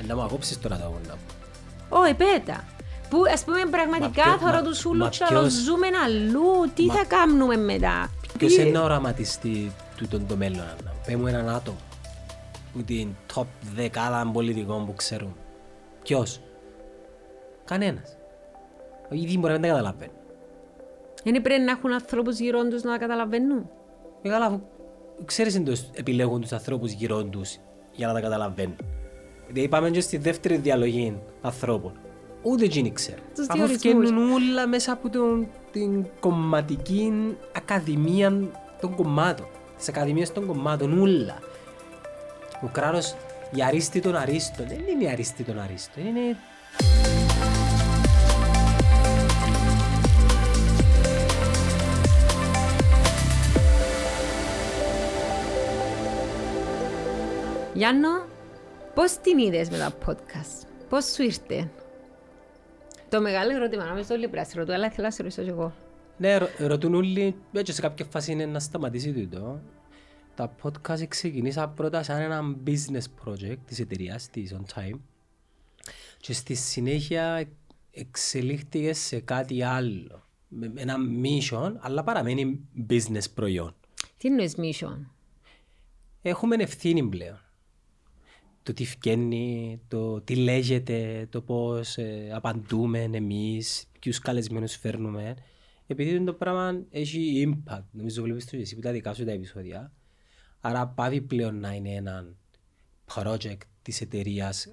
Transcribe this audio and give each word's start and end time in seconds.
Ε, 0.00 0.06
Να 0.06 0.14
μου 0.16 0.22
ακόψεις 0.22 0.60
τώρα 0.60 0.76
τα 0.76 0.84
γόντα 0.84 1.12
μου. 1.14 1.22
Όχι, 1.88 2.14
πέτα. 2.14 2.64
Που 3.10 3.18
ας 3.34 3.44
πούμε 3.44 3.58
πραγματικά 3.70 4.22
ποιο- 4.22 4.38
θα 4.38 4.52
μα- 4.52 4.62
τους 4.62 4.84
μα 4.84 4.90
ούλους 4.90 5.18
ποιος- 5.18 5.52
ζούμε 5.52 5.86
αλλού, 6.04 6.70
τι 6.74 6.84
Μα- 6.84 6.94
θα 6.94 7.04
κάνουμε 7.04 7.56
μετά; 7.56 8.10
Ποιος 8.38 8.54
Τι- 8.54 8.60
είναι 8.62 8.70
να 8.78 8.82
οραματιστεί 8.84 9.72
τούτον 9.96 10.26
το 10.26 10.36
μέλλον, 10.36 10.60
Άννα. 10.60 10.92
Πες 11.06 11.14
μου 11.16 11.26
έναν 11.26 11.48
άτομο 11.48 11.76
που 12.72 12.82
την 12.82 13.08
top 13.34 13.44
δεκάδα 13.74 14.30
πολιτικών 14.32 14.86
που 14.86 14.94
ξέρουν. 14.94 15.36
Ποιος; 16.02 16.40
Κανένας. 17.64 18.16
Ήδη 19.10 19.38
μπορεί 19.38 19.52
να 19.52 19.60
τα 19.60 19.66
καταλαβαίνει. 19.66 20.12
Δεν 21.24 21.42
πρέπει 21.42 21.62
να 21.62 21.70
έχουν 21.70 21.92
ανθρώπους 21.92 22.38
γύρω 22.38 22.68
τους 22.68 22.82
να 22.82 22.90
τα 22.92 22.98
καταλαβαίνουν; 22.98 23.68
Ε, 24.22 24.28
καλά, 24.28 24.46
αφού 24.46 24.60
ξέρεις 25.24 25.54
εντός 25.56 25.90
επιλέγουν 25.94 26.40
τους 26.40 26.52
ανθρώπους 26.52 26.90
γύρω 26.92 27.24
τους 27.24 27.56
για 27.92 28.06
να 28.06 28.12
τα 28.12 28.20
καταλαβαίνουν. 28.20 28.76
Δηλαδή 29.48 29.66
είπαμε 29.66 29.90
και 29.90 30.00
στη 30.00 30.16
δεύτερη 30.16 30.56
διαλογή 30.56 31.16
ανθρώπων. 31.40 31.92
Ούτε 32.42 32.64
εκείνοι 32.64 32.92
ξέρουν. 32.92 33.22
Τους 33.34 33.48
Αφού 33.48 33.56
διορισμούς. 33.58 33.78
φτιάχνουν 33.78 34.32
όλα 34.32 34.66
μέσα 34.66 34.92
από 34.92 35.10
τον, 35.10 35.46
την 35.72 36.06
κομματική 36.20 37.12
ακαδημία 37.56 38.32
των 38.80 38.94
κομμάτων. 38.94 39.46
Τις 39.76 39.88
ακαδημίες 39.88 40.32
των 40.32 40.46
κομμάτων, 40.46 41.00
όλα. 41.00 41.38
Ο 42.64 42.68
κράτος, 42.72 43.14
η 43.54 43.62
αρίστη 43.62 44.00
των 44.00 44.16
αρίστων, 44.16 44.66
δεν 44.68 44.78
είναι 44.90 45.04
η 45.04 45.08
αρίστη 45.08 45.42
των 45.42 45.58
αρίστων, 45.60 46.06
είναι 46.06 46.36
Γιάννο, 57.74 58.08
πώς 58.98 59.12
την 59.12 59.38
είδες 59.38 59.70
με 59.70 59.78
τα 59.78 59.94
podcast, 60.06 60.66
πώς 60.88 61.04
σου 61.04 61.22
ήρθε; 61.22 61.70
Το 63.08 63.20
μεγάλο 63.20 63.54
ερώτημα, 63.54 63.84
νομίζω 63.84 64.14
όλοι 64.14 64.20
πρέπει 64.28 64.36
να 64.36 64.44
σε 64.44 64.58
ρωτώ, 64.58 64.72
αλλά 64.72 64.90
θέλω 64.90 65.06
να 65.06 65.12
σε 65.12 65.22
ρωτήσω 65.22 65.42
και 65.42 65.50
εγώ. 65.50 65.74
Ναι, 66.16 66.36
ρω- 66.36 66.48
ρωτούν 66.58 66.94
όλοι, 66.94 67.36
έτσι 67.52 67.72
σε 67.72 67.80
κάποια 67.80 68.04
φάση 68.04 68.32
είναι 68.32 68.46
να 68.46 68.58
σταματήσει 68.60 69.12
τούτο. 69.12 69.60
Τα 70.34 70.54
podcast 70.62 71.08
ξεκινήσα 71.08 71.68
πρώτα 71.68 72.02
σαν 72.02 72.20
ένα 72.20 72.56
business 72.66 73.04
project 73.24 73.56
της 73.66 73.80
εταιρείας, 73.80 74.30
της 74.30 74.54
On 74.54 74.78
Time. 74.78 74.98
Και 76.20 76.32
στη 76.32 76.54
συνέχεια 76.54 77.48
εξελίχθηκε 77.90 78.92
σε 78.92 79.20
κάτι 79.20 79.62
άλλο. 79.62 80.22
Με 80.48 80.68
με 80.68 80.80
ένα 80.80 80.96
mission, 81.22 81.72
αλλά 81.78 82.04
παραμένει 82.04 82.60
business 82.88 83.30
προϊόν. 83.34 83.74
Τι 84.18 84.28
εννοείς 84.28 84.54
mission; 84.58 84.98
Έχουμε 86.22 86.54
ευθύνη 86.54 87.08
πλέον. 87.08 87.40
Το 88.68 88.74
τι 88.74 88.84
φγαίνει, 88.84 89.80
το 89.88 90.20
τι 90.20 90.36
λέγεται, 90.36 91.26
το 91.30 91.40
πώς 91.40 91.96
ε, 91.96 92.30
απαντούμε 92.32 93.02
εμείς, 93.12 93.86
ποιους 94.00 94.18
καλεσμένους 94.18 94.76
φέρνουμε. 94.76 95.36
Επειδή 95.86 96.24
το 96.24 96.32
πράγμα 96.32 96.84
έχει 96.90 97.48
impact, 97.48 97.84
νομίζω 97.90 98.22
βλέπεις 98.22 98.44
το 98.44 98.56
και 98.56 98.62
εσύ 98.62 98.74
που 98.74 98.80
τα 98.80 98.92
δικά 98.92 99.14
σου 99.14 99.24
τα 99.24 99.30
επεισόδια. 99.30 99.92
Άρα 100.60 100.86
πάβει 100.86 101.20
πλέον 101.20 101.60
να 101.60 101.74
είναι 101.74 101.90
ένα 101.90 102.34
project 103.14 103.58
της 103.82 104.00
εταιρείας 104.00 104.72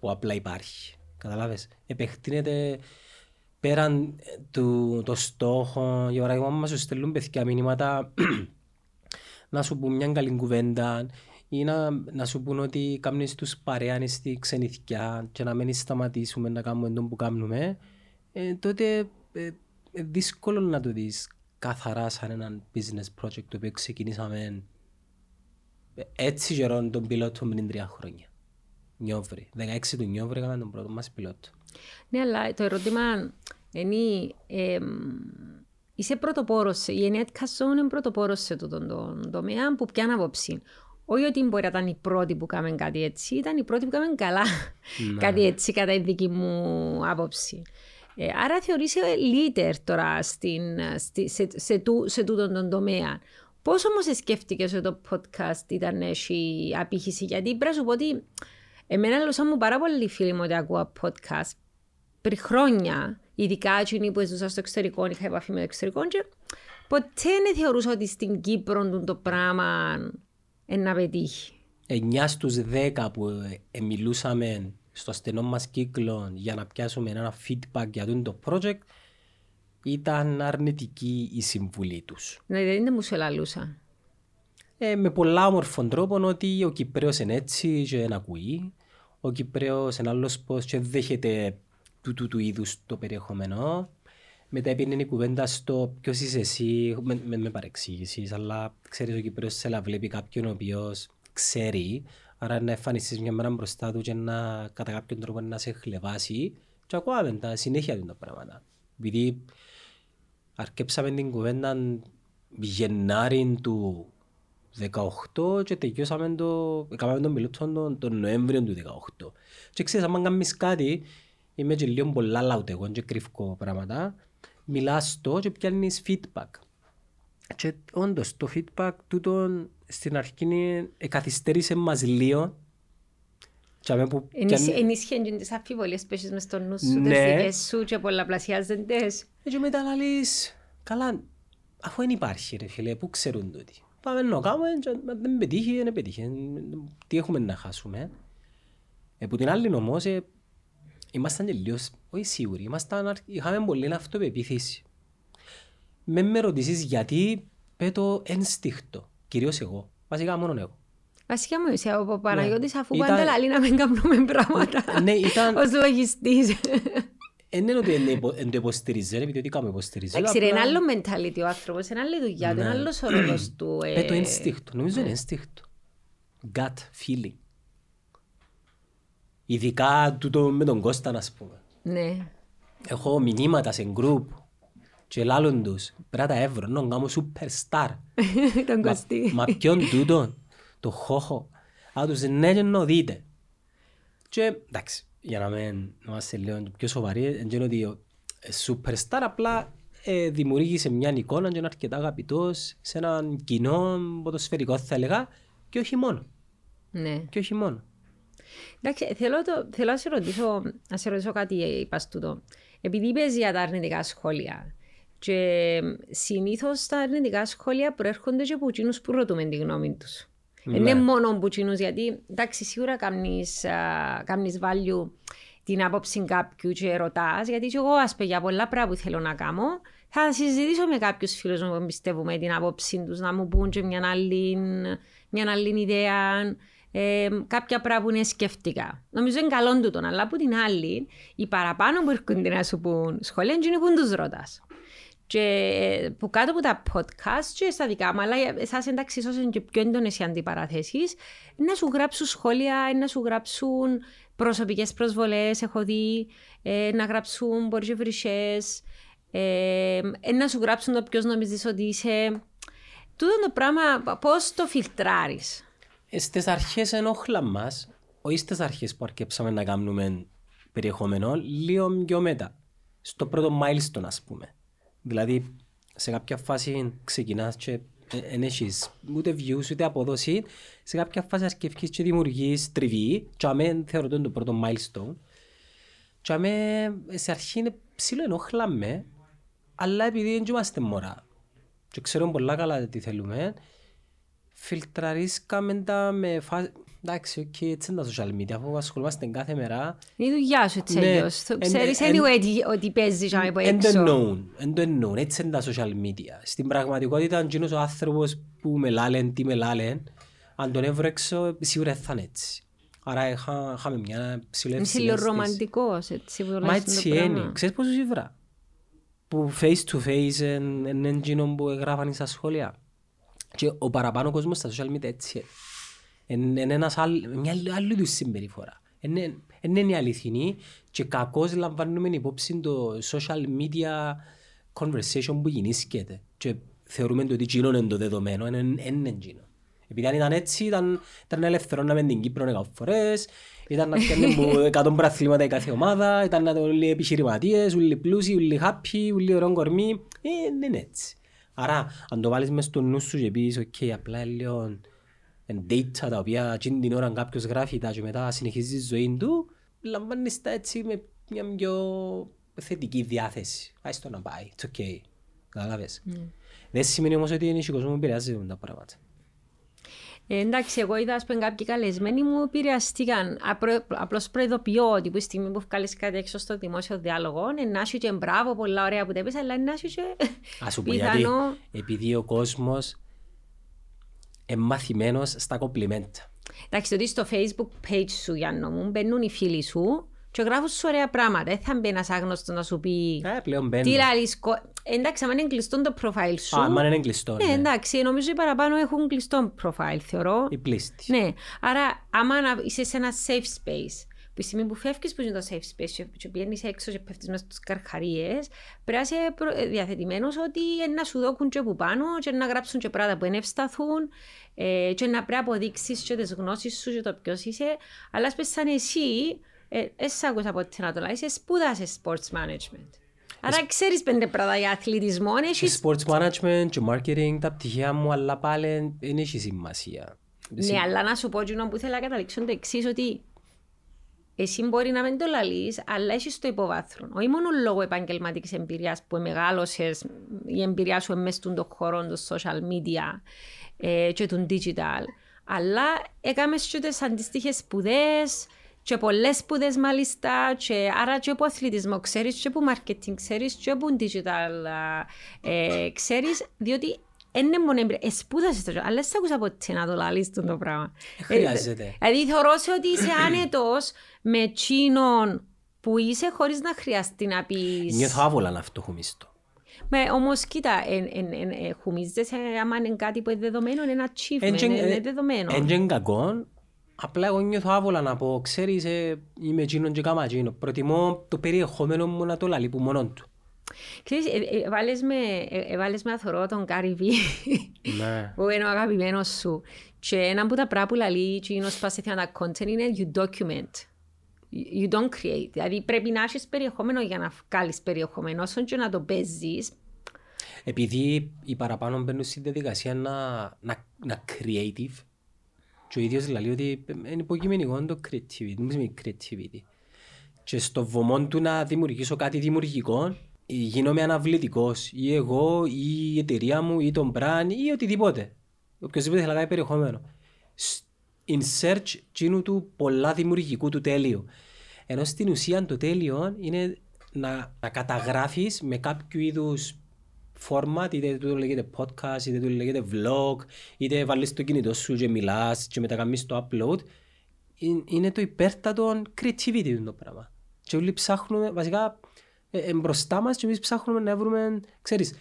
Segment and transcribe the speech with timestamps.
[0.00, 0.94] που απλά υπάρχει.
[1.18, 2.78] Καταλάβες; Επεκτείνεται
[3.60, 6.08] πέραν ε, του το στόχο.
[6.10, 8.12] Για παράδειγμα, μας σου στέλνουν παιδιά μηνύματα
[9.48, 11.06] να σου πούν μια καλή κουβέντα
[11.58, 16.48] ή να, να σου πούν ότι κάνεις τους παρέα στη ξενιθιά και να μην σταματήσουμε
[16.48, 17.78] να κάνουμε τον που κάνουμε,
[18.32, 18.98] ε, τότε
[19.32, 19.50] ε,
[19.92, 24.62] ε, δύσκολο να το δεις καθαρά σαν ένα business project το οποίο ξεκινήσαμε
[25.94, 28.26] ε, έτσι καιρόν τον πιλότο πριν τρία χρόνια.
[28.96, 29.48] Νιόβρι.
[29.58, 31.48] 16 του Νιόβρι έκαμε τον πρώτο μας πιλότο.
[32.08, 33.00] Ναι, αλλά το ερώτημα
[33.72, 33.96] είναι,
[34.46, 34.84] εμ,
[35.94, 40.62] είσαι πρωτοπόρος, σε- η Ενέτ Κασό είναι πρωτοπόρος σε τούτον τον τομέα που πιάνει άποψη.
[41.04, 43.90] Όχι ότι μπορεί να ήταν η πρώτη που κάμε κάτι έτσι, ήταν η πρώτη που
[43.90, 44.42] κάμε καλά
[45.18, 47.62] κάτι έτσι κατά η δική μου άποψη.
[48.16, 49.00] Ε, άρα θεωρείσαι
[49.34, 50.62] leader τώρα στην,
[50.98, 53.20] στη, σε, σε, τού- σε τούτον τον τομέα.
[53.62, 58.24] Πώς όμως σκέφτηκες ότι το podcast ήταν έχει απήχηση, γιατί πρέπει να σου πω ότι
[58.86, 61.50] εμένα λούσαν μου πάρα πολλοί φίλοι μου ότι ακούω podcast
[62.20, 66.24] πριν χρόνια, ειδικά εκείνοι που ζούσαν στο εξωτερικό, είχα επαφή με το εξωτερικό και
[66.88, 70.10] ποτέ δεν θεωρούσα ότι στην Κύπρο τούτο το πράγμα είναι
[70.66, 71.52] να πετύχει.
[71.86, 77.34] 9 στους 10 που ε, ε, μιλούσαμε στο στενό μας κύκλο για να πιάσουμε ένα
[77.48, 78.78] feedback για αυτό το project
[79.84, 82.40] ήταν αρνητική η συμβουλή τους.
[82.46, 83.78] Δηλαδή δεν μου σε λαλούσα.
[84.78, 88.72] Ε, με πολλά όμορφων τρόπων ότι ο Κυπρέος είναι έτσι και δεν ακούει.
[89.20, 91.56] Ο Κυπρέος είναι άλλος πώς και δέχεται
[92.02, 93.88] του, του, του είδους το περιεχόμενο.
[94.56, 99.20] Μετά έπαιρνε η κουβέντα στο ποιος είσαι εσύ, με, με, με παρεξήγησης, αλλά ξέρεις ο
[99.20, 102.02] Κυπρέος θέλει να βλέπει κάποιον ο οποίος ξέρει,
[102.38, 106.54] άρα να εμφανιστείς μια μέρα μπροστά του και να κατά κάποιον τρόπο να σε χλεβάσει
[106.86, 108.62] και ακούγαμε τα συνέχεια του τα πράγματα.
[108.98, 109.40] Επειδή
[110.54, 111.76] αρκέψαμε την κουβέντα
[112.50, 114.06] Γενάρη του
[115.34, 118.74] 18 και τελειώσαμε το, έκαναμε τον πιλότο τον, τον Νοέμβριο του
[119.18, 119.30] 18.
[119.72, 121.02] Και ξέρεις, άμα κάνεις κάτι,
[121.54, 124.14] είμαι και λίγο πολλά λαούτε, εγώ και κρυφκό πράγματα,
[124.64, 126.48] μιλάς το και πιάνεις feedback.
[127.56, 129.48] Και όντως το feedback τούτο
[129.86, 132.56] στην αρχή είναι- εκαθυστέρησε μας λίγο.
[133.80, 137.10] Και αμέ που πιάνει- Ενίσχυαν και τις αμφιβολίες που έχεις μες στο νου σου, Ναι.
[137.10, 139.22] τις δικές σου και πολλαπλασιάζοντες.
[139.42, 141.20] Ε, Και μετά λαλείς, καλά,
[141.82, 143.72] αφού δεν υπάρχει ρε φίλε, πού ξέρουν τούτοι.
[144.02, 146.20] Πάμε να κάνουμε, και αν δεν πετύχει, δεν πετύχει.
[146.20, 146.28] Ε,
[147.06, 148.10] Τι έχουμε να χάσουμε.
[149.18, 150.24] Ε, που την άλλη όμως, ε,
[151.14, 154.82] ήμασταν τελείως, όχι σίγουροι, ήμασταν, αρ- είχαμε πολύ αυτοπεποίθηση.
[156.04, 160.78] Με με ρωτήσεις γιατί, πέτω ένστιχτο, κυρίως εγώ, βασικά μόνο εγώ.
[161.26, 165.56] Βασικά μου είσαι ο Παναγιώτης αφού Ήταν- πάντα λαλεί να μην κάνουμε πράγματα Ναι, ήταν,
[165.62, 166.46] ως λογιστής.
[167.48, 170.16] δεν είναι ότι δεν υπο- δεν το υποστηρίζει, επειδή ότι κάμε υποστηρίζει.
[170.18, 172.74] Εντάξει, ρε, είναι απλά- άλλο mentality ο άνθρωπος, είναι άλλη δουλειά του, είναι Ναι.
[172.78, 173.78] άλλος ο ρόλος του.
[173.84, 173.94] ε.
[173.94, 175.62] Πέτω ένστιχτο, νομίζω είναι ένστιχτο.
[176.54, 176.74] Gut
[177.06, 177.32] feeling.
[179.46, 181.60] Ειδικά τούτο με τον Κώστα, ας πούμε.
[181.82, 182.26] Ναι.
[182.88, 184.28] Έχω μηνύματα σε γκρουπ
[185.08, 187.88] και λάλλον τους, πρέπει να τα εύρω, να κάνω superstar.
[188.66, 189.30] Τον Μα- Κωστή.
[189.34, 190.38] Μα ποιον τούτον,
[190.80, 191.48] το χώχο.
[192.00, 193.24] Α, τους ναι και να δείτε.
[194.28, 197.98] Και εντάξει, για να μην είμαστε λίγο πιο σοβαροί, είναι ότι ο
[198.66, 199.72] superstar απλά
[200.04, 205.28] ε, δημιουργήσε μια εικόνα και είναι αρκετά αγαπητός σε έναν κοινό ποδοσφαιρικό θα έλεγα
[205.68, 206.26] και όχι μόνο.
[206.90, 207.18] Ναι.
[207.18, 207.82] Και όχι μόνο.
[208.80, 212.42] Εντάξει, θέλω, το, θέλω να, σε ρωτήσω, να σε ρωτήσω κάτι, είπα τούτο.
[212.80, 214.74] Επειδή είπες για τα αρνητικά σχόλια,
[215.18, 215.80] και
[216.10, 220.28] συνήθως τα αρνητικά σχόλια προέρχονται και από εκείνους που ρωτούμε τη γνώμη τους.
[220.64, 220.76] Ναι.
[220.76, 225.10] Είναι μόνο από εκείνους, γιατί εντάξει, σίγουρα κάνεις value
[225.64, 229.20] την άποψη κάποιου και ρωτάς, γιατί και εγώ, ας πούμε, για πολλά πράγματα που θέλω
[229.20, 233.48] να κάνω, θα συζητήσω με κάποιους φίλους μου που πιστεύουμε την άποψή τους, να μου
[233.48, 234.56] πούν και μια άλλη,
[235.28, 236.56] μια άλλη ιδέα,
[236.96, 239.02] ε, κάποια πράγματα που είναι σκεφτικά.
[239.10, 243.18] Νομίζω είναι καλό τούτο, αλλά από την άλλη, οι παραπάνω που έρχονται να σου πούν
[243.20, 244.60] σχόλια είναι που τους ρωτάς.
[245.26, 249.50] Και που κάτω από τα podcast και στα δικά μου, αλλά εσάς εντάξει ίσως είναι
[249.50, 251.14] και πιο έντονες οι αντιπαραθέσεις,
[251.56, 254.00] να σου γράψουν σχόλια, να σου γράψουν
[254.36, 256.26] προσωπικές προσβολές, έχω δει,
[256.62, 258.82] ε, να γράψουν μπορείς και βρυσές,
[259.30, 260.00] ε,
[260.34, 262.42] να σου γράψουν το ποιος νομίζεις ότι είσαι.
[263.16, 265.64] Τούτο το πράγμα, πώς το φιλτράρεις;
[266.14, 267.88] Ε, στις αρχές ενόχλα μας,
[268.22, 270.26] όχι στις αρχές που αρκέψαμε να κάνουμε
[270.72, 272.56] περιεχόμενο, λίγο πιο μετά.
[273.00, 274.54] Στο πρώτο milestone ας πούμε.
[275.02, 275.54] Δηλαδή,
[275.94, 277.80] σε κάποια φάση ξεκινάς και
[278.30, 280.44] δεν έχεις ούτε views ούτε απόδοση.
[280.82, 283.28] Σε κάποια φάση αρκέφκεις και δημιουργείς τριβή.
[283.36, 285.14] Τζιαμέ θεωρώ το πρώτο milestone.
[286.22, 289.04] Τζιαμέ σε αρχή είναι ψηλό ενοχλάμε.
[289.74, 291.26] Αλλά επειδή δεν είμαστε μωρά
[291.94, 293.54] και ξέρουμε πολλά καλά τι θέλουμε,
[294.54, 296.72] φιλτραρίσκουμέ τα με φάση
[297.06, 299.98] εντάξει, οκ, έτσι είναι τα social media, αφού ασχολούμαστε κάθε μέρα.
[300.16, 301.06] Είναι η δουλειά σου έτσι Ναι.
[301.06, 301.48] αλλιώς.
[301.48, 303.98] Εν- Ξέρεις εν- anyway τι- ότι παίζεις και από Εν το έξω.
[303.98, 306.40] εννοούν, εν το εννοούν, έτσι είναι τα social media.
[306.42, 310.02] Στην πραγματικότητα, αν γίνος ο άνθρωπος που με λάλεν, τι με λάλεν,
[310.56, 312.62] αν τον έβρω έξω, σίγουρα δεν θα είναι έτσι.
[313.06, 317.14] Άρα είχα, είχαμε μια ψηλή Είσαι λίγο ρομαντικός έτσι που το Μα λες έτσι το
[317.14, 317.40] πράγμα.
[317.40, 317.50] είναι.
[317.52, 318.34] Ξέρεις πόσο σίγουρα;
[319.28, 320.40] Που face to face
[320.88, 322.74] είναι εκείνο που έγραφαν στα σχόλια.
[323.56, 325.44] Και ο παραπάνω κόσμος στα social media έτσι
[326.26, 326.60] είναι.
[326.60, 328.82] Είναι ένας άλλ, μια άλλη- άλλη είδους συμπεριφορά.
[329.00, 330.56] Είναι, είναι η αληθινή
[330.90, 334.12] και κακώς λαμβάνουμε υπόψη το social media
[334.72, 336.20] conversation που γεννήσκεται.
[336.36, 336.54] Και
[336.84, 339.40] θεωρούμε ότι εκείνο είναι το δεδομένο, είναι, είναι εκείνο.
[339.88, 343.28] Επειδή αν ήταν έτσι, ήταν, ήταν να ελευθερώναμε την Κύπρο εκατό φορές,
[343.68, 348.34] ήταν να πιάνουμε 100 πρωταθλήματα η κάθε ομάδα, ήταν να το όλοι επιχειρηματίες, όλοι πλούσιοι,
[348.34, 350.00] όλοι happy, όλοι ωραίο κορμί.
[350.20, 350.28] Ε,
[350.60, 351.16] δεν είναι έτσι.
[351.54, 354.78] Άρα, αν το βάλεις μες στο νου σου και πεις, ok, απλά λίγο
[355.46, 359.16] εν data τα οποία εκείνη την ώρα κάποιος γράφει τα και μετά συνεχίζει τη ζωή
[359.18, 362.30] του, λαμβάνεις τα έτσι με μια πιο
[362.60, 363.72] θετική διάθεση.
[363.82, 364.98] Άις το να πάει, it's ok.
[365.48, 366.02] Κατάλαβες.
[366.70, 368.94] Δεν σημαίνει όμως ότι είναι ο κόσμο που επηρεάζει τα πράγματα.
[370.26, 373.38] Ε, εντάξει, εγώ είδα ας πούμε, κάποιοι καλεσμένοι μου επηρεαστήκαν.
[373.50, 377.64] Απρο- Απλώς προειδοποιώ ότι που η στιγμή που βγάλεις κάτι έξω στο δημόσιο διάλογο, ε,
[377.64, 380.02] να σου και μπράβο, πολλά ωραία που τα είπες, αλλά να σου και
[380.60, 381.56] Ας σου πω γιατί, πιθανό...
[381.72, 382.96] επειδή ο κόσμος
[384.46, 386.30] είναι μαθημένος στα κομπλιμέντα.
[386.68, 390.82] Εντάξει, ότι στο facebook page σου, Γιάννο μου, μπαίνουν οι φίλοι σου και γράφουν σου
[390.88, 391.44] ωραία πράγματα.
[391.44, 393.94] Δεν θα μπει ένας άγνωστος να σου πει Ε, πλέον τι μπαίνουν.
[393.96, 394.38] λαλείς...
[394.38, 396.60] κο- Εντάξει, αν είναι κλειστό το profile σου...
[396.60, 397.52] Α, μα είναι κλειστό, ναι, ναι.
[397.52, 400.46] εντάξει, νομίζω οι παραπάνω έχουν κλειστό profile, θεωρώ.
[400.50, 401.12] Η πλήστη.
[401.12, 401.28] Ναι,
[401.60, 405.32] άρα άμα να είσαι σε ένα safe space, που η στιγμή που φεύγεις που είναι
[405.40, 408.48] το safe space και- και πηγαίνεις έξω και πέφτεις μέσα στους καρχαρίες,
[408.84, 412.46] πρέπει να είσαι προ- διαθετημένος ότι ε, να σου δώκουν και από πάνω και να
[412.46, 414.08] γράψουν και πράγματα που δεν ευσταθούν
[414.54, 417.76] ε, και να πρέπει να αποδείξεις και τις γνώσεις σου και το ποιος είσαι.
[418.12, 419.34] Αλλά ας πες σαν εσύ, ε,
[419.96, 422.90] εσύ άκουσα από την Ανατολά, είσαι σπούδασες sports management.
[423.40, 428.12] Άρα ξέρεις πέντε πράγματα για αθλητισμό, Και έχεις sports management και marketing, τα πτυχία μου,
[428.12, 430.18] αλλά πάλι δεν έχει σημασία.
[430.48, 433.20] Ναι, αλλά να σου πω εκείνο που θέλω να καταλήξω είναι το εξής ότι
[434.36, 437.08] εσύ μπορεί να μην το λαλείς, αλλά έχεις το υποβάθρο.
[437.12, 440.04] Όχι μόνο λόγω επαγγελματικής εμπειρίας που μεγάλωσες,
[440.46, 443.20] η εμπειρία σου μέσα στον το χώρο των social media
[443.76, 445.04] ε, και του digital,
[445.44, 445.84] αλλά
[446.20, 448.46] έκαμες και τις αντίστοιχες σπουδές
[448.84, 453.70] και πολλές σπουδέ μάλιστα, και άρα και από αθλητισμό ξέρεις, και από marketing ξέρεις, και
[453.70, 454.66] από digital
[455.40, 456.98] ε, ξέρεις, διότι
[457.32, 457.98] είναι μόνο εμπειρία.
[458.02, 460.92] Εσπούδασες το job, αλλά σε άκουσα ποτέ να το λαλείς τον το πράγμα.
[461.22, 461.82] χρειάζεται.
[462.00, 465.44] Ε, Δηλαδή θεωρώ σε ότι είσαι άνετος με εκείνον
[465.80, 467.94] που είσαι χωρίς να χρειαστεί να πεις...
[467.94, 469.32] Νιώθω άβολα να φτωχομίστω.
[469.88, 473.92] Με, όμως κοίτα, εν, εν, εν, ε, χουμίζεσαι άμα είναι κάτι που είναι δεδομένο, είναι
[473.92, 475.54] ένα achievement, Έντζεν- είναι, είναι ε, δεδομένο.
[475.54, 476.46] έντζεν κακό,
[476.94, 480.50] απλά εγώ νιώθω άβολα να πω, ξέρεις, ε, είμαι εκείνον και κάμα εκείνο.
[480.50, 483.26] Προτιμώ το περιεχόμενο μου να το λαλεί που μόνον του.
[484.02, 485.14] Ξέρεις, ε, ε, έβαλες με,
[485.48, 487.02] ε, έβαλες με αθωρό τον Gary V,
[487.98, 488.32] Ναι.
[488.36, 489.62] που είναι ο αγαπημένος σου.
[489.98, 493.70] Και ένα από τα πράγματα που λαλεί και είναι σπάσει τα content είναι you document.
[494.52, 495.48] You don't create.
[495.52, 498.42] Δηλαδή πρέπει να έχεις περιεχόμενο για να βγάλεις περιεχόμενο.
[498.42, 499.72] Όσο και να το παίζεις,
[500.64, 505.02] Επειδή οι παραπάνω μπαίνουν στη διαδικασία να, να, να creative
[505.94, 509.58] και ο ίδιος λέει ότι είναι υποκειμενικό το creativity, δεν σημαίνει creativity.
[510.44, 516.62] Και στο βωμό του να δημιουργήσω κάτι δημιουργικό, γίνομαι αναβλητικός ή εγώ ή η εταιρεία
[516.62, 518.36] μου ή τον brand ή οτιδήποτε.
[518.78, 520.00] Οποιοςδήποτε θέλει να κάνει περιεχόμενο.
[520.54, 520.82] Σ-
[521.28, 524.24] In search τσίνου του πολλά δημιουργικού του τέλειου.
[524.86, 526.76] Ενώ στην ουσία το τέλειο είναι
[527.12, 529.74] να, να καταγράφεις με κάποιο είδους
[530.48, 533.36] format, είτε το λέγεται podcast, είτε το λέγεται vlog,
[533.76, 536.78] είτε βάλεις το κινητό σου και μιλάς και μετά κάνεις το upload.
[537.58, 540.32] Είναι- Είναι το υπέρτατο creativity το πράγμα.
[540.62, 542.00] Και όλοι ψάχνουμε, βασικά,
[542.50, 545.14] ε, ε, μπροστά μας και εμείς ψάχνουμε να βρούμε, ξέρεις,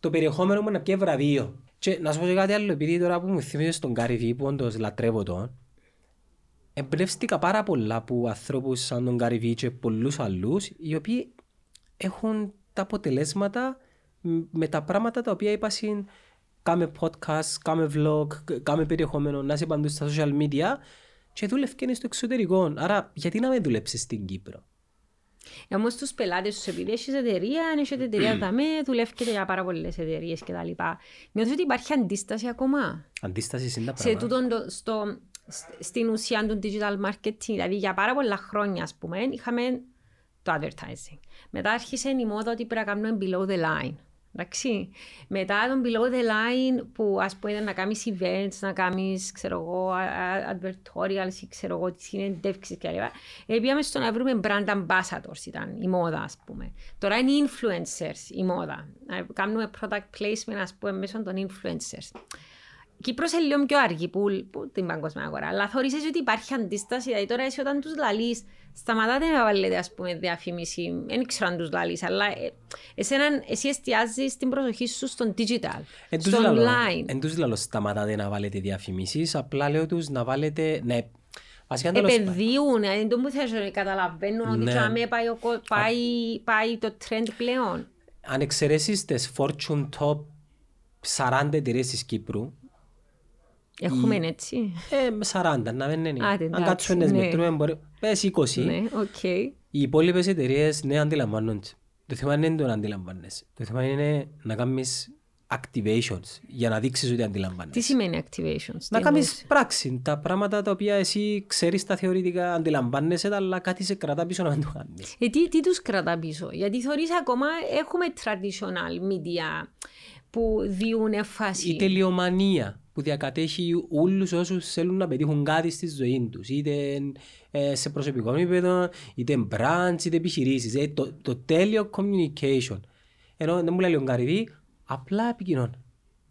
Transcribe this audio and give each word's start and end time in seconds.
το 0.00 0.10
περιεχόμενο 0.10 0.60
μου 0.62 0.70
να 0.70 0.80
πιέ 0.80 0.96
βραβείο. 0.96 1.60
Και 1.78 1.98
να 2.02 2.12
σου 2.12 2.20
πω 2.20 2.26
και 2.26 2.34
κάτι 2.34 2.52
άλλο, 2.52 2.72
επειδή 2.72 2.98
τώρα 2.98 3.20
που 3.20 3.26
μου 3.26 3.40
θυμίζεις 3.40 3.76
στον 3.76 3.92
Gary 3.96 4.20
Vee, 4.20 4.32
που 4.36 4.44
όντως 4.46 4.78
λατρεύω 4.78 5.22
τον, 5.22 5.58
εμπνεύστηκα 6.74 7.38
πάρα 7.38 7.62
πολλά 7.62 7.96
από 7.96 8.28
ανθρώπους 8.28 8.80
σαν 8.80 9.04
τον 9.04 9.18
Gary 9.20 9.42
Vee 9.42 9.54
και 9.54 9.70
πολλούς 9.70 10.18
άλλους, 10.18 10.70
οι 10.78 10.94
οποίοι 10.94 11.34
έχουν 11.96 12.52
τα 12.72 12.82
αποτελέσματα 12.82 13.68
μ, 13.70 13.84
με 14.50 14.68
τα 14.68 14.82
πράγματα 14.82 15.20
τα 15.22 15.30
οποία 15.30 15.50
είπα 15.52 15.70
συν 15.70 16.06
κάμε 16.62 16.92
podcast, 17.00 17.52
κάμε 17.64 17.90
vlog, 17.94 18.26
κ- 18.44 18.62
κάμε 18.62 18.84
περιεχόμενο, 18.84 19.42
να 19.42 19.54
είσαι 19.54 19.66
παντού 19.66 19.88
στα 19.88 20.06
social 20.08 20.32
media 20.42 20.66
και 21.32 21.46
δούλευκε 21.46 21.94
στο 21.94 22.06
εξωτερικό. 22.06 22.72
Άρα 22.76 23.10
γιατί 23.14 23.40
να 23.40 23.48
μην 23.48 23.62
δουλέψεις 23.62 24.00
στην 24.00 24.24
Κύπρο; 24.26 24.64
Όμως 25.70 25.96
τους 25.96 26.12
πελάτες 26.12 26.56
σου, 26.56 26.70
επειδή 26.70 26.92
έχεις 26.92 27.14
εταιρεία, 27.14 27.66
αν 27.68 27.78
έχετε 27.78 28.04
εταιρεία 28.04 28.38
δαμέ, 28.42 28.62
δουλεύετε 28.84 29.30
για 29.30 29.44
πάρα 29.44 29.64
πολλές 29.64 29.98
εταιρείες 29.98 30.40
κτλ. 30.40 30.70
Νιώθω 31.32 31.52
ότι 31.52 31.62
υπάρχει 31.62 31.92
αντίσταση 31.92 32.48
ακόμα; 32.48 33.04
Αντίσταση 33.20 33.80
είναι 33.80 33.90
τα 33.90 33.96
Σε 33.96 34.02
πράγματα. 34.02 34.26
τούτον 34.26 34.48
το, 34.48 34.70
στο, 34.70 35.18
σ- 35.48 35.84
στην 35.84 36.08
ουσία 36.08 36.46
του 36.46 36.58
digital 36.62 37.06
marketing, 37.10 37.34
δηλαδή 37.46 37.74
για 37.76 37.94
πάρα 37.94 38.14
πολλά 38.14 38.36
χρόνια, 38.36 38.82
ας 38.82 38.94
πούμε, 38.94 39.18
είχαμε 39.30 39.62
το 40.42 40.52
advertising. 40.60 41.18
Μετά 41.50 41.70
άρχισε 41.70 42.08
η 42.10 42.24
μόδα 42.26 42.50
ότι 42.52 42.66
πρέπει 42.66 42.86
να 42.86 42.92
κάνουμε 42.94 43.18
below 43.20 43.48
the 43.50 43.58
line. 43.64 43.94
Εντάξει. 44.38 44.90
Μετά 45.28 45.68
τον 45.68 45.82
below 45.84 46.12
the 46.14 46.22
line 46.22 46.86
που 46.92 47.18
ας 47.20 47.36
πούμε 47.36 47.52
ήταν 47.52 47.64
να 47.64 47.72
κάνεις 47.72 48.04
events, 48.18 48.58
να 48.60 48.72
κάνεις 48.72 49.32
ξέρω 49.32 49.60
εγώ, 49.60 49.90
α- 49.90 50.00
α- 50.00 50.56
advertorials 50.60 51.34
ή 51.42 51.48
ξέρω 51.48 51.76
εγώ 51.76 51.92
τις 51.92 52.04
συνεντεύξεις 52.04 52.78
κλπ. 52.78 52.90
Ε, 53.46 53.58
πήγαμε 53.60 53.82
στο 53.82 53.98
να 53.98 54.12
βρούμε 54.12 54.40
brand 54.42 54.66
ambassadors 54.68 55.46
ήταν 55.46 55.82
η 55.82 55.88
μόδα 55.88 56.20
ας 56.20 56.36
πούμε. 56.46 56.72
Τώρα 56.98 57.18
είναι 57.18 57.30
οι 57.30 57.48
influencers 57.48 58.30
η 58.30 58.44
μόδα. 58.44 58.88
Να 59.06 59.26
κάνουμε 59.32 59.70
product 59.80 60.20
placement 60.20 60.56
ας 60.60 60.74
πούμε 60.74 60.92
μέσω 60.92 61.22
των 61.22 61.48
influencers. 61.48 62.20
Κύπρος 63.00 63.32
είναι 63.32 63.42
λίγο 63.42 63.66
πιο 63.66 63.78
αργή 63.78 64.08
που, 64.08 64.24
που 64.50 64.70
την 64.70 64.86
παγκόσμια 64.86 65.24
αγορά. 65.24 65.46
Αλλά 65.48 65.68
θεωρείς 65.68 65.94
ότι 66.08 66.18
υπάρχει 66.18 66.54
αντίσταση. 66.54 67.08
Δηλαδή 67.08 67.26
τώρα 67.26 67.42
εσύ 67.42 67.60
όταν 67.60 67.80
τους 67.80 67.96
λαλείς, 67.96 68.42
σταματάτε 68.74 69.26
να 69.30 69.44
βάλετε 69.44 69.76
ας 69.76 69.94
πούμε 69.94 70.14
διαφήμιση. 70.14 71.02
Δεν 71.06 71.26
ξέρω 71.26 71.50
αν 71.50 71.56
τους 71.56 71.70
λαλείς, 71.72 72.02
αλλά 72.02 72.24
ε, 72.26 72.52
εσένα, 72.94 73.24
εσύ 73.48 73.68
εστιάζεις 73.68 74.36
την 74.36 74.48
προσοχή 74.48 74.86
σου 74.88 75.06
στον 75.08 75.34
digital, 75.38 75.80
Εν 76.08 76.22
τους 76.22 76.32
στο 76.32 76.40
λαλώ- 76.40 76.66
online. 76.68 77.04
Εν 77.06 77.20
τους 77.20 77.36
λαλώ 77.38 77.56
σταματάτε 77.56 78.16
να 78.16 78.28
βάλετε 78.28 78.58
διαφημίσεις, 78.58 79.34
απλά 79.34 79.70
λέω 79.70 79.86
τους 79.86 80.08
να 80.08 80.24
βάλετε... 80.24 80.80
Ναι, 80.84 80.98
βασικά 81.66 81.92
τέλος 81.92 82.10
πάντων. 82.10 82.22
Επενδύουν, 82.26 82.80
δηλαδή 82.80 83.06
το 83.06 83.16
που 83.20 83.30
θες, 83.30 83.52
ε, 83.52 83.70
καταλαβαίνουν 83.70 84.48
ότι 84.48 84.58
Ναι. 84.58 84.70
τζιαμέ 84.70 85.06
πάει, 85.06 85.28
ο 85.28 85.36
κο- 85.40 85.60
πάει, 85.68 85.94
πάει 86.44 86.76
το 86.78 86.94
trend 87.08 87.26
πλέον. 87.36 87.86
Αν 88.28 88.40
εξαιρέσεις 88.40 89.04
τις 89.04 89.30
Fortune 89.36 89.88
Top 89.98 90.18
40 91.16 91.48
εταιρείες 91.52 91.86
της 91.88 92.04
Κύπρου, 92.04 92.52
Έχουμε 93.80 94.16
έτσι; 94.22 94.72
ε, 95.06 95.10
με 95.10 95.24
40 95.32 95.74
να 95.74 95.86
μην 95.88 96.04
είναι. 96.04 96.26
Άντε, 96.26 96.44
Αν 96.44 96.50
εντάξει, 96.52 96.64
κάτσουμε 96.64 96.98
να 96.98 97.04
τις 97.04 97.12
ναι. 97.12 97.24
μετρούμε, 97.24 97.50
μπορεί... 97.50 97.78
πες 98.00 98.30
20. 98.32 98.64
Ναι, 98.64 98.82
οκ. 98.92 99.22
Οι 99.22 99.80
υπόλοιπες 99.80 100.26
εταιρείες 100.26 100.84
ναι 100.84 100.98
αντιλαμβάνονται. 100.98 101.68
Το 102.06 102.14
θέμα 102.14 102.34
είναι 102.34 102.54
το 102.54 102.66
να 102.66 102.72
αντιλαμβάνεσαι. 102.72 103.44
Το 103.54 103.64
θέμα 103.64 103.84
είναι 103.84 104.28
να 104.42 104.54
κάνεις 104.54 105.10
activations 105.54 106.40
για 106.46 106.68
να 106.68 106.80
δείξεις 106.80 107.08
ότι 107.08 107.16
Τι 107.16 107.22
αντιλαμβάνεσαι. 107.22 107.80
σημαίνει 107.80 108.22
activations. 108.24 108.86
Να 108.88 109.00
τι 109.00 109.06
εννοείς; 109.06 109.28
κάνεις 109.28 109.44
πράξη. 109.48 110.00
Τα 110.04 110.18
πράγματα 110.18 110.62
τα 110.62 110.70
οποία 110.70 110.94
εσύ 110.94 111.44
ξέρεις 111.46 111.84
τα 111.84 111.96
θεωρητικά, 111.96 112.54
αντιλαμβάνεσαι 112.54 113.28
τα, 113.28 113.36
αλλά 113.36 113.58
κάτι 113.58 113.84
σε 113.84 113.94
κρατά 113.94 114.26
πίσω 114.26 114.42
να 114.42 114.50
μην 114.50 114.60
το 114.60 114.72
κάνεις. 114.74 115.14
Ε, 115.18 115.28
τι, 115.28 115.48
τι 115.48 115.60
τους 115.60 115.82
κρατά 115.82 116.18
πίσω; 116.18 116.48
Γιατί 116.52 116.80
θεωρείς 116.80 117.08
ακόμα 117.20 117.46
έχουμε 117.78 118.06
traditional 118.24 119.12
media 119.12 119.68
που 120.30 120.58
διούν 120.66 121.12
έμφαση. 121.12 121.68
Η 121.68 121.76
τελειομανία 121.76 122.80
που 122.96 123.02
διακατέχει 123.02 123.72
όλους 123.88 124.32
όσους 124.32 124.72
θέλουν 124.72 124.96
να 124.96 125.06
πετύχουν 125.08 125.44
κάτι 125.44 125.70
στη 125.70 125.88
ζωή 125.88 126.28
τους. 126.32 126.48
Είτε 126.48 126.98
ε, 127.50 127.74
σε 127.74 127.90
προσωπικό 127.90 128.32
επίπεδο, 128.34 128.88
είτε 129.14 129.34
brands, 129.50 130.04
είτε 130.04 130.16
επιχειρήσεις. 130.16 130.74
Ε, 130.74 130.88
το, 130.88 131.12
το 131.22 131.36
τέλειο 131.36 131.90
communication. 131.92 132.80
Ενώ 133.36 133.54
δεν 133.54 133.68
μου 133.72 133.80
λέει 133.80 133.94
ο 133.94 134.02
Γκαριβή, 134.02 134.48
απλά 134.84 135.28
επικοινωνεί. 135.28 135.70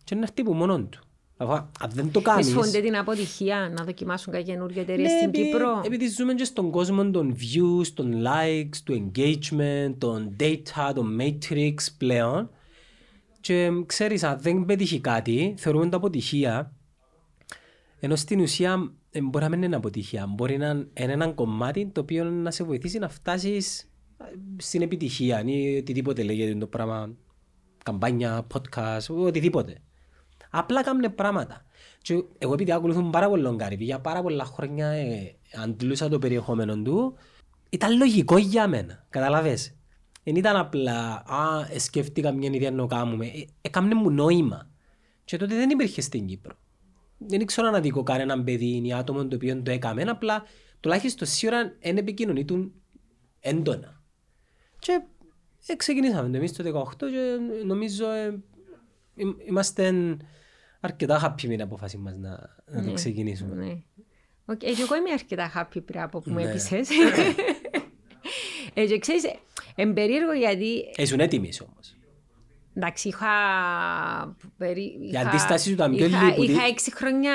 Και 0.03 0.15
να 0.15 0.21
έρθει 0.21 0.41
από 0.41 0.53
μόνον 0.53 0.89
του. 0.89 0.99
Αφού, 1.37 1.51
Αν 1.53 1.89
δεν 1.93 2.11
το 2.11 2.21
κάνεις... 2.21 2.51
Φοβούνται 2.51 2.81
την 2.81 2.97
αποτυχία 2.97 3.73
να 3.77 3.83
δοκιμάσουν 3.83 4.33
κάποια 4.33 4.53
καινούργια 4.53 4.81
εταιρεία 4.81 5.03
Ναι, 5.03 5.09
στην 5.09 5.27
επειδή- 5.27 5.49
Κύπρο; 5.49 5.81
Επειδή 5.85 6.07
ζούμε 6.07 6.33
και 6.33 6.43
στον 6.43 6.71
κόσμο 6.71 7.11
των 7.11 7.35
views, 7.39 7.87
των 7.93 8.23
likes, 8.25 8.77
του 8.83 9.11
engagement, 9.11 9.93
των 9.97 10.35
data, 10.39 10.91
των 10.95 11.17
matrix 11.21 11.73
πλέον 11.97 12.49
και 13.45 13.71
ξέρεις, 13.85 14.23
αν 14.23 14.39
δεν 14.41 14.65
πετύχει 14.65 14.99
κάτι, 14.99 15.53
θεωρούμε 15.57 15.89
το 15.89 15.97
αποτυχία 15.97 16.73
ενώ 17.99 18.15
στην 18.15 18.39
ουσία 18.39 18.93
ε, 19.11 19.21
μπορεί 19.21 19.43
να 19.43 19.49
μην 19.49 19.63
είναι 19.63 19.75
αποτυχία. 19.75 20.25
Μπορεί 20.27 20.57
να 20.57 20.67
είναι 20.67 20.89
ένα 20.93 21.31
κομμάτι 21.31 21.85
το 21.85 22.01
οποίο 22.01 22.23
να 22.23 22.51
σε 22.51 22.63
βοηθήσει 22.63 22.99
να 22.99 23.09
φτάσεις 23.09 23.81
ε, 24.17 24.23
στην 24.57 24.81
επιτυχία 24.81 25.43
ή 25.45 25.77
οτιδήποτε 25.77 26.23
λέγεται 26.23 26.55
το 26.55 26.67
πράγμα, 26.67 27.13
καμπάνια, 27.83 28.47
podcast, 28.53 29.05
οτιδήποτε. 29.07 29.77
Απλά 30.49 30.83
κάνουν 30.83 31.15
πράγματα. 31.15 31.65
Και 32.01 32.23
εγώ 32.37 32.53
επειδή 32.53 32.71
ακολουθούν 32.71 33.09
πάρα 33.09 33.29
πολύ 33.29 33.55
Γκάριβι, 33.55 33.83
για 33.83 33.99
πάρα 33.99 34.21
πολλά 34.21 34.45
χρόνια 34.45 34.87
ε, 34.87 35.35
αντλούσα 35.63 36.09
το 36.09 36.19
περιεχόμενο 36.19 36.81
του, 36.81 37.17
ήταν 37.69 37.97
λογικό 37.97 38.37
για 38.37 38.67
μένα, 38.67 39.05
καταλαβες. 39.09 39.75
Δεν 40.27 40.35
ήταν 40.35 40.55
απλά, 40.55 41.23
α, 41.27 41.67
ε, 41.71 41.79
σκέφτηκα 41.79 42.31
μια 42.31 42.49
ιδέα 42.53 42.71
να 42.71 42.77
το 42.77 42.85
κάνουμε. 42.85 43.25
Ε, 43.25 43.45
έκαμνε 43.61 43.95
μου 43.95 44.09
νόημα. 44.11 44.69
Και 45.23 45.37
τότε 45.37 45.55
δεν 45.55 45.69
υπήρχε 45.69 46.01
στην 46.01 46.25
Κύπρο. 46.25 46.55
Δεν 47.17 47.45
ξέρω 47.45 47.69
να 47.69 47.79
δείξω 47.79 48.03
κανέναν 48.03 48.43
παιδί 48.43 48.81
ή 48.85 48.93
άτομο 48.93 49.27
το 49.27 49.35
οποίο 49.35 49.61
το 49.61 49.71
έκαμε, 49.71 50.01
απλά 50.01 50.43
τουλάχιστον 50.79 51.27
σίγουρα 51.27 51.75
δεν 51.81 51.97
επικοινωνήτουν 51.97 52.73
έντονα. 53.39 54.03
Και 54.79 55.01
ε, 55.67 55.75
ξεκινήσαμε 55.75 56.29
το 56.29 56.37
εμείς 56.37 56.53
το 56.53 56.85
18 56.91 56.95
και 56.97 57.37
νομίζω 57.65 58.09
ε, 58.11 58.43
ειμ- 59.15 59.47
είμαστε 59.47 59.93
αρκετά 60.79 61.21
happy 61.23 61.43
με 61.47 61.49
την 61.49 61.61
απόφαση 61.61 61.97
μας 61.97 62.15
να, 62.17 62.29
να 62.65 62.81
το 62.81 62.87
Ναι, 62.87 62.93
ξεκινήσουμε. 62.93 63.55
Ναι. 63.55 63.71
Οκ, 64.45 64.63
ε, 64.63 64.71
και 64.73 64.81
εγώ 64.81 64.95
είμαι 64.95 65.11
αρκετά 65.11 65.51
happy 65.55 65.81
πριν 65.85 65.99
από 66.01 66.19
που 66.21 66.29
μου 66.29 66.35
Ναι. 66.39 66.49
έπεισες. 66.49 66.89
ε, 68.73 68.85
και 68.85 68.99
ξέρεις, 68.99 69.23
ε, 69.23 69.35
εμπερίεργο 69.75 70.33
γιατί 70.33 70.79
Ε, 70.95 71.01
Ήσουν 71.03 71.19
έτοιμες 71.19 71.61
όμως. 71.61 71.95
Εντάξει, 72.77 73.07
είχα... 73.07 73.27
περί... 74.57 74.81
Η 75.11 75.17
αντίσταση 75.17 75.67
σου 75.67 75.73
ήταν 75.73 75.95
πιο 75.95 76.05
είχα, 76.05 76.23
λίγη 76.23 76.35
που 76.35 76.43
Είχα 76.43 76.63
τη- 76.63 76.69
έξι 76.69 76.95
χρόνια 76.95 77.33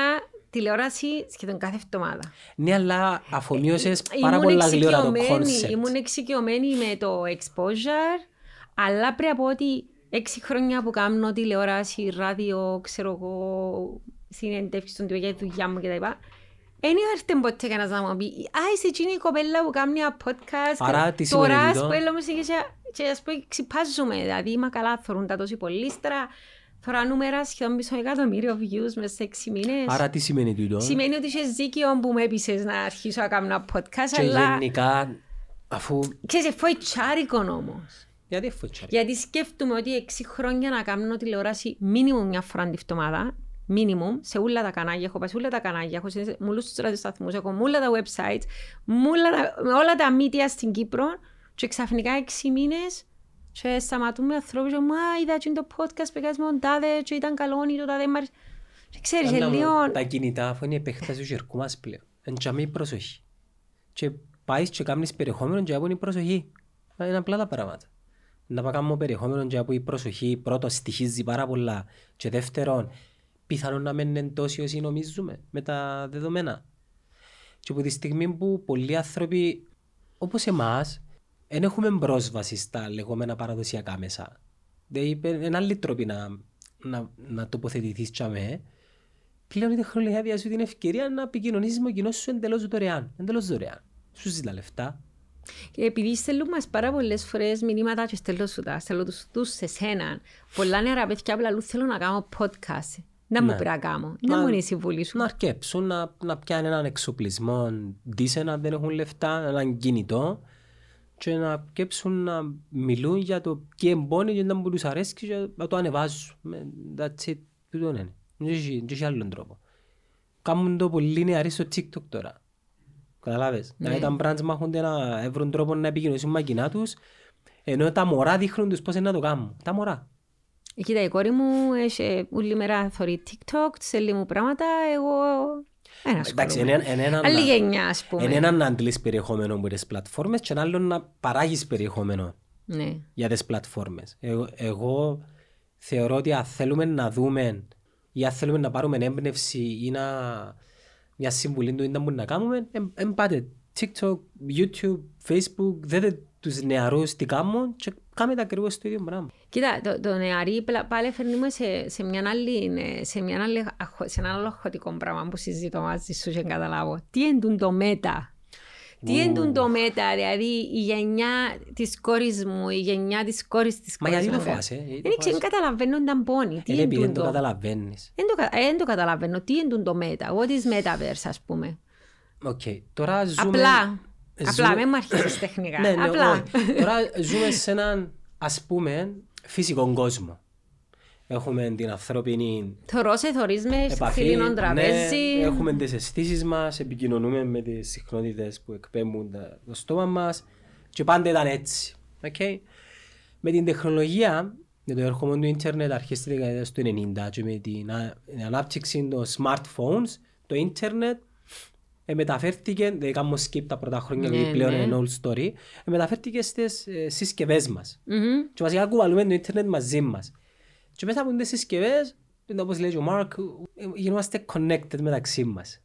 τηλεόραση 0.51 1.07
σχεδόν 1.31 1.59
κάθε 1.59 1.79
εβδομάδα. 1.85 2.33
Ναι, 2.57 2.75
αλλά 2.75 3.23
αφομοίωσες 3.31 4.03
πάρα 4.21 4.37
Ήμουν 4.37 4.49
πολλά 4.49 4.69
γλυόρα 4.69 5.03
το 5.03 5.13
εξοικειωμένη- 5.15 5.61
concept. 5.67 5.71
Ήμουν 5.71 5.95
εξοικειωμένη 5.95 6.69
με 6.77 6.97
το 6.99 7.23
exposure, 7.23 8.27
αλλά 8.75 9.15
πρέπει 9.15 9.33
να 9.33 9.37
πω 9.37 9.45
ότι 9.51 9.85
έξι 10.11 10.45
χρόνια 10.45 10.83
που 10.83 10.91
κάνω 10.91 11.33
τηλεόραση, 11.33 12.13
ράδιο, 12.17 12.81
ξέρω 12.83 13.11
εγώ, 13.11 14.01
συνέντευξη 14.29 14.95
στον 14.95 15.07
τύπο 15.07 15.19
για 15.19 15.35
τη 15.35 15.45
δουλειά 15.47 15.69
μου 15.69 15.79
κτλ. 15.81 16.05
Δεν 16.81 16.97
ήρθε 17.15 17.35
ποτέ 17.41 17.69
κανένας 17.69 17.91
να 17.91 18.03
μου 18.03 18.17
πει 18.17 18.25
«Α, 18.25 18.61
είσαι 18.75 18.87
εκείνη 18.87 19.13
η 19.13 19.17
κοπέλα 19.17 19.65
που 19.65 19.71
κάνει 19.71 20.01
ένα 20.01 20.17
podcast». 20.25 20.77
Άρα, 20.79 21.13
τι 21.13 21.29
Τώρα, 21.29 21.47
σημαίνει 21.47 21.69
ας 21.71 21.79
το; 21.79 21.87
πούμε, 21.87 22.13
μουσική 22.13 22.41
και, 22.41 22.55
και 22.93 23.09
ας 23.09 23.23
πούμε 23.23 23.45
ξυπάζουμε. 23.49 24.15
Δηλαδή, 24.15 24.51
είμαι 24.51 24.69
καλά, 24.69 24.99
θεωρούν 24.99 25.27
τα 25.27 25.37
τόσο 25.37 25.57
πολύ 25.57 25.87
ύστερα. 25.87 26.29
Τώρα 26.87 27.05
νούμερα 27.05 27.45
σχεδόν 27.45 27.75
μισό 27.75 27.97
εκατομμύριο 27.99 28.59
views 28.61 28.93
μέσα 28.95 29.15
σε 29.15 29.23
έξι 29.23 29.51
μήνες. 29.51 29.85
Άρα 29.87 30.11
τι 30.11 30.19
σημαίνει 30.19 30.55
τούτο; 30.55 30.81
Σημαίνει 30.81 31.15
ότι 31.15 31.27
είσαι 31.27 31.41
δίκαιο 31.57 32.01
που 32.01 32.13
με 32.13 32.23
έπεισες 32.23 32.65
να 32.65 32.81
αρχίσω 32.81 33.21
να 33.21 33.29
κάνω 33.29 33.47
ένα 33.47 33.65
podcast, 33.73 34.11
Και 34.13 34.21
αλλά 34.21 34.51
γενικά, 34.51 35.17
αφού... 35.69 36.01
ξέρεις, 36.27 36.55
φοητσάρικο 36.57 37.39
όμως. 37.39 38.07
Γιατί 38.29 38.51
φωτσάρι. 38.51 38.89
Γιατί 38.91 39.15
σκέφτομαι 39.17 39.75
ότι 39.75 39.97
έξι 39.97 40.27
χρόνια 40.27 40.71
να 40.71 40.83
κάνω 40.83 41.17
τηλεόραση 41.17 41.77
μίνιμουμ 41.79 42.27
μια 42.29 42.41
φορά 42.41 42.65
την 42.65 42.73
εβδομάδα, 42.73 43.35
μίνιμουμ, 43.71 44.19
σε 44.21 44.39
όλα 44.39 44.63
τα 44.63 44.71
κανάλια, 44.71 45.05
έχω 45.05 45.19
πάει 45.19 45.29
σε 45.29 45.37
όλα 45.37 45.49
τα 45.49 45.61
κανάλια, 45.61 45.97
έχω 45.99 46.09
σε 46.09 46.37
όλους 46.41 46.65
τους 46.65 46.77
ραδιοσταθμούς, 46.77 47.35
έχω 47.35 47.53
με 47.53 47.63
όλα 47.63 47.81
τα 47.81 47.87
websites, 47.91 48.43
με 48.85 49.09
όλα 49.09 49.31
τα, 49.31 49.63
με 49.63 49.73
όλα 49.73 49.95
τα 49.97 50.09
media 50.19 50.49
στην 50.49 50.73
Κύπρο 50.73 51.07
και 51.55 51.69
ξαφνικά 51.69 52.13
έξι 52.13 52.51
μήνες 52.51 53.05
και 53.53 53.79
σταματούμε 53.79 54.35
ανθρώπους 54.35 54.73
και 54.73 54.79
μου 54.79 54.95
«Α, 54.95 55.21
είδα 55.23 55.39
και 55.39 55.53
το 55.55 55.67
podcast 55.77 56.11
που 56.13 56.19
έκανες 56.19 56.39
με 56.39 56.45
τον 56.45 56.61
τάδε 56.61 57.01
και 57.03 57.15
ήταν 57.15 57.35
καλό 57.35 57.57
ή 57.65 57.77
το 57.77 57.85
τάδε 57.85 58.07
μ' 58.07 58.17
άρεσε». 58.17 58.33
Και 58.91 58.99
ξέρεις, 59.03 59.33
Άννα 59.33 59.49
μου, 59.49 59.55
λίγο... 59.55 59.91
Τα 59.93 60.03
κινητά 60.03 60.49
αφού 60.49 60.65
είναι 60.65 60.75
η 60.75 60.77
επέκταση 60.77 61.21
του 61.21 61.27
χερκού 61.27 61.57
μας 61.57 61.79
πλέον. 61.79 62.03
Εν 62.23 62.35
τζαμί 62.35 62.67
προσοχή. 62.67 63.23
Και 63.93 64.11
πάεις 64.45 64.71
και 64.71 64.85
κάνεις 64.85 65.15
περιεχόμενο 65.15 65.63
και 65.63 65.75
από 65.75 65.87
η 65.87 65.97
προσοχή. 65.97 66.53
Είναι 66.99 67.17
απλά 67.17 67.37
τα 67.37 67.47
πράγματα. 67.47 67.87
Να 68.47 68.63
πάω 68.63 68.73
κάνω 68.73 68.97
περιεχόμενο 68.97 69.47
και 69.47 69.57
από 69.57 69.73
η 69.73 69.81
προσοχή 69.81 70.37
πρώτον 70.37 70.71
στοιχίζει 70.71 71.25
πάρα 71.25 71.47
πολλά 71.47 71.85
και 72.17 72.31
δεύτερον 72.31 72.91
πιθανόν 73.51 73.83
να 73.83 73.93
μην 73.93 74.09
είναι 74.09 74.29
τόσοι 74.29 74.61
όσοι 74.61 74.81
νομίζουμε 74.81 75.41
με 75.51 75.63
τα 75.63 76.09
δεδομένα. 76.11 76.65
Και 77.61 77.73
από 77.73 77.83
τη 77.83 77.89
στιγμή 77.89 78.35
που 78.35 78.63
πολλοί 78.65 78.97
άνθρωποι 78.97 79.69
όπως 80.19 80.47
εμάς 80.47 81.03
δεν 81.49 81.63
έχουμε 81.63 81.99
πρόσβαση 81.99 82.57
στα 82.57 82.91
λεγόμενα 82.91 83.37
παραδοσιακά 83.37 83.99
μέσα. 83.99 84.41
Δηλαδή 84.87 85.21
είναι 85.47 85.57
άλλη 85.57 85.77
τρόπη 85.77 86.05
να, 86.05 86.29
να, 86.79 87.11
να 87.17 87.49
τοποθετηθείς 87.49 88.11
τσαμέ. 88.11 88.61
Πλέον 89.49 89.73
η 89.73 89.77
τεχνολογία 89.77 90.23
διάζει 90.23 90.49
την 90.49 90.61
ευκαιρία 90.61 91.09
να 91.09 91.23
επικοινωνήσεις 91.23 91.79
με 91.81 91.89
ο 91.89 91.93
κοινός 91.93 92.17
σου 92.17 92.31
εντελώς 92.31 92.67
δωρεάν. 92.67 93.13
Εντελώς 93.17 93.47
δωρεάν. 93.47 93.83
Σου 94.13 94.29
ζητά 94.29 94.53
λεφτά. 94.53 95.01
Και 95.71 95.85
επειδή 95.85 96.17
στέλνουν 96.17 96.49
μας 96.49 96.69
πάρα 96.69 96.93
πολλές 96.93 97.25
φορές 97.25 97.63
μηνύματα 97.63 98.07
και 98.07 98.17
στέλνω 98.17 98.47
σου 98.47 98.63
τα, 98.63 98.79
στέλνω 98.79 99.05
τους, 99.05 99.27
τους 99.33 99.51
σε 99.51 99.67
σένα. 99.67 100.21
Πολλά 100.55 100.83
νεαρά 100.83 101.07
παιδιά 101.07 101.35
που 101.35 101.41
λαλούν 101.41 101.63
θέλω 101.63 101.85
να 101.85 101.99
κάνω 101.99 102.29
podcast. 102.39 103.10
Να 103.33 103.41
μου 103.43 103.47
Ναι. 103.49 103.55
πρέπει 103.55 103.71
να 103.71 103.79
κάνω. 103.79 104.17
Να 104.29 104.37
Μα- 104.37 104.43
μου 104.43 104.49
είναι 104.49 104.57
η 104.57 104.61
συμβουλή 104.63 105.05
σου. 105.05 105.19
Να 105.19 105.25
αρκέψουν, 105.25 105.87
να, 105.87 106.15
να 106.25 106.39
πιάνουν 106.39 106.67
έναν 106.67 106.85
εξοπλισμό 106.85 107.69
decent 108.17 108.47
αν 108.47 108.61
δεν 108.61 108.73
έχουν 108.73 108.91
λεφτά, 108.91 109.47
έναν 109.49 109.77
κινητό 109.77 110.41
και 111.19 111.35
να 111.37 111.53
αρκέψουν 111.53 112.13
να 112.13 112.43
μιλούν 112.69 113.17
για 113.17 113.41
το 113.41 113.63
τι 113.77 113.89
εμπόνι 113.91 114.35
και 114.35 114.43
να 114.43 114.61
που 114.61 114.71
τους 114.71 114.85
αρέσει 114.85 115.15
και 115.15 115.49
να 115.57 115.67
το 115.67 115.77
ανεβάζουν. 115.77 116.37
Με- 116.41 116.67
That's 116.97 117.29
it. 117.29 117.39
Τούτο 117.71 117.89
είναι. 117.89 118.15
Δεν 118.37 118.49
έχει- 118.49 118.79
δεν 118.79 118.89
έχει 118.91 119.05
άλλον 119.05 119.31
τρόπο. 119.31 119.59
Κάνουν 120.43 120.79
το 120.79 120.91
πολύ 120.91 121.25
νεαροί 121.25 121.51
στο 121.51 121.65
TikTok 121.75 122.03
τώρα. 122.09 122.41
Καταλάβες. 123.21 123.75
Ναι. 123.79 123.89
Δηλαδή 123.99 124.17
τα 124.19 124.33
brands 124.35 124.41
μάχονται 124.43 124.81
να 124.81 125.31
βρουν 125.31 125.51
τρόπο 125.51 125.75
να 125.75 125.89
επικοινωνήσουν 125.89 126.31
με 126.31 126.43
κοινά 126.43 126.69
τους 126.69 126.95
ενώ 127.65 127.93
τα 127.93 128.05
μωρά 128.05 128.39
δείχνουν 128.39 128.69
τους 128.69 128.83
πώς 128.83 128.95
είναι 128.95 129.05
να 129.05 129.13
το 129.13 129.19
κάνουν. 129.21 129.57
Τα 129.65 129.73
μωρά. 129.73 130.09
Ε, 130.81 130.83
Κοίτα, 130.83 131.03
η 131.03 131.09
κόρη 131.09 131.31
μου 131.31 131.73
έχει 131.73 132.27
όλη 132.31 132.55
μέρα 132.55 132.91
θωρεί 132.91 133.23
TikTok, 133.31 133.75
στέλνει 133.81 134.13
μου 134.13 134.27
πράγματα, 134.27 134.65
εγώ 134.95 135.11
δεν 136.03 136.17
Εντάξει, 136.17 136.35
ασχολούμαι. 136.39 136.73
είναι 136.73 136.93
είναι 136.93 137.03
έναν 137.05 137.25
Άλλη 137.25 137.35
να- 137.35 137.41
γενιά, 137.41 137.87
ας 137.87 138.05
πούμε. 138.05 138.23
είναι 138.25 138.35
έναν 138.35 138.57
να 138.57 138.67
αντλείς 138.67 139.01
περιεχόμενο 139.01 139.55
από 139.55 139.69
τις 139.69 139.87
πλατφόρμες 139.87 140.41
και 140.41 140.53
ένα 140.53 140.63
άλλο 140.63 140.79
να 140.79 141.01
παράγεις 141.21 141.67
περιεχόμενο 141.67 142.35
Ναι. 142.65 142.97
για 143.15 143.29
τις 143.29 143.45
πλατφόρμες. 143.45 144.17
Εγώ, 144.21 144.49
εγώ 144.55 145.23
θεωρώ 145.79 146.17
ότι 146.17 146.33
αν 146.33 146.45
θέλουμε 146.45 146.85
να 146.85 147.11
δούμε 147.11 147.65
ή 148.13 148.25
αν 148.25 148.33
θέλουμε 148.33 148.59
να 148.59 148.71
πάρουμε 148.71 148.97
έμπνευση 149.01 149.79
ή 149.83 149.91
να 149.91 150.01
μια 151.17 151.31
συμβουλή 151.31 151.73
του 151.75 151.83
ή 151.83 151.89
να 151.89 151.99
μπορούμε 151.99 152.17
να 152.23 152.25
κάνουμε, 152.25 152.67
εμ, 152.73 152.89
εμ 152.95 153.15
πάτε 153.15 153.47
TikTok, 153.81 154.19
YouTube, 154.59 155.01
Facebook, 155.29 155.75
δείτε 155.81 156.23
τους 156.41 156.63
νεαρούς 156.63 157.15
τι 157.17 157.25
κάνουν 157.27 157.77
και 157.77 157.93
κάνετε 158.15 158.41
ακριβώς 158.43 158.79
το 158.79 158.89
ίδιο 158.89 159.03
πράγμα. 159.05 159.29
Κοίτα, 159.49 159.81
το, 159.83 160.01
το 160.01 160.15
νεαρί 160.15 160.63
πλα- 160.63 160.85
πάλι 160.87 161.11
φέρνουμε 161.11 161.51
σε, 161.51 161.89
σε, 161.89 162.03
μια 162.03 162.23
άλλη, 162.29 162.65
ε, 162.99 163.05
σε, 163.05 163.21
μια 163.21 163.43
άλλη, 163.43 163.67
αγχω- 163.77 164.09
σε 164.09 164.21
ένα 164.21 164.35
άλλο 164.35 164.47
αγχωτικό 164.47 164.93
πράγμα 164.93 165.29
που 165.31 165.37
συζητώ 165.37 165.81
μαζί 165.81 166.13
σου 166.13 166.31
και 166.31 166.43
καταλάβω. 166.43 166.99
Τι 167.11 167.21
είναι 167.21 167.57
το 167.57 167.71
meta; 167.71 168.35
Τι 169.05 169.13
είναι 169.13 169.53
το 169.53 169.69
meta, 169.69 170.15
δηλαδή 170.15 170.45
η 170.75 170.81
γενιά 170.83 171.59
της 171.75 172.01
κόρης 172.01 172.45
μου, 172.45 172.69
η 172.69 172.77
γενιά 172.79 173.25
της 173.25 173.47
κόρης 173.49 173.81
της 173.81 173.97
Μα 174.01 174.09
κόρης 174.09 174.23
γιατί 174.25 174.39
μου. 174.39 174.45
το 174.45 174.49
φοβάσαι, 174.51 174.75
γιατί 174.75 175.03
το 175.03 175.09
Δεν 175.09 175.19
ξέρω, 175.19 175.35
φοβάσαι. 175.35 175.51
καταλαβαίνω 175.57 176.05
τα 176.05 176.23
πόνοι. 176.25 176.49
Τι 176.49 176.55
Είναι 176.55 176.63
είναι 176.73 176.83
επειδή 176.83 177.01
δεν 177.01 177.13
το 177.15 177.21
το. 177.21 177.27
καταλαβαίνεις. 177.27 178.13
Δεν 178.15 178.27
το, 178.27 178.35
κα- 178.35 178.59
ε, 178.59 178.61
δεν 178.65 178.77
το 178.79 178.85
καταλαβαίνω. 178.85 179.41
Τι 179.41 179.55
είναι 179.57 179.77
το 179.79 179.95
meta; 179.95 180.27
What 180.37 180.49
is 180.49 180.73
metaverse, 180.73 181.23
ας 181.25 181.41
πούμε; 181.41 181.79
Οκ, 182.45 182.61
τώρα 182.93 183.25
ζούμε... 183.25 183.43
Απλά. 183.49 183.99
Απλά, 184.49 184.53
ζούμε- 184.67 184.77
μην 184.77 184.87
μου 184.89 184.97
αρχίσεις 184.97 185.39
τεχνικά. 185.39 185.81
Ναι, 185.83 185.91
ναι, 185.91 186.05
Απλά. 186.05 186.31
όχι. 186.33 186.73
Τώρα 186.75 186.95
ζούμε 187.23 187.51
σε 187.51 187.71
έναν 187.71 188.13
ας 188.39 188.63
πούμε 188.67 189.13
φυσικό 189.45 189.93
κόσμο. 189.95 190.41
Έχουμε 191.27 191.71
την 191.77 191.91
ανθρώπινη 191.91 192.77
Θωρώς 192.87 193.21
σε 193.21 193.33
θωρείς 193.33 193.65
με 193.65 193.87
επαφή, 193.91 194.21
φιλινό 194.21 194.55
τραπέζι. 194.55 195.17
ναι, 195.39 195.45
έχουμε 195.45 195.73
τις 195.73 195.93
αισθήσεις 195.93 196.45
μας, 196.45 196.81
επικοινωνούμε 196.81 197.45
με 197.45 197.63
τις 197.63 197.91
συχνότητες 197.91 198.61
που 198.61 198.73
εκπέμπουν 198.73 199.31
τα- 199.31 199.59
το 199.67 199.75
στόμα 199.75 200.07
μας 200.07 200.45
και 200.91 201.05
πάντα 201.05 201.31
ήταν 201.31 201.47
έτσι. 201.47 201.95
Okay? 202.23 202.59
Με 203.41 203.51
την 203.51 203.65
τεχνολογία, 203.65 204.55
με 204.85 204.95
το 204.95 205.01
ερχόμενο 205.01 205.41
του 205.41 205.47
ίντερνετ 205.47 205.93
αρχές 205.93 206.23
της 206.23 206.35
δεκαετίας 206.35 206.73
του 206.73 206.81
90 206.81 207.29
και 207.31 207.45
με 207.45 207.57
την 207.59 207.91
α- 207.91 208.15
την 208.27 208.45
ανάπτυξη 208.45 209.09
των 209.11 209.25
smartphones, 209.37 210.09
το 210.47 210.55
ίντερνετ 210.55 211.17
ε, 211.17 211.23
μεταφέρθηκε, 212.15 212.95
δεν 212.99 213.13
κάνουμε 213.13 213.39
skip 213.51 213.65
τα 213.67 213.79
πρώτα 213.79 214.01
χρόνια 214.01 214.29
Ναι, 214.29 214.37
γιατί 214.37 214.53
πλέον 214.53 214.71
ναι. 214.71 214.77
είναι 214.83 214.97
old 215.03 215.21
story, 215.29 215.47
ε, 215.85 215.91
μεταφέρθηκε 215.91 216.43
στις 216.43 216.87
ε, 216.87 217.09
συσκευές 217.09 217.69
μας. 217.69 218.01
Μμμ. 218.05 218.43
Και 218.55 218.63
βασικά 218.63 218.87
κουβαλούμε 218.87 219.25
το 219.25 219.35
ίντερνετ 219.35 219.67
μαζί 219.67 220.01
μας. 220.01 220.33
Και 220.93 221.07
μέσα 221.07 221.21
από 221.21 221.37
τις 221.37 221.49
συσκευές, 221.49 222.17
είναι 222.47 222.61
όπως 222.61 222.79
λέει 222.79 222.91
και 222.91 222.97
ο 222.97 223.01
Μάρκ, 223.03 223.33
ε, 223.75 223.85
γινόμαστε 223.95 224.45
connected 224.53 225.01
μεταξύ 225.01 225.45
μας. 225.45 225.83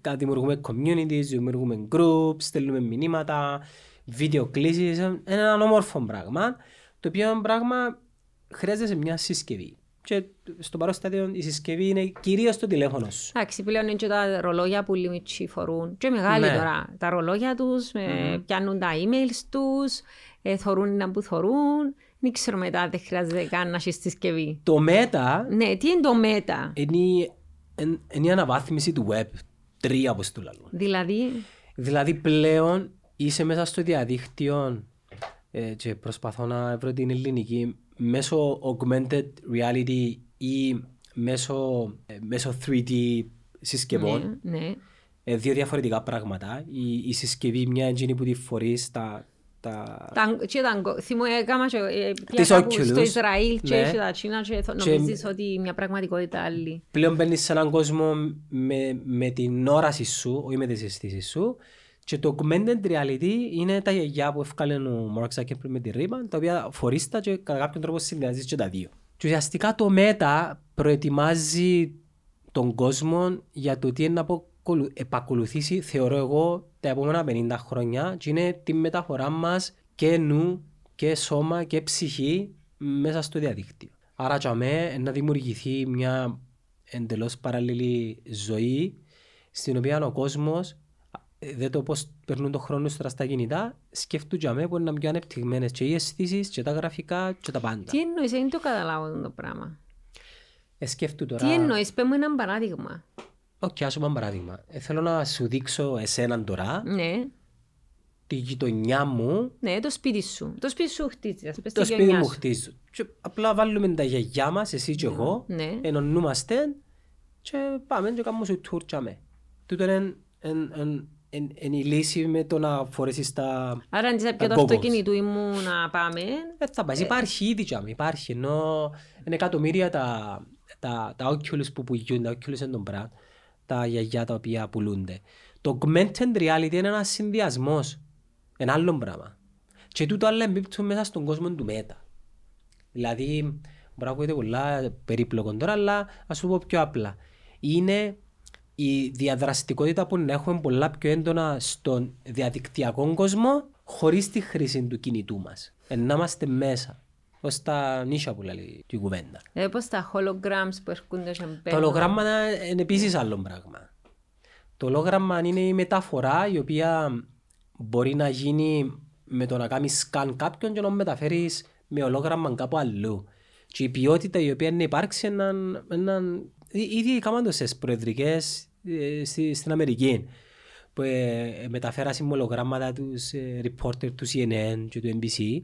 Κα- 0.00 0.16
Δημιουργούμε 0.16 0.60
communities, 0.68 1.22
δημιουργούμε 1.24 1.88
groups, 1.96 2.42
στέλνουμε 2.42 2.80
μηνύματα, 2.80 3.60
βίντεο 4.04 4.46
κλήσεις. 4.46 4.98
Είναι 4.98 5.20
ένα 5.24 5.54
όμορφο 5.62 6.00
πράγμα, 6.00 6.56
το 7.00 7.08
οποίο 7.08 7.40
πράγμα 7.42 7.98
χρειάζεται 8.54 8.94
μια 8.94 9.16
συσκευή. 9.16 9.76
Και 10.04 10.22
στο 10.58 10.78
παρόν 10.78 10.94
στάδιο 10.94 11.30
η 11.32 11.42
συσκευή 11.42 11.88
είναι 11.88 12.12
κυρίως 12.20 12.58
το 12.58 12.66
τηλέφωνος 12.66 13.14
σου. 13.14 13.32
Εντάξει, 13.34 13.62
πλέον 13.62 13.86
είναι 13.86 13.96
και 13.96 14.06
τα 14.06 14.40
ρολόγια 14.40 14.84
που 14.84 14.94
λιμιτσί 14.94 15.46
φορούν. 15.46 15.96
Και 15.98 16.10
μεγάλοι 16.10 16.44
Ναι. 16.46 16.56
τώρα. 16.56 16.94
Τα 16.98 17.08
ρολόγια 17.10 17.54
τους, 17.54 17.92
με- 17.92 18.42
πιάνουν 18.46 18.78
τα 18.78 18.88
emails 18.92 19.42
τους, 19.50 20.00
ε, 20.42 20.56
θωρούν 20.56 20.96
να 20.96 21.10
που 21.10 21.22
θωρούν. 21.22 21.94
Δεν 22.18 22.32
ξέρω 22.32 22.56
μετά, 22.58 22.88
δεν 22.88 23.00
χρειάζεται 23.00 23.44
καν 23.44 23.70
να 23.70 23.76
έχεις 23.76 23.96
τη 23.96 24.02
συσκευή. 24.10 24.60
Το 24.62 24.76
Meta 24.88 25.44
Ναι, 25.50 25.76
τι 25.76 25.88
είναι 25.88 26.00
το 26.00 26.14
μέτα. 26.14 26.72
είναι, 26.74 26.96
είναι, 27.80 27.98
είναι 28.12 28.26
η 28.26 28.30
αναβάθμιση 28.30 28.92
του 28.92 29.06
Web 29.10 29.26
3 29.86 30.08
όπως 30.10 30.32
του 30.32 30.42
λαλούν. 30.42 30.68
Δηλαδή, 30.70 31.30
Δηλαδή 31.74 32.14
πλέον 32.14 32.90
είσαι 33.16 33.44
μέσα 33.44 33.64
στο 33.64 33.82
διαδίκτυο 33.82 34.84
ε, 35.50 35.60
και 35.60 35.94
προσπαθώ 35.94 36.46
να 36.46 36.76
βρω 36.78 36.92
την 36.92 37.10
ελληνική 37.10 37.76
μέσω 37.96 38.60
augmented 38.62 39.26
reality 39.54 40.14
ή 40.36 40.80
μέσω, 41.14 41.56
ε, 42.06 42.16
μέσω 42.20 42.54
3D 42.66 43.24
συσκευών. 43.60 44.38
ναι, 44.42 44.58
ναι. 44.58 44.74
Ε, 45.24 45.36
δύο 45.36 45.54
διαφορετικά 45.54 46.02
πράγματα. 46.02 46.64
Η, 46.70 47.08
η 47.08 47.12
συσκευή 47.12 47.66
μια 47.66 47.90
engine 47.90 48.16
που 48.16 48.24
τη 48.24 48.34
φορείς 48.34 48.90
τα, 48.90 49.26
τα... 49.60 50.08
Τα, 50.14 50.36
και 50.46 50.60
τα, 50.60 50.70
αγκο- 50.70 51.00
θυμώ, 51.00 51.22
έκανα 51.40 51.66
και, 51.66 51.76
ε, 51.76 52.12
πια 52.26 52.36
Τις 52.36 52.48
κάπου 52.48 52.74
Oculus. 52.74 52.84
στο 52.86 53.00
Ισραήλ 53.00 53.60
και 53.60 53.74
Ναι. 53.74 53.80
έχει 53.80 53.96
τα 53.96 54.10
Τσίνα 54.10 54.40
και 54.40 54.62
θο- 54.62 54.76
Και- 54.76 54.90
νομίζεις 54.90 55.24
ότι 55.24 55.58
μια 55.60 55.74
πραγματικότητα 55.74 56.40
άλλη. 56.42 56.82
Πλέον 56.90 57.14
μπαίνεις 57.14 57.40
σε 57.40 57.52
έναν 57.52 57.70
κόσμο 57.70 58.12
με, 58.48 59.00
με 59.04 59.30
την 59.30 59.66
όραση 59.66 60.04
σου, 60.04 60.42
όχι 60.46 60.56
με 60.56 60.66
τις 60.66 60.82
αισθήσεις 60.82 61.28
σου 61.30 61.56
και 62.04 62.18
το 62.18 62.34
augmented 62.38 62.86
reality 62.86 63.32
είναι 63.52 63.80
τα 63.80 63.90
γεγιά 63.90 64.32
που 64.32 64.40
έφκαλε 64.40 64.74
ο 64.76 65.14
Mark 65.18 65.40
Zuckerberg 65.40 65.68
με 65.68 65.80
τη 65.80 65.90
ρήμα, 65.90 66.28
τα 66.28 66.36
οποία 66.36 66.68
φορείς 66.72 67.08
τα 67.08 67.20
και 67.20 67.36
κατά 67.36 67.58
κάποιον 67.58 67.82
τρόπο 67.82 67.98
συνδυάζεις 67.98 68.44
και 68.44 68.56
τα 68.56 68.68
δύο. 68.68 68.88
Και 69.16 69.26
ουσιαστικά 69.26 69.74
το 69.74 69.88
Meta 69.96 70.52
προετοιμάζει 70.74 71.92
τον 72.52 72.74
κόσμο 72.74 73.42
για 73.52 73.78
το 73.78 73.92
τι 73.92 74.04
είναι 74.04 74.12
να 74.12 74.20
αποκολου- 74.20 74.90
επακολουθήσει, 74.94 75.80
θεωρώ 75.80 76.16
εγώ, 76.16 76.68
τα 76.80 76.88
επόμενα 76.88 77.24
50 77.24 77.56
χρόνια 77.58 78.14
και 78.18 78.30
είναι 78.30 78.60
τη 78.64 78.72
μεταφορά 78.74 79.30
μας 79.30 79.74
και 79.94 80.18
νου 80.18 80.64
και 80.94 81.14
σώμα 81.14 81.64
και 81.64 81.80
ψυχή 81.80 82.54
μέσα 82.76 83.22
στο 83.22 83.38
διαδίκτυο. 83.38 83.88
Άρα 84.14 84.36
τζιαμέ 84.36 84.98
να 84.98 85.12
δημιουργηθεί 85.12 85.86
μια 85.86 86.38
εντελώς 86.84 87.38
παράλληλη 87.38 88.22
ζωή 88.30 88.98
στην 89.50 89.76
οποία 89.76 90.04
ο 90.06 90.12
κόσμος 90.12 90.70
ε, 90.70 90.76
δεν 91.56 91.70
το 91.70 91.82
πώς 91.82 92.08
περνούν 92.26 92.50
τον 92.50 92.60
χρόνο 92.60 92.86
τους 92.86 92.96
τώρα 92.96 93.08
στα 93.08 93.26
κινητά, 93.26 93.76
σκέφτου 93.90 94.36
τζιαμέ 94.36 94.68
που 94.68 94.76
είναι 94.76 94.92
πιο 94.92 95.08
ανεπτυγμένες 95.08 95.72
και 95.72 95.84
οι 95.84 95.94
αισθήσεις 95.94 96.48
και 96.48 96.62
τα 96.62 96.70
γραφικά 96.72 97.32
και 97.40 97.50
τα 97.50 97.60
πάντα. 97.60 97.90
Τι 97.90 98.00
εννοείς, 98.00 98.30
δεν 98.30 98.50
το 98.50 98.60
καταλάβω 98.60 99.20
το 99.22 99.30
πράγμα. 99.30 99.78
Ε, 100.78 100.86
σκέφτου 100.86 101.26
τώρα... 101.26 101.46
Τι 101.46 101.52
εννοείς, 101.52 101.92
πες 101.92 102.04
μου 102.04 102.14
ένα 102.14 102.34
παράδειγμα. 102.34 103.04
Οκ, 103.58 103.82
ας 103.82 103.94
πούμε 103.94 104.06
ένα 104.06 104.14
παράδειγμα. 104.14 104.64
Ε, 104.68 104.78
θέλω 104.78 105.00
να 105.00 105.24
σου 105.24 105.48
δείξω 105.48 105.96
εσέναν 105.96 106.44
τώρα 106.44 106.82
Ναι, 106.84 107.24
τη 108.26 108.36
γειτονιά 108.36 109.04
μου 109.04 109.52
ναι, 109.60 109.80
το 109.80 109.90
σπίτι 109.90 110.22
σου. 110.22 110.54
Το 110.58 110.68
σπίτι 110.68 110.90
σου 110.90 111.08
χτίζεις, 111.08 111.48
ας 111.48 111.60
πες 111.60 111.72
το 111.72 111.80
τη 111.80 111.86
σπίτι 111.86 112.02
γειτονιά 112.02 112.22
μου 112.22 112.28
σου. 112.28 112.34
χτίζω. 112.34 112.70
Και 112.90 113.06
απλά 113.20 113.54
βάλουμε 113.54 113.88
τα 113.88 114.02
γιαγιά 114.02 114.50
μας, 114.50 114.72
εσύ 114.72 114.94
και 114.94 115.06
εγώ, 115.06 115.44
ναι. 115.48 115.78
ενωνούμαστε 115.80 116.74
και 117.42 117.58
πάμε 117.86 118.10
και 118.10 118.22
κάνουμε 118.22 118.44
σου 118.44 118.60
tour 118.70 118.86
τσάμε. 118.86 119.18
Τούτο 119.66 119.84
είναι 119.84 120.16
εν- 121.34 121.42
εν- 121.42 121.50
εν- 121.54 121.56
εν 121.60 121.72
η 121.72 121.84
λύση 121.84 122.26
με 122.26 122.44
το 122.44 122.58
να 122.58 122.84
φορέσεις 122.86 123.32
τα... 123.32 123.78
Άρα 123.88 124.08
αν 124.08 124.16
είσαι 124.16 124.26
τα 124.32 124.36
πιο 124.36 124.48
το 124.48 124.54
goggles. 124.54 124.58
αυτοκίνητο 124.64 125.12
μου 125.12 125.50
να 125.62 125.90
πάμε, 125.90 126.20
Ε, 126.58 126.64
θα 126.72 126.84
πάει. 126.84 127.00
Υπάρχει 127.00 127.44
ήδη 127.44 127.64
τσάμε, 127.64 127.90
υπάρχει. 127.90 128.32
Ενώ 128.32 128.90
είναι 129.24 129.34
εκατομμύρια 129.34 129.90
τα, 129.90 130.38
τα, 130.78 131.14
τα 131.16 131.28
Oculus 131.30 131.72
που 131.74 131.84
πουλούν, 131.84 132.22
τα 132.22 132.30
Oculus 132.30 132.60
είναι 132.60 132.70
τον 132.70 132.82
brand, 132.90 133.08
τα 133.66 133.86
γιαγιά 133.86 134.24
τα 134.24 134.34
οποία 134.34 134.68
πουλούνται. 134.68 135.20
Το 135.60 135.78
augmented 135.80 136.36
reality 136.36 136.72
είναι 136.72 136.88
ένας 136.88 137.08
συνδυασμός. 137.08 137.98
Ένα 138.58 138.72
άλλο 138.72 138.98
πράγμα. 138.98 139.36
Και 139.88 140.06
τούτο 140.06 140.26
άλλο 140.26 140.42
εμπίπτουν 140.42 140.86
μέσα 140.86 141.04
στον 141.04 141.24
κόσμο 141.24 141.50
του 141.50 141.64
μέτα. 141.64 142.04
Δηλαδή, 142.92 143.42
μπορεί 143.42 143.60
να 143.96 144.10
ακούγεται 144.10 144.34
πολλά 144.34 144.92
περίπλοκο 145.04 145.56
τώρα, 145.56 145.72
αλλά 145.72 146.06
ας 146.26 146.38
σου 146.38 146.48
πω 146.48 146.58
πιο 146.66 146.80
απλά. 146.80 147.16
Είναι 147.60 148.16
η 148.74 149.08
διαδραστικότητα 149.08 150.06
που 150.06 150.18
να 150.18 150.32
έχουμε 150.32 150.60
πολλά 150.60 150.90
πιο 150.90 151.10
έντονα 151.10 151.56
στον 151.60 152.14
διαδικτυακό 152.22 153.14
κόσμο 153.14 153.64
χωρίς 153.84 154.30
τη 154.30 154.40
χρήση 154.40 154.82
του 154.86 155.00
κινητού 155.00 155.38
μας. 155.40 155.74
Ε, 155.88 155.96
να 155.96 156.14
είμαστε 156.14 156.46
μέσα. 156.46 156.98
Ως 157.40 157.62
τα 157.62 158.04
νίσια 158.04 158.34
που 158.34 158.42
λέει 158.42 158.84
η 158.86 158.96
κουβέντα. 158.96 159.40
ε, 159.52 159.68
πώς 159.68 159.88
τα 159.88 160.10
holograms 160.14 160.74
που 160.84 160.90
έρχονται 160.90 161.30
και 161.30 161.42
Το 161.42 161.48
μπαίνουν. 161.62 161.82
ολογράμμα 161.82 162.22
είναι 162.70 162.82
επίσης 162.82 163.14
άλλο 163.14 163.36
πράγμα. 163.36 163.90
Το 164.76 164.86
ολόγραμμα 164.86 165.38
είναι 165.44 165.60
η 165.60 165.72
μεταφορά 165.72 166.46
η 166.48 166.58
οποία 166.58 167.10
μπορεί 167.78 168.14
να 168.14 168.28
γίνει 168.28 168.92
με 169.24 169.46
το 169.46 169.56
να 169.56 169.68
κάνεις 169.68 169.98
σκάν 169.98 170.36
κάποιον 170.36 170.72
και 170.72 170.80
να 170.80 170.90
μεταφέρεις 170.90 171.64
με 171.88 172.02
ολόγραμμα 172.02 172.54
κάπου 172.54 172.78
αλλού. 172.78 173.24
Και 173.66 173.84
η 173.84 173.88
ποιότητα 173.88 174.38
η 174.38 174.50
οποία 174.50 174.68
είναι 174.68 174.82
υπάρξει 174.82 175.26
έναν, 175.26 175.84
έναν, 175.90 176.34
ή- 176.36 176.52
ήδη 176.78 177.18
κάνουν 177.18 177.42
το 177.44 177.50
στις 177.50 177.76
προεδρικές 177.76 178.66
ε, 178.84 179.24
στη- 179.24 179.54
στην 179.54 179.72
Αμερική 179.72 180.28
που 180.92 181.02
ε, 181.02 181.66
μεταφέρασαν 181.68 182.26
με 182.26 182.32
ολογράμματα 182.32 182.92
τους 182.92 183.32
ε, 183.32 183.60
reporter 183.64 184.12
του 184.14 184.26
CNN 184.28 184.86
και 184.88 185.00
του 185.00 185.18
NBC. 185.20 185.62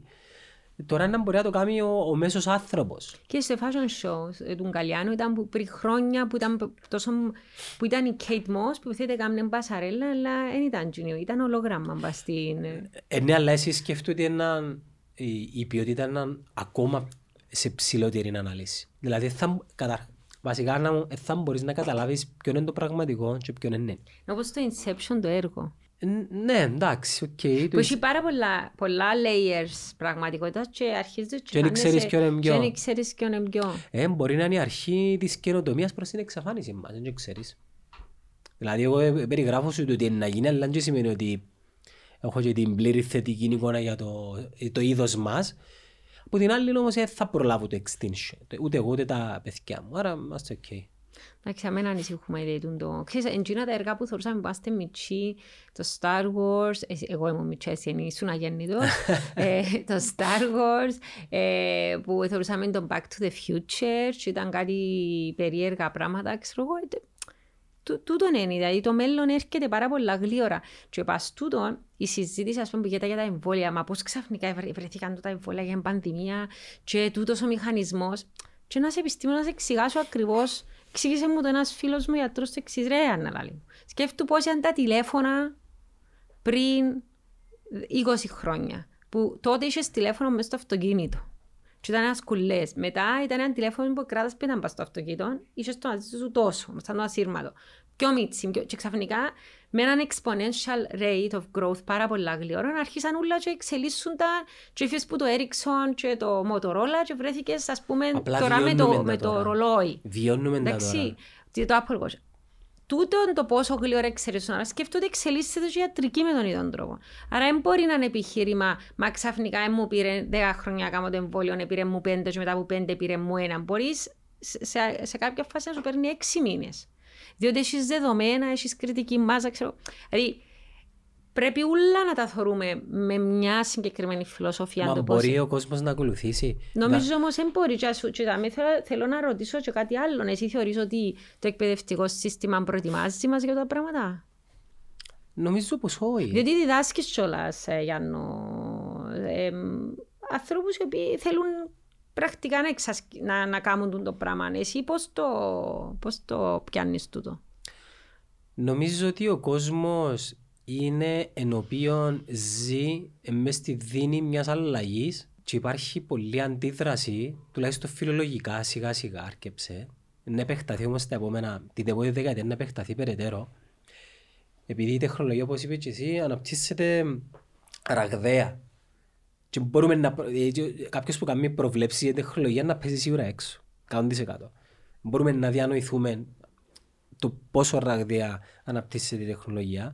Τώρα 0.85 1.07
να 1.07 1.21
μπορεί 1.21 1.37
να 1.37 1.43
το 1.43 1.49
κάνει 1.49 1.81
ο, 1.81 2.01
ο 2.09 2.15
μέσος 2.15 2.47
άνθρωπος. 2.47 3.15
Και 3.27 3.39
σε 3.39 3.57
fashion 3.59 4.05
shows 4.07 4.45
ε, 4.47 4.55
του 4.55 4.67
Γκαλιάνου 4.69 5.11
ήταν 5.11 5.33
που 5.33 5.47
πριν 5.49 5.67
χρόνια 5.67 6.27
που 6.27 6.35
ήταν, 6.35 6.73
τόσο, 6.87 7.11
που 7.77 7.85
ήταν 7.85 8.05
η 8.05 8.15
Kate 8.27 8.49
Moss 8.49 8.75
που 8.81 8.93
θέλετε 8.93 9.15
κάμνε 9.15 9.43
μπασαρέλα 9.43 10.09
αλλά 10.09 10.51
δεν 10.51 10.61
ήταν 10.61 10.91
τζινιό, 10.91 11.15
ήταν 11.15 11.39
ολόγραμμα 11.39 11.93
μπας 11.93 12.17
στην... 12.17 12.63
ε, 12.63 12.89
Ε, 13.07 13.19
ναι, 13.19 13.33
αλλά 13.33 13.51
εσύ 13.51 13.71
σκέφτομαι 13.71 14.21
ότι 14.21 14.33
είναι, 14.33 14.77
η, 15.15 15.49
η 15.53 15.65
ποιότητα 15.65 16.03
είναι 16.05 16.37
ακόμα 16.53 17.07
σε 17.47 17.69
ψηλότερη 17.69 18.29
ανάλυση. 18.37 18.87
Δηλαδή, 18.99 19.29
θα, 19.29 19.57
κατα, 19.75 20.09
βασικά 20.41 20.79
να, 20.79 21.05
ε, 21.07 21.15
θα 21.15 21.35
μπορείς 21.35 21.63
να 21.63 21.73
καταλάβεις 21.73 22.27
ποιο 22.43 22.51
είναι 22.51 22.61
το 22.61 22.71
πραγματικό 22.73 23.37
και 23.37 23.53
ποιο 23.53 23.73
είναι. 23.73 23.97
Όπως 24.27 24.51
το 24.51 24.61
Inception 24.69 25.19
το 25.21 25.27
έργο. 25.27 25.75
Ε, 25.97 26.05
ναι, 26.45 26.59
εντάξει, 26.61 27.23
OK. 27.23 27.29
Okay, 27.43 27.67
Που 27.71 27.79
έχει 27.79 27.99
πάρα 27.99 28.21
πολλά, 28.21 28.73
πολλά 28.77 29.05
layers 29.25 29.91
πραγματικότητας 29.97 30.67
και 30.71 30.85
αρχίζει 30.97 31.41
Και 31.41 31.61
δεν 31.61 31.73
ξέρεις 31.73 32.05
ποιον 32.05 32.21
είναι 32.21 32.39
ποιο. 32.39 32.53
Και 32.53 32.59
δεν 32.59 32.73
ξέρεις 32.73 33.13
ποιον 33.13 33.33
είναι 33.33 33.49
ποιο. 33.49 33.63
ε, 33.91 34.07
μπορεί 34.07 34.35
να 34.35 34.45
είναι 34.45 34.55
η 34.55 34.59
αρχή 34.59 35.17
της 35.19 35.37
καινοτομίας 35.37 35.93
προς 35.93 36.09
την 36.09 36.19
εξαφάνιση 36.19 36.73
μας, 36.73 36.91
δεν 36.93 37.03
το 37.03 37.13
ξέρεις. 37.13 37.57
Δηλαδή, 38.57 38.83
εγώ 38.83 38.99
ε, 38.99 39.11
περιγράφω 39.11 39.71
σου 39.71 39.85
το 39.85 39.93
ότι 39.93 40.05
είναι 40.05 40.17
να 40.17 40.27
γίνει, 40.27 40.47
αλλά 40.47 40.67
δεν 40.67 40.81
σημαίνει 40.81 41.07
ότι 41.07 41.43
έχω 42.21 42.41
και 42.41 42.53
την 42.53 42.75
πλήρη 42.75 43.01
θετική 43.01 43.45
εικόνα 43.45 43.79
για 43.79 43.95
το, 43.95 44.35
το 44.71 44.81
είδος 44.81 45.15
μας. 45.15 45.57
Από 46.33 46.39
την 46.39 46.51
άλλη 46.51 46.77
όμως 46.77 46.93
δεν 46.93 47.07
θα 47.07 47.27
προλάβω 47.27 47.67
το 47.67 47.77
extinction, 47.83 48.59
ούτε 48.61 48.77
εγώ 48.77 48.89
ούτε 48.89 49.05
τα 49.05 49.39
παιδιά 49.43 49.81
μου, 49.81 49.97
άρα 49.97 50.11
είμαστε 50.11 50.53
οκ. 50.53 50.79
Εντάξει, 51.43 51.67
αμένα 51.67 51.89
ανησυχούμε 51.89 52.43
δηλαδή 52.43 52.77
το... 52.77 53.03
Ξέρεις, 53.05 53.35
εντζίνα 53.35 53.65
τα 53.65 53.73
έργα 53.73 53.95
που 53.95 54.05
θεωρούσαμε 54.05 54.35
που 54.35 54.41
είμαστε 54.43 54.71
μητσί, 54.71 55.35
το 55.73 55.83
Star 55.99 56.23
Wars, 56.23 56.81
εσύ- 56.87 57.07
εγώ 57.09 57.27
ήμουν 57.27 57.47
μητσί, 57.47 57.69
εσύ 57.69 57.93
δεν 57.93 58.05
ήσουν 58.05 58.27
αγέννητος, 58.29 58.85
ε, 59.33 59.61
το 59.85 59.95
Star 59.95 60.41
Wars, 60.41 60.95
ε, 61.29 61.97
που 62.03 62.25
θεωρούσαμε 62.29 62.71
το 62.71 62.87
Back 62.89 63.01
to 63.01 63.23
the 63.23 63.29
Future 63.29 64.13
και 64.17 64.29
ήταν 64.29 64.51
κάτι 64.51 65.33
περίεργα 65.37 65.91
πράγματα, 65.91 66.37
ξέρω 66.37 66.61
εγώ, 66.61 66.73
ε, 67.89 67.93
Τού- 67.93 68.03
Τούτον 68.03 68.33
είναι, 68.33 68.53
δηλαδή 68.53 68.81
το 68.81 68.93
μέλλον 68.93 69.29
έρχεται 69.29 69.67
πάρα 69.67 69.89
πολλά 69.89 70.15
γλύωρα. 70.15 70.61
Και 70.89 71.03
πας 71.03 71.33
τούτον, 71.33 71.79
η 71.97 72.07
συζήτηση 72.07 72.59
ας 72.59 72.69
πούμε, 72.69 72.81
που 72.81 72.87
γίνεται 72.87 73.05
για 73.07 73.15
τα 73.15 73.21
εμβόλια, 73.21 73.71
μα 73.71 73.83
πώς 73.83 74.01
ξαφνικά 74.03 74.53
βρε- 74.53 74.73
βρεθήκαν 74.73 75.19
τα 75.21 75.29
εμβόλια 75.29 75.61
για 75.63 75.71
την 75.73 75.81
πανδημία 75.81 76.49
και 76.83 77.09
τούτος 77.13 77.41
ο 77.41 77.47
μηχανισμός. 77.47 78.23
Και 78.67 78.77
ένας 78.79 78.97
επιστήμονας 78.97 79.47
εξηγάσω 79.47 79.99
ακριβώς, 79.99 80.63
εξήγησε 80.89 81.27
μου 81.27 81.41
το 81.41 81.47
ένας 81.47 81.73
φίλος 81.73 82.05
μου 82.07 82.15
γιατρός 82.15 82.49
το 82.49 82.55
εξής, 82.57 82.87
ρε 82.87 83.07
Ανναλάλη 83.07 83.51
μου. 83.51 83.63
Σκέφτου 83.85 84.25
πώς 84.25 84.45
ήταν 84.45 84.61
τα 84.61 84.73
τηλέφωνα 84.73 85.55
πριν 86.41 87.01
20 87.89 88.27
χρόνια, 88.29 88.87
που 89.09 89.37
τότε 89.41 89.65
είχες 89.65 89.89
τηλέφωνο 89.89 90.29
μέσα 90.29 90.41
στο 90.47 90.55
αυτοκίνητο. 90.55 91.30
Και 91.81 91.91
ήταν 91.91 92.03
ένας 92.03 92.23
κουλές. 92.23 92.73
Μετά 92.75 93.05
ήταν 93.23 93.39
ένα 93.39 93.53
τηλέφωνο 93.53 93.93
που 93.93 94.05
κράτας 94.05 94.35
πέναν 94.35 94.59
πας 94.59 94.71
στο 94.71 94.81
αυτοκίνητο, 94.81 95.39
είχες 95.53 95.77
το 95.77 95.89
μαζί 95.89 96.17
σου 96.17 96.31
τόσο, 96.31 96.73
σαν 96.77 96.95
το 96.95 97.01
ασύρματο. 97.01 97.53
Πιο 97.95 98.13
μίτσι, 98.13 98.49
πιο... 98.51 98.63
και 98.63 98.75
ξαφνικά 98.75 99.17
με 99.69 99.81
έναν 99.81 100.07
exponential 100.07 100.99
rate 101.01 101.39
of 101.39 101.41
growth 101.59 101.83
πάρα 101.85 102.07
πολλά 102.07 102.35
γλυόρα 102.35 102.69
άρχισαν 102.79 103.15
όλα 103.15 103.39
και 103.39 103.49
εξελίσσουν 103.49 104.15
τα 104.17 104.25
και 104.73 104.83
έφυγες 104.83 105.05
που 105.05 105.15
το 105.15 105.25
Ericsson 105.37 105.95
και 105.95 106.15
το 106.19 106.41
Motorola 106.53 107.03
και 107.05 107.13
βρέθηκες 107.13 107.69
ας 107.69 107.81
πούμε 107.85 108.07
Απλά 108.09 108.39
τώρα 108.39 108.59
με 108.59 108.73
βιώνουμε 108.73 108.75
το, 108.93 108.97
τα 108.97 109.03
με 109.03 109.17
το 109.17 109.29
τώρα. 109.31 109.43
ρολόι. 109.43 109.99
Βιώνουμε 110.03 110.59
τα 110.59 110.69
Εντάξει, 110.69 110.95
τώρα. 110.97 111.15
τι- 111.51 111.65
το 111.65 111.75
Apple 111.87 111.99
Watch. 111.99 112.13
Τούτο 112.91 113.17
το 113.33 113.45
πόσο 113.45 113.75
γλυόρα 113.75 114.07
εξελίσσουν. 114.07 114.53
Αλλά 114.53 114.65
σκέφτονται 114.65 115.05
εξελίσσεται 115.05 115.67
και 115.67 115.79
η 115.79 115.81
ιατρική 115.81 116.23
με 116.23 116.31
τον 116.31 116.45
ίδιο 116.45 116.69
τρόπο. 116.69 116.97
Άρα 117.29 117.45
δεν 117.45 117.59
μπορεί 117.59 117.83
να 117.85 117.93
είναι 117.93 118.05
επιχείρημα, 118.05 118.79
μα 118.95 119.11
ξαφνικά 119.11 119.59
ε, 119.59 119.69
μου 119.69 119.87
πήρε 119.87 120.27
10 120.31 120.35
χρόνια 120.57 120.85
να 120.85 120.91
κάνω 120.91 121.09
το 121.09 121.17
εμβόλιο, 121.17 121.53
ε, 121.59 121.65
πήρε 121.65 121.85
μου 121.85 121.97
5 121.97 122.01
και 122.29 122.39
μετά 122.39 122.51
από 122.51 122.65
5 122.69 122.97
πήρε 122.97 123.17
μου 123.17 123.37
ένα. 123.37 123.59
Μπορείς 123.59 124.11
σε, 124.39 124.65
σε, 124.65 124.79
σε 125.05 125.17
κάποια 125.17 125.45
φάση 125.51 125.67
να 125.67 125.73
σου 125.73 125.81
παίρνει 125.81 126.17
6 126.17 126.41
μήνες. 126.43 126.87
Διότι 127.37 127.59
έχεις 127.59 127.85
δεδομένα, 127.85 128.47
έχεις 128.51 128.75
κριτική 128.75 129.17
μάζα, 129.17 129.49
ξέρω. 129.49 129.75
Δηλαδή, 130.09 130.41
πρέπει 131.33 131.63
όλα 131.63 132.05
να 132.07 132.13
τα 132.13 132.27
θεωρούμε 132.27 132.81
με 132.89 133.17
μια 133.17 133.63
συγκεκριμένη 133.63 134.25
φιλοσοφία. 134.25 134.83
αν 134.83 134.89
Μα 134.89 134.95
το 134.95 135.03
πω 135.03 135.13
μπορεί 135.13 135.39
ο 135.39 135.47
κόσμος 135.47 135.81
να 135.81 135.91
ακολουθήσει. 135.91 136.57
Νομίζω 136.73 137.15
όμως 137.15 137.35
δεν 137.35 137.49
μπορεί. 137.53 137.75
Και 137.75 137.93
σου- 137.93 138.09
και 138.11 138.23
δάμε, 138.23 138.49
θέλω, 138.49 138.67
θέλω 138.83 139.05
να 139.07 139.21
ρωτήσω 139.21 139.59
και 139.59 139.71
κάτι 139.71 139.97
άλλο. 139.97 140.23
Εσύ 140.27 140.49
θεωρείς 140.49 140.77
ότι 140.77 141.15
το 141.39 141.47
εκπαιδευτικό 141.47 142.07
σύστημα 142.07 142.63
προετοιμάζει 142.63 143.27
μας 143.27 143.43
για 143.43 143.55
τα 143.55 143.67
πράγματα; 143.67 144.25
Νομίζω 145.33 145.77
πως 145.77 145.97
όχι. 146.01 146.25
Διότι 146.29 146.55
διδάσκεις 146.55 147.11
κιόλας, 147.11 147.67
ε, 147.67 147.79
Γιάννο, 147.81 148.45
ε, 149.27 149.51
ανθρώπους 150.31 150.75
οι 150.75 150.83
οποίοι 150.83 151.17
θέλουν 151.17 151.43
πρακτικά 152.13 152.61
να, 152.61 152.67
εξασκ- 152.67 153.21
να, 153.21 153.45
να 153.45 153.59
κάνουν 153.59 154.03
το 154.03 154.13
πράγμα. 154.13 154.49
Εσύ 154.53 154.83
πώς 154.83 155.09
το, 155.13 155.23
πώς 155.99 156.19
το 156.25 156.63
πιάνεις 156.71 157.09
τούτο; 157.09 157.41
Νομίζω 158.53 159.07
ότι 159.07 159.27
ο 159.27 159.37
κόσμος 159.37 160.33
είναι 160.65 161.29
ενώπιον 161.33 162.25
ζει 162.27 163.09
μες 163.31 163.55
στη 163.55 163.73
δίνη 163.73 164.21
μιας 164.21 164.47
αλλαγής 164.47 165.29
και 165.43 165.55
υπάρχει 165.55 166.01
πολλή 166.01 166.41
αντίδραση, 166.41 167.37
τουλάχιστον 167.51 167.89
φιλολογικά 167.89 168.63
σιγά 168.63 168.93
σιγά 168.93 169.23
άρκεψε. 169.23 169.87
Να 170.23 170.41
επεκταθεί 170.41 170.85
όμως 170.85 171.07
τα 171.07 171.15
επόμενα, 171.15 171.63
την 171.73 171.87
επόμενη 171.87 172.11
δεκαετία 172.11 172.43
να 172.43 172.53
επεκταθεί 172.53 172.95
περαιτέρω. 172.95 173.51
Επειδή 174.65 174.91
η 174.93 174.97
τεχνολογία, 174.97 175.43
όπως 175.43 175.63
είπες 175.63 175.77
και 175.77 175.89
εσύ, 175.89 176.19
αναπτύσσεται 176.19 177.03
ραγδαία. 177.89 178.59
Και 179.49 179.59
μπορούμε 179.59 179.95
να, 179.95 180.13
προ- 180.13 180.27
ε, 180.35 180.49
και 180.49 180.71
κάποιος 180.89 181.17
που 181.17 181.25
κάνει 181.25 181.49
προβλέψεις 181.49 182.01
για 182.01 182.13
τεχνολογία 182.13 182.63
να 182.63 182.75
πέσει 182.77 182.97
σίγουρα 182.97 183.23
έξω. 183.23 183.61
100%. 183.89 184.51
Μπορούμε 185.01 185.31
να 185.31 185.51
διανοηθούμε 185.51 186.25
το 187.19 187.35
πόσο 187.51 187.77
ραγδαία 187.77 188.39
αναπτύσσεται 188.63 189.23
η 189.23 189.25
τεχνολογία. 189.25 189.93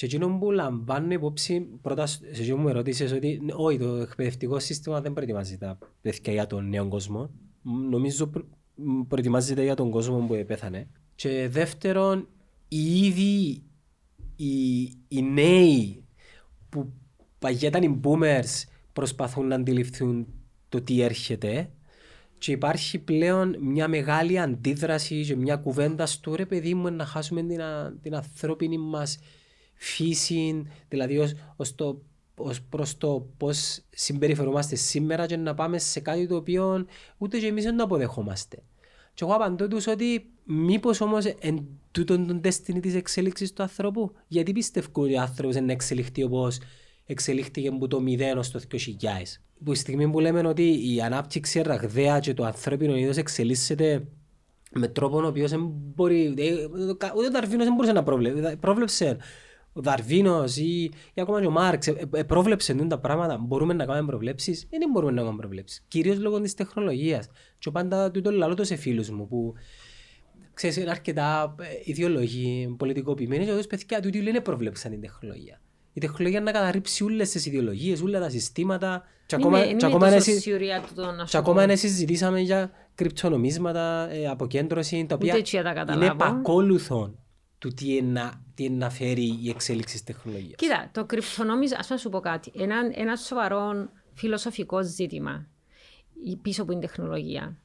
Και 0.00 0.06
εκείνο 0.06 0.38
που 0.38 0.50
λαμβάνω 0.50 1.12
υπόψη, 1.12 1.60
πρώτα 1.60 2.06
σε 2.06 2.20
εκείνο 2.30 2.56
μου 2.56 2.68
ερώτησες 2.68 3.12
ότι 3.12 3.40
ναι, 3.42 3.52
όχι, 3.56 3.78
το 3.78 3.94
εκπαιδευτικό 3.94 4.58
σύστημα 4.58 5.00
δεν 5.00 5.12
προετοιμάζει 5.12 5.58
τα 5.58 5.78
παιδιά 6.00 6.32
για 6.32 6.46
τον 6.46 6.68
νέο 6.68 6.88
κόσμο. 6.88 7.30
Μ, 7.62 7.88
Νομίζω 7.88 8.26
προ- 8.26 8.46
μ, 8.74 9.00
προετοιμάζεται 9.00 9.62
για 9.62 9.74
τον 9.74 9.90
κόσμο 9.90 10.18
που 10.18 10.44
πέθανε. 10.46 10.88
Και 11.14 11.48
δεύτερον, 11.50 12.28
οι 12.68 13.06
ίδιοι 13.06 13.62
οι, 14.36 14.82
οι 15.08 15.22
νέοι 15.22 16.04
που 16.68 16.92
παγιά 17.38 17.68
ήταν 17.68 17.82
οι 17.82 18.00
boomers 18.04 18.64
προσπαθούν 18.92 19.46
να 19.46 19.54
αντιληφθούν 19.54 20.26
το 20.68 20.80
τι 20.80 21.00
έρχεται 21.00 21.70
και 22.38 22.52
υπάρχει 22.52 22.98
πλέον 22.98 23.56
μια 23.60 23.88
μεγάλη 23.88 24.38
αντίδραση 24.38 25.24
και 25.24 25.36
μια 25.36 25.56
κουβέντα 25.56 26.06
στο 26.06 26.34
ρε 26.34 26.46
παιδί 26.46 26.74
μου 26.74 26.90
να 26.90 27.04
χάσουμε 27.04 27.42
την, 27.42 27.60
α- 27.60 27.98
την 28.02 28.14
ανθρώπινη 28.14 28.78
μας 28.78 29.18
φύση, 29.82 30.62
δηλαδή 30.88 31.18
ως, 31.18 31.32
ως, 31.56 31.74
το, 31.74 32.00
ως 32.36 32.62
προς 32.62 32.98
το 32.98 33.26
πώς 33.36 33.80
συμπεριφερόμαστε 33.90 34.76
σήμερα 34.76 35.26
και 35.26 35.36
να 35.36 35.54
πάμε 35.54 35.78
σε 35.78 36.00
κάτι 36.00 36.26
το 36.26 36.36
οποίο 36.36 36.86
ούτε 37.18 37.38
και 37.38 37.46
εμείς 37.46 37.64
δεν 37.64 37.76
το 37.76 37.82
αποδεχόμαστε. 37.82 38.62
Και 39.14 39.24
εγώ 39.24 39.34
απαντώ 39.34 39.68
τους 39.68 39.86
ότι 39.86 40.30
μήπως 40.44 41.00
όμως 41.00 41.24
εν 41.24 41.66
τούτον 41.90 42.26
τον 42.26 42.40
destiny 42.44 42.80
της 42.80 42.94
εξέλιξης 42.94 43.52
του 43.52 43.62
ανθρώπου. 43.62 44.12
Γιατί 44.28 44.52
πιστεύω 44.52 44.88
ότι 44.92 45.14
ο 45.14 45.20
άνθρωπος 45.20 45.56
είναι 45.56 45.72
εξελιχθεί 45.72 46.22
όπως 46.22 46.58
εξελίχθηκε 47.06 47.68
από 47.68 47.88
το 47.88 48.02
0 48.06 48.36
ως 48.36 48.50
το 48.50 48.60
2000. 48.72 48.76
Που 49.64 49.72
τη 49.72 49.78
στιγμή 49.78 50.10
που 50.10 50.20
λέμε 50.20 50.48
ότι 50.48 50.94
η 50.94 51.00
ανάπτυξη 51.00 51.62
ραγδαία 51.62 52.20
και 52.20 52.34
το 52.34 52.44
ανθρώπινο 52.44 52.96
είδος 52.96 53.16
εξελίσσεται 53.16 54.06
με 54.72 54.88
τρόπο 54.88 55.22
ο 55.22 55.26
οποίος 55.26 55.50
δεν 55.50 55.60
μπορεί, 55.94 56.34
ε, 56.38 56.52
ούτε 57.16 57.28
ο 57.28 57.30
Δαρβίνος 57.30 57.64
δεν 57.64 57.74
μπορούσε 57.74 57.92
να 57.92 58.02
προβλέψει. 58.02 58.56
Πρόβλεψε 58.56 59.18
ο 59.72 59.80
Δαρβίνος 59.80 60.56
ή, 60.56 60.82
ή 61.14 61.20
ακόμα 61.20 61.40
και 61.40 61.46
ο 61.46 61.50
Μάρξ, 61.50 61.86
ε, 61.86 62.08
ε, 62.14 62.22
πρόβλεψε 62.22 62.74
τα 62.74 62.98
πράγματα. 62.98 63.38
Μπορούμε 63.38 63.74
να 63.74 63.84
κάνουμε 63.84 64.06
προβλέψεις; 64.06 64.62
Ή 64.62 64.76
δεν 64.78 64.90
μπορούμε 64.92 65.12
να 65.12 65.20
κάνουμε 65.20 65.38
προβλέψεις. 65.38 65.84
Κυρίως 65.88 66.18
λόγω 66.18 66.40
της 66.40 66.54
τεχνολογίας. 66.54 67.28
Και 67.58 67.70
πάντα 67.70 68.10
τούτο 68.10 68.30
λαλώ 68.30 68.54
το 68.54 68.64
σε 68.64 68.76
φίλους 68.76 69.10
μου 69.10 69.28
που 69.28 69.54
ξέρεις, 70.54 70.76
είναι 70.76 70.90
αρκετά 70.90 71.54
ε, 71.60 71.64
ιδεολογοί, 71.84 72.74
πολιτικοποιημένοι 72.78 73.44
και 73.44 73.52
τους 73.56 73.66
παιδιά 73.66 74.00
τούτοι 74.00 74.20
λένε 74.22 74.40
πρόβλεψαν 74.40 74.90
την 74.90 75.00
τεχνολογία. 75.00 75.60
Η 75.92 76.00
τεχνολογία 76.00 76.40
να 76.40 76.50
καταρρύψει 76.50 77.04
όλες 77.04 77.30
τις 77.30 77.46
ιδεολογίες, 77.46 78.00
όλα 78.02 78.20
τα 78.20 78.28
συστήματα. 78.30 79.02
Και 79.26 79.34
ακόμα, 79.34 79.56
Είναι, 79.58 79.66
και 79.66 79.72
είναι 79.72 79.86
ακόμα 79.86 79.98
τόσο 80.10 80.14
είναι 80.14 80.22
συ- 80.22 80.40
σιουριά 80.42 80.80
του 80.86 80.94
το 80.94 81.04
να 81.10 81.22
και 81.22 81.28
σου 81.30 81.38
ακόμα 81.38 81.56
πω. 81.56 81.62
είναι 81.62 81.74
συζητήσαμε 81.76 82.40
για 82.40 82.70
κρυπτονομίσματα, 82.94 84.08
ε, 84.10 84.26
αποκέντρωση, 84.28 85.06
τα 85.08 85.14
οποία 85.14 85.30
Ούτε 85.32 85.40
έτσι 85.40 85.56
θα 85.56 85.62
τα 85.62 85.70
είναι 85.70 85.78
καταλάβω. 85.78 86.12
επακόλουθον 86.12 87.18
του 87.58 87.68
τι 87.68 87.96
είναι, 87.96 88.10
να- 88.20 88.44
τι 88.60 88.66
είναι 88.66 88.76
να 88.76 88.90
φέρει 88.90 89.38
η 89.42 89.48
εξέλιξη 89.48 89.94
της 89.94 90.04
τεχνολογίας. 90.04 90.54
Κοίτα, 90.56 90.90
το 90.92 91.04
κρυπτονόμισμα, 91.04 91.76
ας 91.80 91.88
να 91.88 91.96
σου 91.96 92.08
πω 92.08 92.20
κάτι, 92.20 92.52
ένα, 92.58 92.76
ένα 92.94 93.16
σοβαρό 93.16 93.88
φιλοσοφικό 94.14 94.82
ζήτημα 94.82 95.46
πίσω 96.42 96.62
από 96.62 96.70
την 96.70 96.80
τεχνολογία. 96.80 97.56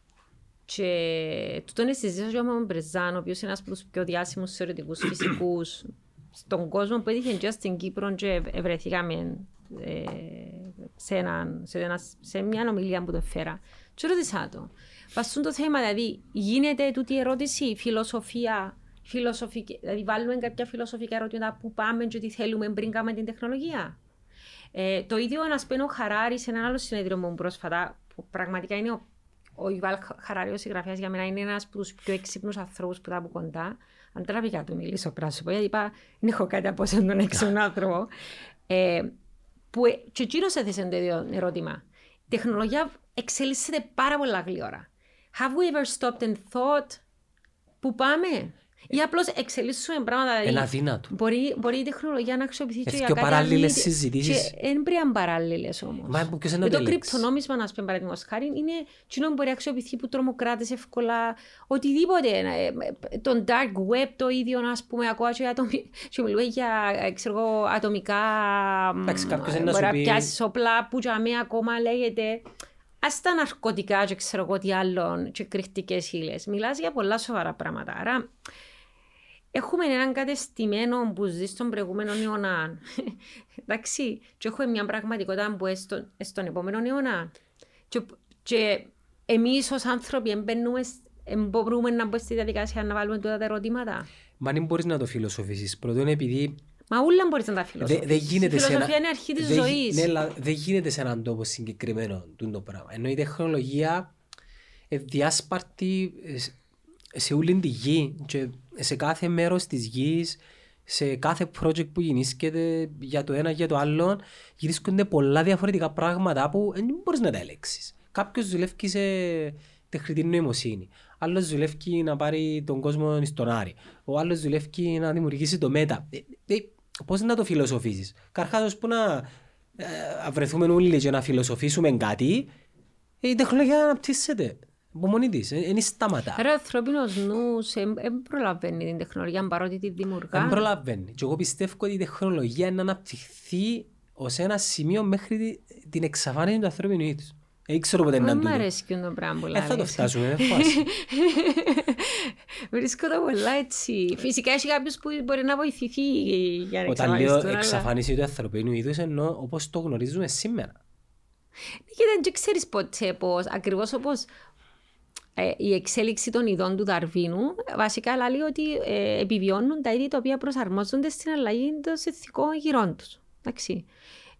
Και 0.65 1.63
τούτο 1.65 1.81
είναι 1.81 1.93
συζήτηση 1.93 2.35
με 2.35 2.43
τον 2.43 2.65
Μπρεζάν, 2.65 3.15
ο 3.15 3.17
οποίος 3.17 3.37
είναι 3.41 3.47
ένας 3.47 3.59
από 3.61 3.69
τους 3.69 3.83
πιο 3.91 4.03
διάσημους 4.05 4.51
θεωρητικούς 4.51 4.99
φυσικούς 5.07 5.83
στον 6.31 6.69
κόσμο 6.69 6.99
που 7.01 7.09
έτυχε 7.09 7.33
και 7.33 7.51
στην 7.51 7.77
Κύπρο 7.77 8.15
και 8.15 8.27
ευ- 8.27 8.55
ευρεθήκαμε 8.55 9.37
ε, 9.79 10.03
σε, 10.95 11.15
έναν- 11.15 11.61
σε, 11.63 11.79
ένα, 11.79 11.99
σε 12.19 12.41
μια 12.41 12.69
ομιλία 12.69 13.03
που 13.03 13.11
το 13.11 13.21
φέρα. 13.21 13.59
Και 13.93 14.07
ρώτησα 14.07 14.49
το. 14.51 14.69
Βαστούν 15.13 15.43
το 15.43 15.53
θέμα, 15.53 15.79
δηλαδή, 15.79 16.19
γίνεται 16.31 16.91
τούτη 16.93 17.13
η 17.13 17.17
ερώτηση, 17.19 17.75
φιλοσοφία, 17.77 18.77
φιλοσοφική, 19.05 19.77
δηλαδή 19.81 20.03
βάλουμε 20.03 20.35
κάποια 20.35 20.65
φιλοσοφικά 20.65 21.15
ερωτήματα 21.15 21.57
που 21.61 21.73
πάμε 21.73 22.05
και 22.05 22.19
τι 22.19 22.29
θέλουμε 22.29 22.69
πριν 22.69 22.91
κάνουμε 22.91 23.13
την 23.13 23.25
τεχνολογία. 23.25 23.97
Ε, 24.71 25.03
το 25.03 25.17
ίδιο 25.17 25.43
να 25.43 25.57
σπένω 25.57 25.83
ο 25.83 25.87
Χαράρη 25.87 26.39
σε 26.39 26.51
ένα 26.51 26.67
άλλο 26.67 26.77
συνέδριο 26.77 27.17
μου 27.17 27.35
πρόσφατα, 27.35 27.97
που 28.15 28.25
πραγματικά 28.31 28.75
είναι 28.75 28.91
ο, 28.91 29.05
ο 29.55 29.69
Ιβάλ 29.69 29.97
Χαράρη, 30.17 30.51
ο 30.51 30.57
συγγραφέας 30.57 30.99
για 30.99 31.09
μένα, 31.09 31.25
είναι 31.25 31.39
ένας 31.39 31.65
από 31.65 31.77
τους 31.77 31.93
πιο 31.93 32.13
έξυπνους 32.13 32.57
ανθρώπους 32.57 33.01
που 33.01 33.09
τα 33.09 33.15
από 33.15 33.27
κοντά. 33.27 33.77
Αν 34.13 34.25
τραβήκα 34.25 34.63
του 34.63 34.75
μιλήσω 34.75 35.11
πράσινο, 35.11 35.51
γιατί 35.51 35.65
είπα, 35.65 35.91
δεν 36.19 36.29
έχω 36.29 36.47
κάτι 36.47 36.67
από 36.67 36.83
αυτόν 36.83 37.07
τον 37.07 37.19
έξυπνο 37.19 37.61
άνθρωπο. 37.61 38.07
Ε, 38.67 39.01
που, 39.69 39.85
ε, 39.85 39.91
και 40.11 40.23
εκείνος 40.23 40.55
έθεσε 40.55 40.85
το 40.85 40.95
ίδιο 40.95 41.27
ερώτημα. 41.31 41.83
Η 42.01 42.27
τεχνολογία 42.29 42.91
εξελίσσεται 43.13 43.89
πάρα 43.93 44.17
πολλά 44.17 44.39
γλυόρα. 44.39 44.89
Have 45.39 45.51
we 45.51 45.75
ever 45.75 45.85
stopped 45.97 46.23
and 46.23 46.33
thought 46.33 46.99
πού 47.79 47.95
πάμε, 47.95 48.53
ή 48.89 48.99
απλώς 49.01 49.27
εξελίσσουμε 49.27 50.03
πράγματα. 50.03 50.31
δηλαδή, 50.31 50.49
Είναι 50.49 50.59
αδύνατο. 50.61 51.09
Μπορεί, 51.11 51.55
μπορεί 51.57 51.77
η 51.77 51.83
τεχνολογία 51.83 52.37
να 52.37 52.43
αξιοποιηθεί 52.43 52.81
και 52.83 52.89
Έχει 52.89 52.97
για 52.97 53.05
και 53.07 53.13
κάτι 53.13 53.25
παράλληλες 53.27 53.71
αλήθεια. 53.71 53.81
συζητήσεις. 53.91 54.43
Και 54.51 54.57
δεν 54.61 54.83
πρέπει 54.83 54.91
να 54.91 54.99
είναι 54.99 55.11
παράλληλες 55.11 55.81
όμως. 55.83 56.07
Μα 56.07 56.37
ποιος 56.39 56.51
είναι 56.51 56.59
να 56.59 56.65
Με 56.65 56.69
το 56.71 56.77
το 56.77 56.83
ελέγξει. 56.83 57.09
κρυπτονόμισμα, 57.09 57.55
να 57.55 57.65
πούμε 57.75 57.85
παραδείγματος 57.87 58.23
χάρη, 58.23 58.45
είναι 58.45 58.71
κοινό 59.07 59.27
που 59.27 59.33
μπορεί 59.33 59.47
να 59.47 59.53
αξιοποιηθεί 59.53 59.95
από 59.95 60.07
τρομοκράτες 60.07 60.71
εύκολα. 60.71 61.35
Οτιδήποτε. 61.67 62.29
ε, 62.29 62.65
ε, 63.09 63.17
Το 63.17 63.43
dark 63.47 63.71
web 63.91 64.09
το 64.15 64.29
ίδιο, 64.29 64.59
α 64.59 64.75
πούμε, 64.87 65.07
ακόμα 65.09 65.31
και, 65.31 65.47
ατομι... 65.47 65.89
και 66.09 66.21
μιλούμε 66.21 66.43
για 66.43 66.67
ε, 67.01 67.11
ξέρω 67.11 67.39
εγώ, 67.39 67.63
ατομικά. 67.63 68.15
Εντάξει, 69.01 69.25
κάποιος 69.27 69.53
ε, 69.55 69.57
είναι 69.57 69.65
να 69.65 69.71
μπορεί 69.71 69.83
σου 69.83 69.89
να 69.91 69.97
πει- 69.97 70.03
πιάσεις 70.03 70.41
όπλα 70.41 70.87
που 70.87 70.99
για 70.99 71.19
μένα 71.19 71.39
ακόμα 71.39 71.79
λέγεται. 71.79 72.41
Α 72.99 73.07
τα 73.21 73.33
ναρκωτικά 73.33 74.05
και 74.05 74.15
ξέρω 74.15 74.43
εγώ 74.43 74.57
τι 74.57 74.73
άλλο, 74.73 75.29
και 75.31 75.43
κρυκτικέ 75.43 75.97
ύλες. 76.11 76.45
Μιλάς 76.45 76.79
για 76.79 76.91
πολλά 76.91 77.17
σοβαρά 77.17 77.53
πράγματα. 77.53 77.93
Άρα, 77.99 78.29
Έχουμε 79.57 79.85
έναν 79.85 80.13
κατεστημένο 80.13 81.11
που 81.15 81.25
ζει 81.25 81.45
στον 81.45 81.69
προηγούμενο 81.69 82.11
αιώνα. 82.13 82.79
Εντάξει, 83.65 84.21
και 84.37 84.47
έχουμε 84.47 84.65
μια 84.65 84.85
πραγματικότητα 84.85 85.55
που 85.57 85.65
έστω, 85.65 86.07
στον 86.19 86.45
επόμενο 86.45 86.77
αιώνα. 86.85 87.31
Και, 87.87 88.01
και 88.43 88.85
εμείς 89.25 89.71
ως 89.71 89.85
άνθρωποι 89.85 90.35
μπαίνουμε, 90.35 90.83
σ- 90.83 91.03
εν 91.23 91.45
μπορούμε 91.47 91.89
να 91.89 92.03
μπούμε 92.05 92.17
στη 92.17 92.33
διαδικασία 92.33 92.83
να 92.83 92.93
βάλουμε 92.93 93.15
τούτα 93.15 93.37
τα 93.37 93.43
ερωτήματα. 93.43 94.07
Μα 94.37 94.51
δεν 94.51 94.65
μπορείς 94.65 94.85
να 94.85 94.97
το 94.97 95.05
φιλοσοφήσεις. 95.05 95.77
Πρώτον 95.77 96.07
επειδή 96.07 96.55
Μα 96.89 96.99
όλα 96.99 97.27
μπορείς 97.29 97.47
να 97.47 97.53
τα 97.53 97.61
δεν 97.61 97.69
φιλοσοφήσεις. 97.71 98.07
δεν 98.07 98.17
γίνεται 98.17 98.55
Η 98.55 98.59
σε 98.59 98.65
ένα... 98.65 98.73
φιλοσοφία 98.73 98.97
είναι 98.97 99.07
αρχή 99.07 99.33
της 99.33 99.47
δεν 99.47 99.55
γι- 99.57 99.61
ζωής. 99.63 99.95
ναι, 99.95 100.01
αλλά 100.01 100.27
δεν 100.39 100.53
γίνεται 100.53 100.89
σε 100.89 101.01
έναν 101.01 101.23
τόπο 101.23 101.43
συγκεκριμένο 101.43 102.25
τούτο 102.35 102.51
το 102.51 102.61
πράγμα. 102.61 102.87
Ενώ 102.91 103.09
η 103.09 103.13
τεχνολογία 103.15 104.15
είναι 104.87 105.03
διάσπαρτη 105.07 106.13
ε, 106.23 106.35
σε- 107.15 107.25
σε 107.25 107.33
όλη 107.33 107.59
τη 107.59 107.67
γη 107.67 108.15
και 108.25 108.49
σε 108.75 108.95
κάθε 108.95 109.27
μέρος 109.27 109.67
της 109.67 109.85
γης, 109.85 110.37
σε 110.83 111.15
κάθε 111.15 111.49
project 111.61 111.87
που 111.91 112.01
γεννήσκεται 112.01 112.89
για 112.99 113.23
το 113.23 113.33
ένα 113.33 113.51
για 113.51 113.67
το 113.67 113.77
άλλο, 113.77 114.19
γυρίσκονται 114.55 115.05
πολλά 115.05 115.43
διαφορετικά 115.43 115.91
πράγματα 115.91 116.49
που 116.49 116.71
δεν 116.75 116.85
μπορείς 117.03 117.19
να 117.19 117.31
τα 117.31 117.37
ελέγξεις. 117.37 117.95
Κάποιος 118.11 118.49
δουλεύει 118.49 118.87
σε 118.87 118.99
τεχνητή 119.89 120.23
νοημοσύνη. 120.23 120.87
Άλλος 121.17 121.49
δουλεύει 121.49 122.03
να 122.03 122.15
πάρει 122.15 122.63
τον 122.65 122.81
κόσμο 122.81 123.25
στον 123.25 123.49
Άρη. 123.49 123.75
Ο 124.03 124.19
άλλος 124.19 124.41
δουλεύει 124.41 124.99
να 124.99 125.11
δημιουργήσει 125.11 125.57
το 125.57 125.69
μέτα. 125.69 126.07
Ε, 126.09 126.17
ε, 126.53 126.57
πώς 127.05 127.21
να 127.21 127.35
το 127.35 127.43
φιλοσοφήσεις. 127.43 128.13
Καρχάς, 128.31 128.61
ώσπου 128.61 128.87
να 128.87 129.15
ε, 129.75 129.85
βρεθούμε 130.31 130.65
όλοι 130.65 130.97
και 130.97 131.11
να 131.11 131.21
φιλοσοφήσουμε 131.21 131.91
κάτι, 131.91 132.47
ε, 133.19 133.29
η 133.29 133.35
τεχνολογία 133.35 133.83
αναπτύσσεται 133.83 134.57
από 134.95 135.07
μόνη 135.07 135.29
της. 135.29 135.49
Δεν 135.49 135.81
σταματά. 135.81 136.35
Άρα 136.39 136.49
ο 136.49 136.53
ανθρώπινος 136.53 137.15
νους 137.17 137.73
δεν 137.73 138.21
προλαβαίνει 138.29 138.85
την 138.85 138.97
τεχνολογία 138.97 139.47
παρότι 139.47 139.79
τη 139.79 139.89
δημιουργά. 139.89 140.39
Δεν 140.39 140.49
προλαβαίνει. 140.49 141.11
Και 141.11 141.23
εγώ 141.23 141.35
πιστεύω 141.35 141.73
ότι 141.77 141.93
η 141.93 141.97
τεχνολογία 141.97 142.67
είναι 142.67 142.75
να 142.75 142.81
αναπτυχθεί 142.81 143.85
ως 144.13 144.37
ένα 144.39 144.57
σημείο 144.57 145.03
μέχρι 145.03 145.37
τη- 145.37 145.89
την 145.89 146.03
εξαφάνιση 146.03 146.59
του 146.59 146.65
ανθρώπινου 146.65 147.01
είδου. 147.03 147.23
Δεν 147.67 147.79
ξέρω 147.79 148.03
ποτέ 148.03 148.19
να 148.19 148.25
Δεν 148.25 148.33
είναι 148.35 148.43
μ' 148.43 148.47
τούτο. 148.51 148.55
αρέσει 148.61 148.83
και 148.83 148.95
το 148.95 149.11
πράγμα 149.11 149.39
που 149.39 149.47
Ε, 149.55 149.59
θα 149.61 149.67
το 149.67 149.75
λάβεις. 149.75 149.91
φτάσουμε, 149.91 150.35
δεν 150.35 150.47
φάση. 150.47 150.83
Βρίσκω 152.71 153.07
το 153.07 153.21
πολλά 153.21 153.51
έτσι. 153.51 154.15
Φυσικά 154.17 154.51
έχει 154.51 154.67
κάποιος 154.67 154.97
που 154.97 155.09
μπορεί 155.23 155.43
να 155.43 155.55
βοηθηθεί 155.55 156.01
για 156.57 156.83
να 156.83 156.89
Όταν 156.89 157.07
λέω 157.07 157.15
εξαφανιστούν. 157.17 157.49
αλλά- 157.49 157.57
εξαφάνιση 157.57 158.15
του 158.15 158.21
ανθρωπίνου 158.21 158.71
είδους, 158.71 158.97
εννοώ 158.97 159.27
όπως 159.41 159.69
το 159.69 159.79
γνωρίζουμε 159.79 160.27
σήμερα. 160.27 160.71
Κοίτα, 161.95 162.19
δεν 162.23 162.33
ξέρεις 162.33 162.67
ποτέ 162.67 163.13
πώς, 163.13 163.45
ακριβώς 163.47 163.93
όπως 163.93 164.25
η 165.57 165.73
εξέλιξη 165.73 166.31
των 166.31 166.47
ειδών 166.47 166.77
του 166.77 166.85
Δαρβίνου, 166.85 167.55
βασικά 167.77 168.29
λέει 168.29 168.39
ότι 168.39 168.73
ε, 168.85 169.19
επιβιώνουν 169.19 169.81
τα 169.81 169.93
είδη 169.93 170.07
τα 170.07 170.17
οποία 170.17 170.37
προσαρμόζονται 170.37 171.09
στην 171.09 171.31
αλλαγή 171.31 171.79
των 171.83 171.97
συνθηκών 171.97 172.55
γύρω 172.57 172.95
τους. 172.95 173.19
Εντάξει. 173.41 173.85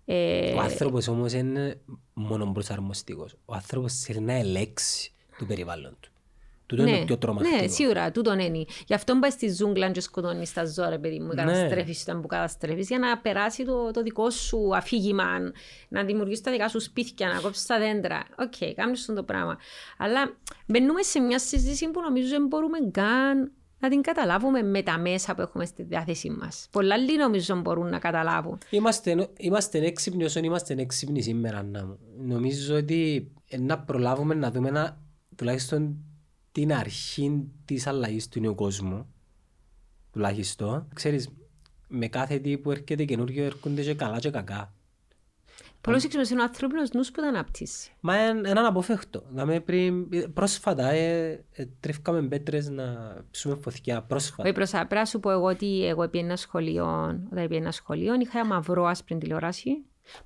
Ε, 0.06 0.54
Ο 0.54 0.60
άνθρωπος 0.60 1.08
όμως 1.08 1.34
είναι 1.34 1.80
μόνο 2.14 2.52
προσαρμοστικός. 2.52 3.36
Ο 3.46 3.54
άνθρωπος 3.54 3.94
θέλει 3.94 4.20
να 4.20 4.34
ελέγξει 4.34 5.12
το 5.40 5.46
περιβάλλον 5.46 5.98
του. 6.00 6.10
Τούτο 6.66 6.82
είναι 6.82 6.98
το 7.00 7.06
πιο 7.06 7.18
τρομακτικό. 7.18 7.62
ναι, 7.62 7.68
σίγουρα, 7.68 8.12
τούτον 8.12 8.40
είναι. 8.40 8.66
Γι' 8.88 8.94
αυτό 8.94 9.20
πάει 9.20 9.32
στη 9.32 9.50
ζούγκλα 9.54 9.92
και 9.92 10.02
σκοτώνεις 10.02 10.54
τα 10.54 10.66
ζώα, 10.66 11.00
παιδί 11.00 11.20
μου, 11.20 11.28
Ναι. 11.28 11.36
καταστρέφεις 11.36 12.02
όταν 12.02 12.22
που 12.22 12.28
καταστρέφεις, 12.28 12.88
για 12.88 13.00
να 13.00 13.18
περάσει 13.18 13.66
το, 13.66 13.92
το 13.92 14.02
δικό 14.02 14.30
σου 14.30 14.76
αφήγημα, 14.76 15.26
να 15.90 16.04
δημιουργήσεις 16.04 16.44
τα 16.44 16.52
δικά 16.52 16.68
σου 16.70 16.80
σπίτια, 16.80 17.28
να 17.28 17.40
κόψεις 17.40 17.66
τα 17.66 17.80
δέντρα. 17.80 18.26
OK, 18.40 18.54
okay, 18.60 18.72
κάνει 18.76 18.98
το 19.16 19.24
πράγμα. 19.24 19.58
Αλλά 19.98 20.36
μπαίνουμε 20.68 21.02
σε 21.02 21.20
μια 21.20 21.40
συζήτηση 21.40 21.88
που 21.92 22.02
νομίζω 22.02 22.30
δεν 22.30 22.46
μπορούμε 22.48 22.78
καν 22.92 23.52
να 23.80 23.90
την 23.90 24.02
καταλάβουμε 24.02 24.62
με 24.62 24.82
τα 24.82 24.98
μέσα 24.98 25.36
που 25.36 25.42
έχουμε 25.42 25.66
στη 25.66 25.84
διάθεσή 25.84 26.30
μας. 26.30 26.68
Πολλά 26.72 26.98
λίγοι 26.98 27.18
νομίζω 27.18 27.56
μπορούν 27.56 27.90
να 27.90 28.00
καταλάβουν. 28.00 28.58
Είμαστε, 28.70 29.30
είμαστε 29.38 29.86
έξυπνοι 29.86 30.24
όσο 30.24 30.40
είμαστε 30.40 30.76
έξυπνοι 30.78 31.22
σήμερα. 31.22 31.64
Να 31.64 31.86
μου. 31.86 32.00
Νομίζω 32.18 32.76
ότι 32.76 33.32
ε, 33.50 33.58
να 33.60 33.80
προλάβουμε 33.80 34.34
να 34.34 34.52
δούμε 34.52 34.68
ένα, 34.68 35.02
τουλάχιστον 35.36 35.98
την 36.56 36.74
αρχή 36.74 37.52
της 37.66 37.88
αλλαγής 37.88 38.28
του 38.28 38.40
νέου 38.40 38.56
κόσμου. 38.56 39.14
Τουλάχιστον. 40.12 40.88
Ξέρεις, 40.94 41.30
με 41.88 42.08
κάθε 42.08 42.40
τι 42.40 42.58
που 42.58 42.72
έρχεται 42.72 43.04
καινούργιο 43.06 43.44
έρχονται 43.46 43.82
και 43.82 43.94
καλά 43.94 44.20
και 44.20 44.30
κακά. 44.30 44.74
Πολλός 45.82 46.04
εξωμένως 46.04 46.32
είναι 46.32 46.42
ο 46.42 46.44
ανθρώπινος 46.44 46.92
νους 46.92 47.12
που 47.12 47.22
τα 47.22 47.28
αναπτύσσει. 47.28 47.92
Μα 48.00 48.28
είναι 48.28 48.50
έναν 48.50 48.66
αποφεύκτο. 48.66 49.24
Δηλαδή 49.30 49.62
πριν, 49.62 50.10
πρόσφατα 50.34 50.90
ε, 50.90 51.46
ε, 51.52 51.66
τρίφκαμε 51.80 52.22
πέτρες 52.28 52.70
να 52.70 53.16
ψούμε 53.32 53.56
φωτιά. 53.56 54.02
Πρόσφατα. 54.02 54.44
Όχι 54.44 54.52
προς 54.54 54.70
πρέπει 54.70 54.94
να 54.96 55.06
σου 55.06 55.20
πω 55.20 55.30
εγώ 55.32 55.46
ότι 55.46 55.86
εγώ 55.88 56.10
πήγα 56.10 56.24
ένα 56.26 56.36
σχολείο, 56.36 56.86
όταν 57.32 57.48
πήγα 57.48 57.58
ένα 57.62 57.72
σχολείο 57.72 58.14
είχα 58.14 58.46
μαυρό 58.46 58.86
άσπρη 58.86 59.18
τηλεόραση 59.18 59.70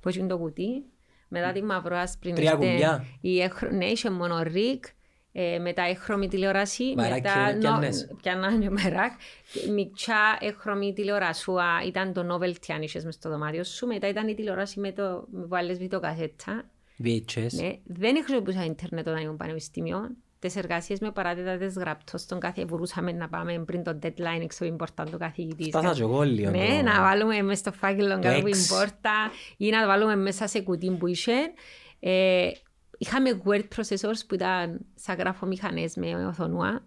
που 0.00 0.08
έχει 0.08 0.26
το 0.26 0.38
κουτί. 0.38 0.84
Μετά 1.28 1.52
τη 1.52 1.62
μαυρό 1.62 1.96
άσπρη 1.96 2.32
Τρία 2.32 2.52
είστε- 2.52 2.66
κουμπιά. 2.70 3.04
η 3.20 3.40
έχρο- 3.40 3.70
Ναι, 3.70 3.84
είχε 3.84 4.10
μόνο 4.10 4.42
ρίκ. 4.42 4.84
Ε, 5.32 5.58
μετά 5.58 5.82
έχρωμη 5.82 6.28
τηλεόραση. 6.28 6.94
Μαράκι, 6.96 7.14
μετά 7.22 7.50
ρε, 7.52 7.58
πιάννες. 7.58 8.10
πιάνναν 8.22 8.60
και 8.60 8.70
μεράκ. 8.82 9.12
Και 9.52 9.70
Μικρά 9.70 10.36
έχρωμη 10.40 10.92
τηλεορασούα 10.92 11.66
ήταν 11.86 12.12
το 12.12 12.34
novelty 12.34 12.72
αν 12.74 12.82
είχες 12.82 13.04
μες 13.04 13.14
στο 13.14 13.30
δωμάτιο 13.30 13.64
σου. 13.64 13.86
Μετά 13.86 14.08
ήταν 14.08 14.28
η 14.28 14.34
τηλεόραση 14.34 14.80
με 14.80 14.92
το 14.92 15.26
με 15.30 15.44
βάλες 15.46 15.78
βιντεοκασέτα. 15.78 16.64
VHS. 17.04 17.46
Ναι, 17.50 17.72
δεν 17.84 18.16
χρησιμοποιούσα 18.16 18.64
ίντερνετ 18.64 19.08
όταν 19.08 19.20
ήμουν 19.22 19.36
πανεπιστήμιο. 19.36 20.00
Τις 20.38 20.56
εργασίες 20.56 20.98
με 21.00 21.10
παράτητα 21.10 21.54
γραπτό 21.76 22.18
στον 22.18 22.40
κάθε 22.40 22.64
μπορούσαμε 22.64 23.12
να 23.12 23.28
πάμε 23.28 23.58
πριν 23.66 23.82
το 23.82 23.98
deadline 24.02 24.40
έξω 24.42 24.58
από 24.64 24.64
την 24.64 24.76
πόρτα 24.76 25.04
του 25.04 25.18
καθηγητή. 25.18 25.64
Φτάσα 25.64 25.92
και 25.94 26.02
εγώ 26.02 26.22
λίγο. 26.22 26.50
Ναι, 26.50 26.66
το- 26.76 26.82
να 26.82 27.00
βάλουμε 27.00 27.42
μέσα 27.42 27.58
στο 27.58 27.72
φάκελο 27.72 28.08
κάτω 28.08 28.28
από 28.28 28.36
την 28.38 28.46
Εξ. 28.48 28.66
πόρτα 28.68 29.30
ή 29.56 29.70
να 29.70 29.80
το 29.80 29.86
βάλουμε 29.86 30.16
μέσα 30.16 30.46
σε 30.46 30.60
κουτί 30.60 30.90
που 30.90 31.06
είχε. 31.06 31.32
Ε, 33.00 33.06
είχαμε 33.06 33.42
word 33.44 33.64
processors 33.76 34.20
που 34.28 34.34
ήταν 34.34 34.80
σαν 34.94 35.16
γραφομηχανές 35.16 35.94
με 35.96 36.26
οθονούα. 36.26 36.86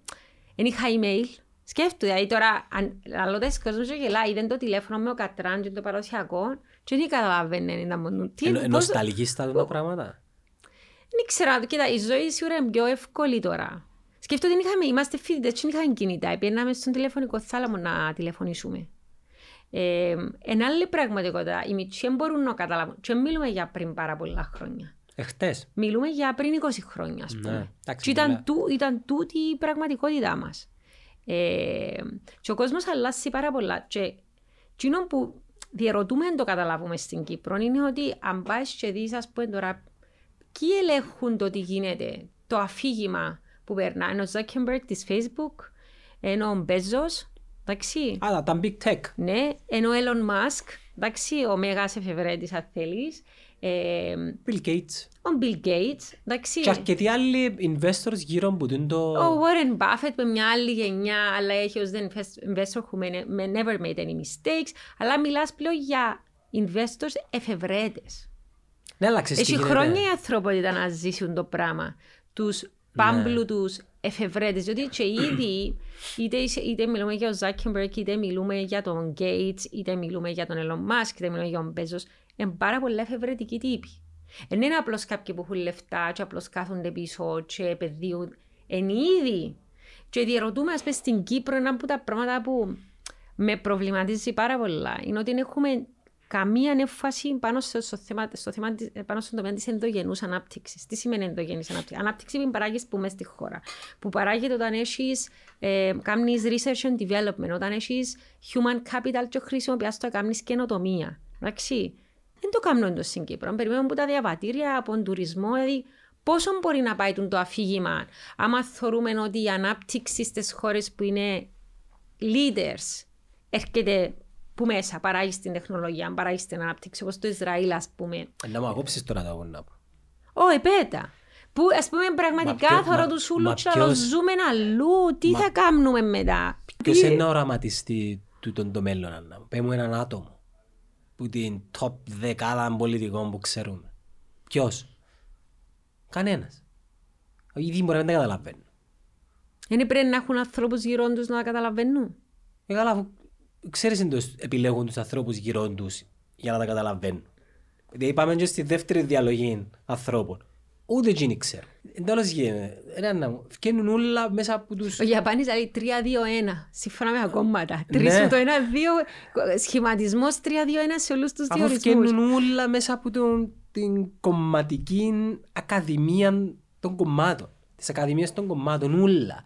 Δεν 0.55 0.65
είχα 0.65 0.87
email. 0.89 1.25
Σκέφτομαι, 1.63 2.11
δηλαδή 2.11 2.27
τώρα, 2.27 2.67
αν 2.71 3.01
λαλώτες 3.07 3.59
κόσμος 3.61 3.87
και 3.87 3.93
γελάει, 3.93 4.29
είδαν 4.31 4.47
το 4.47 4.57
τηλέφωνο 4.57 4.99
με 4.99 5.09
ο 5.09 5.13
κατράν 5.13 5.61
και 5.61 5.71
το 5.71 5.81
παραδοσιακό 5.81 6.45
και 6.83 6.95
δεν 6.95 7.07
καταλάβαινε. 7.07 7.73
ήταν 7.73 7.99
μόνο- 7.99 8.29
τι- 8.29 8.45
Ενο- 8.47 8.59
πώς- 8.59 8.69
Νοσταλγείς 8.69 9.29
στα 9.29 9.51
τα 9.51 9.65
πράγματα; 9.65 10.03
δεν 11.09 11.25
ξέρω, 11.25 11.65
κοίτα, 11.65 11.87
η 11.87 11.97
ζωή 11.97 12.31
σίγουρα 12.31 12.55
είναι 12.55 12.69
πιο 12.69 12.85
εύκολη 12.85 13.39
τώρα. 13.39 13.85
Σκέφτομαι 14.19 14.53
ότι 14.53 14.63
είχαμε, 14.65 14.85
είμαστε 14.85 15.17
φοιτητές 15.17 15.53
και 15.53 15.59
δεν 15.61 15.69
είχαμε 15.79 15.93
κινητά. 15.93 16.37
Πήγαμε 16.37 16.73
στον 16.73 16.93
τηλεφωνικό 16.93 17.39
θάλαμο 17.39 17.77
να 17.77 18.13
τηλεφωνήσουμε. 18.13 18.87
Ε, 19.69 20.15
εν 20.41 20.63
άλλη 20.63 20.87
πραγματικότητα, 20.87 21.63
οι 21.67 21.73
μητσοί 21.73 22.07
δεν 22.07 22.15
μπορούν 22.15 22.43
να 22.43 22.53
καταλάβουν. 22.53 22.95
Και 23.01 23.13
δεν 23.13 23.21
μιλούμε 23.21 23.47
για 23.47 23.67
πριν 23.67 23.93
πάρα 23.93 24.15
πολλά 24.15 24.51
χρόνια. 24.55 24.95
Εχθές. 25.15 25.67
Μιλούμε 25.73 26.07
για 26.07 26.33
πριν 26.33 26.53
20 26.53 26.79
χρόνια, 26.83 27.23
ας 27.23 27.33
Ναι, 27.33 27.41
πούμε. 27.41 27.71
εντάξει, 27.81 28.05
και 28.05 28.11
ήταν, 28.11 28.29
μιλά. 28.29 28.43
του, 28.43 28.65
ήταν 28.71 29.01
τούτη 29.05 29.39
η 29.39 29.57
πραγματικότητά 29.57 30.35
μας. 30.35 30.67
Ε, 31.25 31.95
και 32.41 32.51
ο 32.51 32.55
κόσμος 32.55 32.87
αλλάζει 32.87 33.29
πάρα 33.29 33.51
πολλά. 33.51 33.85
Και 33.87 34.13
εκείνο 34.73 35.07
που 35.07 35.41
διερωτούμε 35.71 36.25
αν 36.25 36.35
το 36.35 36.43
καταλάβουμε 36.43 36.97
στην 36.97 37.23
Κύπρο 37.23 37.55
είναι 37.55 37.83
ότι 37.83 38.15
αν 38.19 38.43
πάεις 38.43 38.73
και 38.73 38.91
δεις, 38.91 39.13
ας 39.13 39.29
πούμε 39.33 39.47
τώρα, 39.47 39.83
ποιοι 40.59 40.69
ελέγχουν 40.81 41.37
το 41.37 41.49
τι 41.49 41.59
γίνεται, 41.59 42.25
το 42.47 42.57
αφήγημα 42.57 43.39
που 43.63 43.73
περνά. 43.73 44.09
Ενώ 44.09 44.23
ο 44.23 44.25
Zuckerberg 44.33 44.79
της 44.85 45.05
Facebook, 45.07 45.55
ενώ 46.19 46.49
ο 46.49 46.55
Μπέζος, 46.55 47.27
εντάξει, 47.65 47.99
Α, 47.99 48.17
τα- 48.31 48.43
τα 48.43 48.59
big 48.63 48.77
tech. 48.83 48.99
ναι, 49.15 49.49
ενώ 49.65 49.89
ο 49.89 49.93
Elon 49.93 50.29
Musk, 50.31 50.65
εντάξει, 50.97 51.45
ο 51.45 51.57
μέγας 51.57 51.95
εφευρέτης 51.95 52.53
αν 52.53 52.67
θέλεις, 52.73 53.21
ε, 53.65 54.13
Bill 54.47 54.67
Gates. 54.67 55.07
ο 55.21 55.29
Bill 55.41 55.67
Gates, 55.67 56.13
εντάξει. 56.25 56.61
Και 56.61 56.69
αρκετοί 56.69 57.07
άλλοι 57.07 57.55
investors 57.79 58.17
γύρω 58.17 58.47
από 58.47 58.67
τούτο 58.67 58.85
το... 58.87 59.25
Ο 59.25 59.39
Warren 59.41 59.77
Buffett 59.81 60.13
με 60.15 60.23
μια 60.23 60.49
άλλη 60.51 60.71
γενιά, 60.71 61.17
αλλά 61.37 61.53
έχει 61.53 61.79
ως 61.79 61.89
the 61.93 61.97
invest- 61.97 62.53
investor 62.55 62.79
who 62.81 62.99
may- 63.03 63.39
may 63.39 63.51
never 63.57 63.79
made 63.81 63.97
any 63.97 64.15
mistakes, 64.15 64.71
αλλά 64.97 65.19
μιλάς 65.19 65.53
πλέον 65.53 65.75
για 65.75 66.23
investors 66.53 67.13
εφευρέτες. 67.29 68.29
Ναι, 68.97 69.07
αλλά 69.07 69.21
ξέρεις 69.21 69.43
τι 69.43 69.53
Έχει 69.53 69.61
γίνεται. 69.61 69.79
χρόνια 69.79 70.01
η 70.01 70.05
ανθρωπότητα 70.11 70.71
να 70.71 70.87
ζήσουν 70.89 71.33
το 71.33 71.43
πράγμα. 71.43 71.95
Τους 72.33 72.61
Ναι. 72.61 72.69
πάμπλουτους 72.95 73.77
εφευρέτες. 74.01 74.63
Διότι 74.63 74.87
και 74.87 75.03
ήδη, 75.03 75.77
είτε, 76.17 76.37
είσαι- 76.37 76.59
είτε 76.61 76.85
μιλούμε 76.87 77.13
για 77.13 77.35
τον 77.37 77.49
Zuckerberg, 77.49 77.97
είτε 77.97 78.15
μιλούμε 78.15 78.59
για 78.59 78.81
τον 78.81 79.13
Gates, 79.19 79.61
είτε 79.71 79.95
μιλούμε 79.95 80.29
για 80.29 80.45
τον 80.45 80.57
Elon 80.57 80.91
Musk, 80.91 81.15
είτε 81.17 81.29
μιλούμε 81.29 81.47
για 81.47 81.57
τον 81.59 81.73
Bezos, 81.77 82.03
είναι 82.35 82.51
πάρα 82.57 82.79
πολλά 82.79 83.01
εφευρετικοί 83.01 83.59
τύποι. 83.59 83.87
Δεν 84.49 84.61
είναι 84.61 84.75
απλώς 84.75 85.05
κάποιοι 85.05 85.35
που 85.35 85.41
έχουν 85.41 85.55
λεφτά 85.55 86.11
και 86.13 86.21
απλώς 86.21 86.49
κάθονται 86.49 86.91
πίσω 86.91 87.43
και 87.45 87.63
επενδύουν. 87.65 88.35
Είναι 88.67 88.93
ήδη. 88.93 89.55
Και 90.09 90.25
διερωτούμε, 90.25 90.71
ας 90.73 90.81
πούμε, 90.81 90.93
στην 90.93 91.23
Κύπρο 91.23 91.55
ένα 91.55 91.69
από 91.69 91.87
τα 91.87 91.99
πράγματα 91.99 92.41
που 92.41 92.77
με 93.35 93.57
προβληματίζει 93.57 94.33
πάρα 94.33 94.57
πολλά 94.57 94.97
είναι 95.03 95.19
ότι 95.19 95.31
δεν 95.31 95.39
έχουμε 95.39 95.85
καμία 96.27 96.71
έμφαση 96.71 97.33
πάνω 97.33 97.59
στο, 97.59 97.81
στο, 97.81 97.97
θέμα, 97.97 98.29
στο 98.33 98.51
θέμα, 98.51 98.75
της- 98.75 98.91
πάνω 99.05 99.21
στον 99.21 99.37
τομέα 99.37 99.53
της 99.53 99.67
ενδογενούς 99.67 100.23
ανάπτυξης. 100.23 100.85
Τι 100.85 100.95
σημαίνει 100.95 101.25
ενδογενής 101.25 101.69
ανάπτυξης; 101.69 101.99
Ανάπτυξη 101.99 102.37
που 102.43 102.51
παράγεις 102.51 102.85
που 102.87 102.97
μέσα 102.97 103.13
στη 103.13 103.23
χώρα. 103.25 103.61
Που 103.99 104.09
παράγεται 104.09 104.53
όταν 104.53 104.73
έχεις 104.73 105.29
ε, 105.59 105.93
κάνεις 106.01 106.43
research 106.45 106.87
and 106.87 107.01
development, 107.07 107.53
όταν 107.53 107.71
έχεις 107.71 108.17
human 108.53 108.91
capital 108.93 109.27
και 109.29 109.39
χρησιμοποιάς 109.39 109.97
το 109.97 110.09
κάνεις 110.09 110.41
καινοτομία. 110.43 111.19
Εντάξει. 111.39 111.93
Δεν 112.43 112.51
το 112.51 112.59
κάνουμε 112.59 112.87
εντός 112.87 113.07
στην 113.07 113.23
Κύπρο. 113.23 113.55
Περιμένουμε 113.55 113.85
από 113.85 113.95
τα 113.95 114.05
διαβατήρια, 114.05 114.77
από 114.77 114.91
τον 114.91 115.03
τουρισμό, 115.03 115.53
δηλαδή 115.53 115.85
πόσο 116.23 116.51
μπορεί 116.61 116.79
να 116.81 116.95
πάει 116.95 117.13
το 117.13 117.37
αφήγημα. 117.37 118.05
Άμα 118.37 118.63
θεωρούμε 118.63 119.19
ότι 119.19 119.41
η 119.43 119.49
ανάπτυξη 119.49 120.23
στις 120.23 120.51
χώρες 120.53 120.91
που 120.91 121.03
είναι 121.03 121.47
leaders 122.21 123.03
έρχεται 123.49 124.13
που 124.55 124.65
μέσα, 124.65 124.99
παράγει 124.99 125.37
την 125.39 125.53
τεχνολογία, 125.53 126.13
παράγει 126.13 126.45
την 126.45 126.61
ανάπτυξη, 126.61 127.03
όπως 127.03 127.19
το 127.19 127.27
Ισραήλ, 127.27 127.71
ας 127.71 127.87
πούμε. 127.95 128.17
Ε, 128.17 128.47
Να 128.47 128.59
μου 128.61 128.67
ακόψεις 128.67 129.03
τώρα 129.03 129.23
τα 129.23 129.29
εγώ 129.29 129.43
να 129.43 129.63
πω. 129.63 129.71
Ω, 130.33 130.47
επέτα. 130.49 131.09
Που, 131.53 131.63
ας 131.79 131.89
πούμε, 131.89 132.03
πραγματικά 132.15 132.67
ποιο- 132.67 132.83
θωρώ 132.83 132.97
μα- 133.01 133.07
τους 133.07 133.29
μα 133.29 133.35
ούλους 133.35 133.63
και 133.63 133.69
ποιος- 133.73 133.87
να 133.87 133.93
ζούμε 133.93 134.31
αλλού. 134.49 135.17
Τι 135.19 135.29
Μα- 135.29 135.39
θα 135.39 135.49
κάνουμε 135.49 136.01
μετά; 136.01 136.63
Ποιος 136.83 136.99
Τι- 136.99 137.05
είναι 137.07 137.15
να 137.15 137.27
οραματιστεί 137.27 138.21
τούτον 138.39 138.71
το 138.71 138.81
μέλλον, 138.81 139.13
Ανна 139.13 139.39
μου; 139.39 139.45
Πες 139.49 139.61
μου 139.61 139.71
έναν 139.71 139.93
άτομο. 139.93 140.39
Που 141.23 141.29
την 141.29 141.61
top 141.79 141.93
δεκάδα 142.05 142.75
πολιτικών 142.75 143.31
που 143.31 143.39
ξέρουμε. 143.39 143.93
Ποιος; 144.43 144.97
Κανένας. 146.09 146.63
Ήδη 147.53 147.83
μπορεί 147.83 147.97
να 147.97 148.05
τα 148.05 148.11
καταλαβαίνουν. 148.11 148.63
Δεν 149.69 149.87
πρέπει 149.87 150.07
να 150.07 150.15
έχουν 150.15 150.37
ανθρώπους 150.37 150.83
γύρω 150.83 151.13
τους 151.13 151.27
να 151.27 151.35
τα 151.35 151.43
καταλαβαίνουν. 151.43 152.15
Ε, 152.65 152.73
καλά, 152.73 152.91
αφού 152.91 153.05
ξέρεις 153.69 153.99
εντός 153.99 154.35
επιλέγουν 154.37 154.85
τους 154.85 154.97
ανθρώπους 154.97 155.37
γύρω 155.37 155.69
τους 155.69 156.03
για 156.35 156.51
να 156.51 156.57
τα 156.57 156.65
καταλαβαίνουν. 156.65 157.23
Δηλαδή 157.91 158.13
πάμε 158.13 158.35
και 158.35 158.45
στη 158.45 158.61
δεύτερη 158.61 159.01
διαλογή 159.01 159.67
ανθρώπων. 159.85 160.45
Ούτε 160.85 161.09
εκείνοι 161.09 161.37
ξέρουν. 161.37 161.67
Εν 161.93 162.05
τέλος 162.05 162.27
γίνεται. 162.27 162.83
Ρε 162.99 163.07
Αννα 163.07 163.29
μου, 163.29 163.45
φκαίνουν 163.49 163.87
όλα 163.87 164.31
μέσα 164.31 164.53
από 164.53 164.75
τους... 164.75 164.99
Ο 164.99 165.03
Ιαπάνης 165.03 165.47
λέει 165.47 165.71
3-2-1, 165.75 165.79
σύμφωνα 166.71 167.11
με 167.11 167.19
τα 167.19 167.27
κόμματα. 167.27 167.75
Ναι. 167.75 167.99
Τρεις 167.99 168.29
το 168.29 168.35
ένα, 168.35 168.59
δύο, 168.59 168.91
σχηματισμός 169.57 170.39
3-2-1 170.43 170.47
σε 170.95 171.13
όλους 171.13 171.31
τους 171.33 171.47
Αφού 171.49 171.67
διορισμούς. 171.67 171.83
φκαίνουν 171.83 172.33
όλα 172.33 172.67
μέσα 172.67 172.93
από 172.93 173.11
τον, 173.11 173.51
την 173.71 174.19
κομματική 174.19 175.13
ακαδημία 175.53 176.53
των 176.79 176.95
κομμάτων. 176.95 177.49
Τις 177.75 177.89
ακαδημίες 177.89 178.33
των 178.33 178.47
κομμάτων, 178.47 179.01
όλα. 179.01 179.43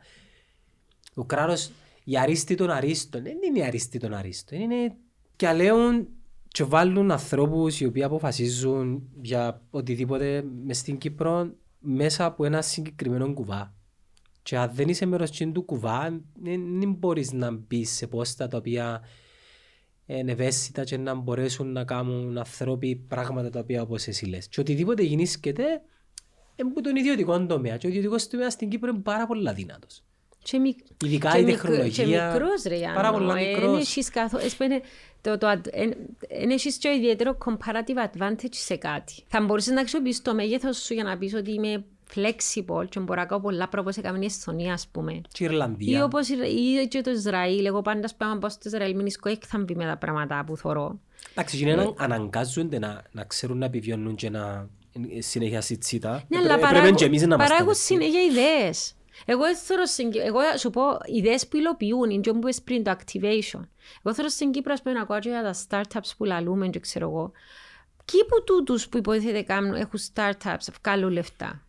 Ο 1.16 1.26
κράτος, 1.26 1.72
η 2.04 2.18
αρίστη 2.18 2.56
των 2.56 2.70
αρίστων, 2.70 3.24
δεν 3.24 3.38
είναι 3.48 3.60
η 3.60 3.64
αρίστη 3.64 4.00
των 4.00 4.14
αρίστων. 4.14 4.60
Είναι 4.60 4.96
και 5.36 5.52
λέουν 5.52 6.08
και 6.58 6.64
βάλουν 6.64 7.12
ανθρώπους 7.12 7.80
οι 7.80 7.86
οποίοι 7.86 8.04
αποφασίζουν 8.04 9.10
για 9.22 9.62
οτιδήποτε 9.70 10.44
μες 10.66 10.78
στην 10.78 10.98
Κύπρο 10.98 11.54
μέσα 11.80 12.26
από 12.26 12.46
ένα 12.46 12.62
συγκεκριμένο 12.62 13.34
κουβά. 13.34 13.74
Και 14.42 14.58
αν 14.58 14.72
δεν 14.74 14.88
είσαι 14.88 15.06
μέρος 15.06 15.32
τσιν 15.32 15.54
του 15.54 15.64
κουβά, 15.64 16.22
δεν 16.42 16.80
δεν 16.80 16.92
μπορείς 16.94 17.32
να 17.32 17.52
μπεις 17.52 17.90
σε 17.92 18.08
πόστα 18.08 18.48
τα 18.48 18.58
οποία 18.58 19.02
είναι 20.06 20.32
ευαίσθητα 20.32 20.84
και 20.84 20.98
να 20.98 21.14
μπορέσουν 21.14 21.72
να 21.72 21.84
κάνουν 21.84 22.38
ανθρώποι 22.38 22.96
πράγματα 22.96 23.50
τα 23.50 23.60
οποία 23.60 23.82
όπως 23.82 24.08
εσύ 24.08 24.26
λες. 24.26 24.48
Και 24.48 24.60
οτιδήποτε 24.60 25.04
γεννήσκεται 25.04 25.64
είναι 26.56 26.70
από 26.70 26.82
τον 26.82 26.96
ιδιωτικό 26.96 27.46
τομέα. 27.46 27.78
Και 27.78 27.86
ο 27.88 27.90
ιδιωτικός 27.90 28.28
τομέας 28.28 28.54
στην 28.54 28.70
Κύπρο 28.70 28.90
είναι 28.90 29.00
πάρα 29.00 29.28
πολύ 29.28 29.54
δυνατός. 29.54 30.04
Και 30.50 30.60
μικ... 30.60 30.78
Ειδικά 31.06 31.32
και 31.32 31.38
η 31.40 31.44
μικρο- 31.44 31.62
τεχνολογία. 31.62 32.04
Και 32.04 32.34
μικρός 32.34 32.64
ρε 32.68 32.76
Γιάννο. 32.76 32.96
Πάρα 32.96 33.12
πολλά 33.12 33.40
Ε, 33.40 33.46
μικρός. 33.48 33.74
Εν 33.74 33.80
έχεις 33.80 34.10
καθο... 34.10 34.38
εσπένε, 34.38 34.82
το, 35.22 35.38
το, 35.38 35.48
αντ- 35.48 35.68
εν, 35.72 35.94
εν 36.28 36.50
έχεις 36.50 36.76
και 36.78 36.90
ιδιαίτερο 36.90 37.38
comparative 37.46 38.08
advantage 38.18 38.50
σε 38.50 38.76
κάτι. 38.76 39.14
Θα 39.28 39.42
μπορούσες 39.42 39.74
να 39.74 39.82
αξιοποιήσεις 39.82 40.22
το 40.22 40.36
μέγεθος 40.36 40.78
σου 40.78 40.94
για 40.94 41.04
να 41.04 41.18
πεις 41.18 41.34
ότι 41.34 41.52
είμαι 41.54 41.84
flexible 42.16 42.86
και 42.90 43.00
μπορώ 43.00 43.20
να 43.22 43.26
κάνω 43.26 43.42
πολλά 43.42 43.68
πράγματα 43.68 43.80
όπως 43.80 43.98
έκανε 43.98 44.18
η 44.22 44.26
Εσθονία 44.26 44.74
ας 44.74 44.88
πούμε. 44.92 45.12
Και 45.12 45.44
η 45.44 45.48
Ή 45.50 45.54
Ιρλανδία. 45.54 46.04
όπως 46.04 46.30
η- 46.30 46.82
ή 46.82 46.88
και 46.88 47.02
το 47.02 47.12
Ισραήλ. 47.12 47.66
Εγώ 47.66 47.82
πάντα 47.82 48.08
σπάμε 48.08 48.34
να 48.34 48.40
πάω 48.40 48.50
στο 48.50 48.70
Ισραήλ 48.70 48.96
μηνίσκω 48.96 49.30
έκθαμπη 49.30 49.76
με 49.76 49.86
τα 49.86 49.98
πράγματα 49.98 50.44
που 50.46 50.58
θωρώ. 50.58 51.00
Εντάξει, 51.32 51.60
είναι 51.62 51.76
να 51.76 51.94
αναγκάζονται 51.98 52.80
να, 52.80 53.02
να 53.12 53.24
ξέρουν 53.24 53.58
να 53.58 53.66
επιβιώνουν 53.66 54.16
και 54.16 54.30
να 54.30 54.70
ε, 55.18 55.22
συνέχεια 55.22 55.62
σιτσίτα. 55.62 56.24
Ναι, 56.28 56.38
Ε, 56.38 56.40
αλλά 56.40 56.48
πρέ- 56.48 56.60
Πρέπει 56.60 56.74
παράγουν, 56.74 56.96
και 56.98 57.06
εμείς 57.06 57.20
να 57.22 57.26
είμαστε 57.26 57.48
παράγουν 57.48 57.72
έτσι. 57.72 57.84
συνέχεια 57.84 58.22
ιδέες. 58.24 58.92
Εγώ, 59.26 59.42
δεν 59.42 59.56
θεωρώ 59.56 59.86
στην 59.86 60.10
Κύ- 60.12 60.22
εγώ 60.26 60.40
σου 60.58 60.70
πω, 60.70 60.82
ιδέες 61.06 61.48
που 61.48 61.58
υλοποιούν, 61.58 62.10
είναι 62.10 62.22
και 62.22 62.32
που 62.32 62.38
είπες 62.38 62.62
πριν 62.62 62.84
το 62.84 62.92
activation. 62.92 63.60
Εγώ 64.04 64.16
θέλω 64.16 64.30
στην 64.30 64.52
Κύπρο, 64.52 64.74
ας 64.74 64.82
πούμε, 64.82 64.96
να 64.96 65.02
ακούω 65.02 65.20
και 65.20 65.30
για 65.30 65.44
τα 65.44 65.56
startups 65.94 66.12
που 66.18 66.24
λαλούμε 66.26 66.68
και 66.68 66.80
ξέρω 66.80 67.10
εγώ. 67.10 67.32
Ποιοι 68.06 68.20
που 68.26 68.44
τούτους 68.44 68.90
που 68.90 68.98
υποτίθεται 68.98 69.42
κάνουν 69.42 69.74
έχουν 69.76 70.00
startups, 70.14 70.68
βγάλουν 70.84 71.12
λεφτά. 71.12 71.62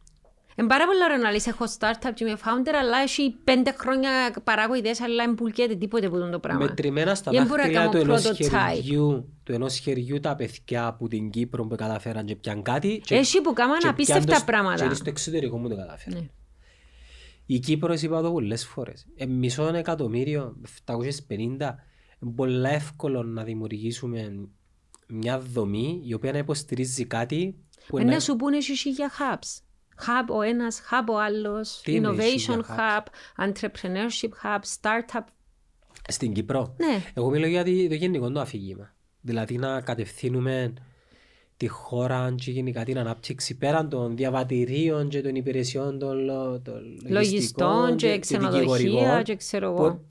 Είναι 0.57 0.67
πάρα 0.69 0.87
πολύ 0.87 1.03
ωραίο 1.05 1.17
να 1.17 1.31
λες 1.31 1.47
έχω 1.47 1.65
startup 1.79 2.11
και 2.15 2.25
είμαι 2.25 2.37
founder, 2.45 2.73
αλλά 2.81 2.99
έχει 2.99 3.37
πέντε 3.45 3.75
χρόνια 3.79 4.11
παράγω 4.45 4.75
ιδέες, 4.75 5.01
αλλά 5.01 5.25
δεν 5.25 5.35
πουλκέται 5.35 5.75
τίποτε 5.75 6.09
που 6.09 6.29
το 6.33 6.39
πράγμα. 6.39 6.65
Μετρημένα 6.65 7.15
στα 7.15 7.31
Δεν 7.31 7.47
μπορώ 7.47 7.63
να 7.63 7.69
δάχτυλα 7.69 7.79
κάνω 7.81 7.91
του 7.91 7.97
ενός 8.11 8.27
prototype. 8.29 8.75
χεριού, 8.83 9.29
του 9.45 9.53
ενός 9.53 9.79
χεριού 9.79 10.21
τα 10.21 10.35
παιδιά 10.37 10.87
από 10.87 11.09
την 11.09 11.31
Κύπρο 11.31 11.65
που 11.67 11.77
καταφέραν 11.77 12.25
και 12.27 12.37
πιαν 12.37 12.63
κάτι 12.63 13.01
και, 13.05 13.15
Έχει 13.15 13.41
που 13.41 13.53
κάμαν 13.53 13.79
και 13.79 13.89
απίστευτα 13.89 14.25
πιαν 14.27 14.39
το- 14.39 14.45
πράγματα. 14.45 14.89
και 14.89 14.95
στο 14.95 15.09
εξωτερικό 15.09 15.59
μου 15.59 15.69
το 15.69 15.77
καταφέραν. 15.77 16.31
Ναι. 17.49 17.57
Η 17.57 17.59
Κύπρος 17.61 18.03
είπα 18.03 18.23
το 18.23 18.33
πολλές 18.33 18.67
φορές. 18.67 19.07
Ε, 19.17 19.27
μισό 19.27 19.67
εκατομμύριο, 19.75 20.57
750, 20.87 20.99
είναι 22.21 22.33
πολύ 22.37 22.69
εύκολο 22.69 23.23
να 23.23 23.45
δημιουργήσουμε 23.45 24.49
μια 25.07 25.41
δομή 25.41 26.01
η 26.05 26.15
οποία 26.15 26.33
να 26.33 26.39
υποστηρίζει 26.39 27.05
κάτι 27.05 27.57
που 27.87 27.99
Ε, 27.99 28.05
να... 28.05 28.13
Να 28.13 28.21
σου 28.21 28.37
πούνε 28.37 28.57
εσύ 28.57 28.77
χίλια 28.77 29.11
hubs. 29.11 29.61
Hub 30.07 30.35
ο 30.37 30.43
ένας, 30.43 30.81
hub 30.91 31.07
ο 31.11 31.21
άλλος, 31.21 31.81
Τι 31.85 31.95
είναι 31.95 32.09
οι 32.09 32.11
innovation 32.17 32.39
χίλια 32.39 32.65
hub, 32.69 33.03
entrepreneurship 33.49 34.31
hub, 34.43 34.61
startup. 34.81 35.25
Στην 36.09 36.33
Κύπρο; 36.33 36.75
Ναι. 36.79 37.03
Εγώ 37.15 37.31
μιλώ 37.31 37.47
για 37.47 37.65
τη- 37.65 37.89
το 37.89 37.95
γενικό 37.95 38.31
το 38.31 38.41
αφήγημα. 38.41 38.95
Δηλαδή 39.21 39.57
να 39.59 39.81
κατευθύνουμε 39.81 40.73
τη 41.59 41.67
χώρα 41.67 42.35
και 42.37 42.51
γενικά 42.51 42.85
την 42.85 42.99
ανάπτυξη 42.99 43.57
πέραν 43.57 43.89
των 43.89 44.17
διαβατηρίων 44.17 45.09
και 45.09 45.23
των 45.23 45.35
υπηρεσιών 45.35 45.99
των, 45.99 46.19
λο- 46.25 46.61
των 46.61 46.83
Λογιστών 47.09 47.97
και 47.97 48.19
ξενοδοχεία 48.19 48.61
δικηγορικών, 48.79 49.23
και 49.23 49.37
ξέρω 49.37 49.73
που 49.75 49.83
εγώ. 49.85 50.05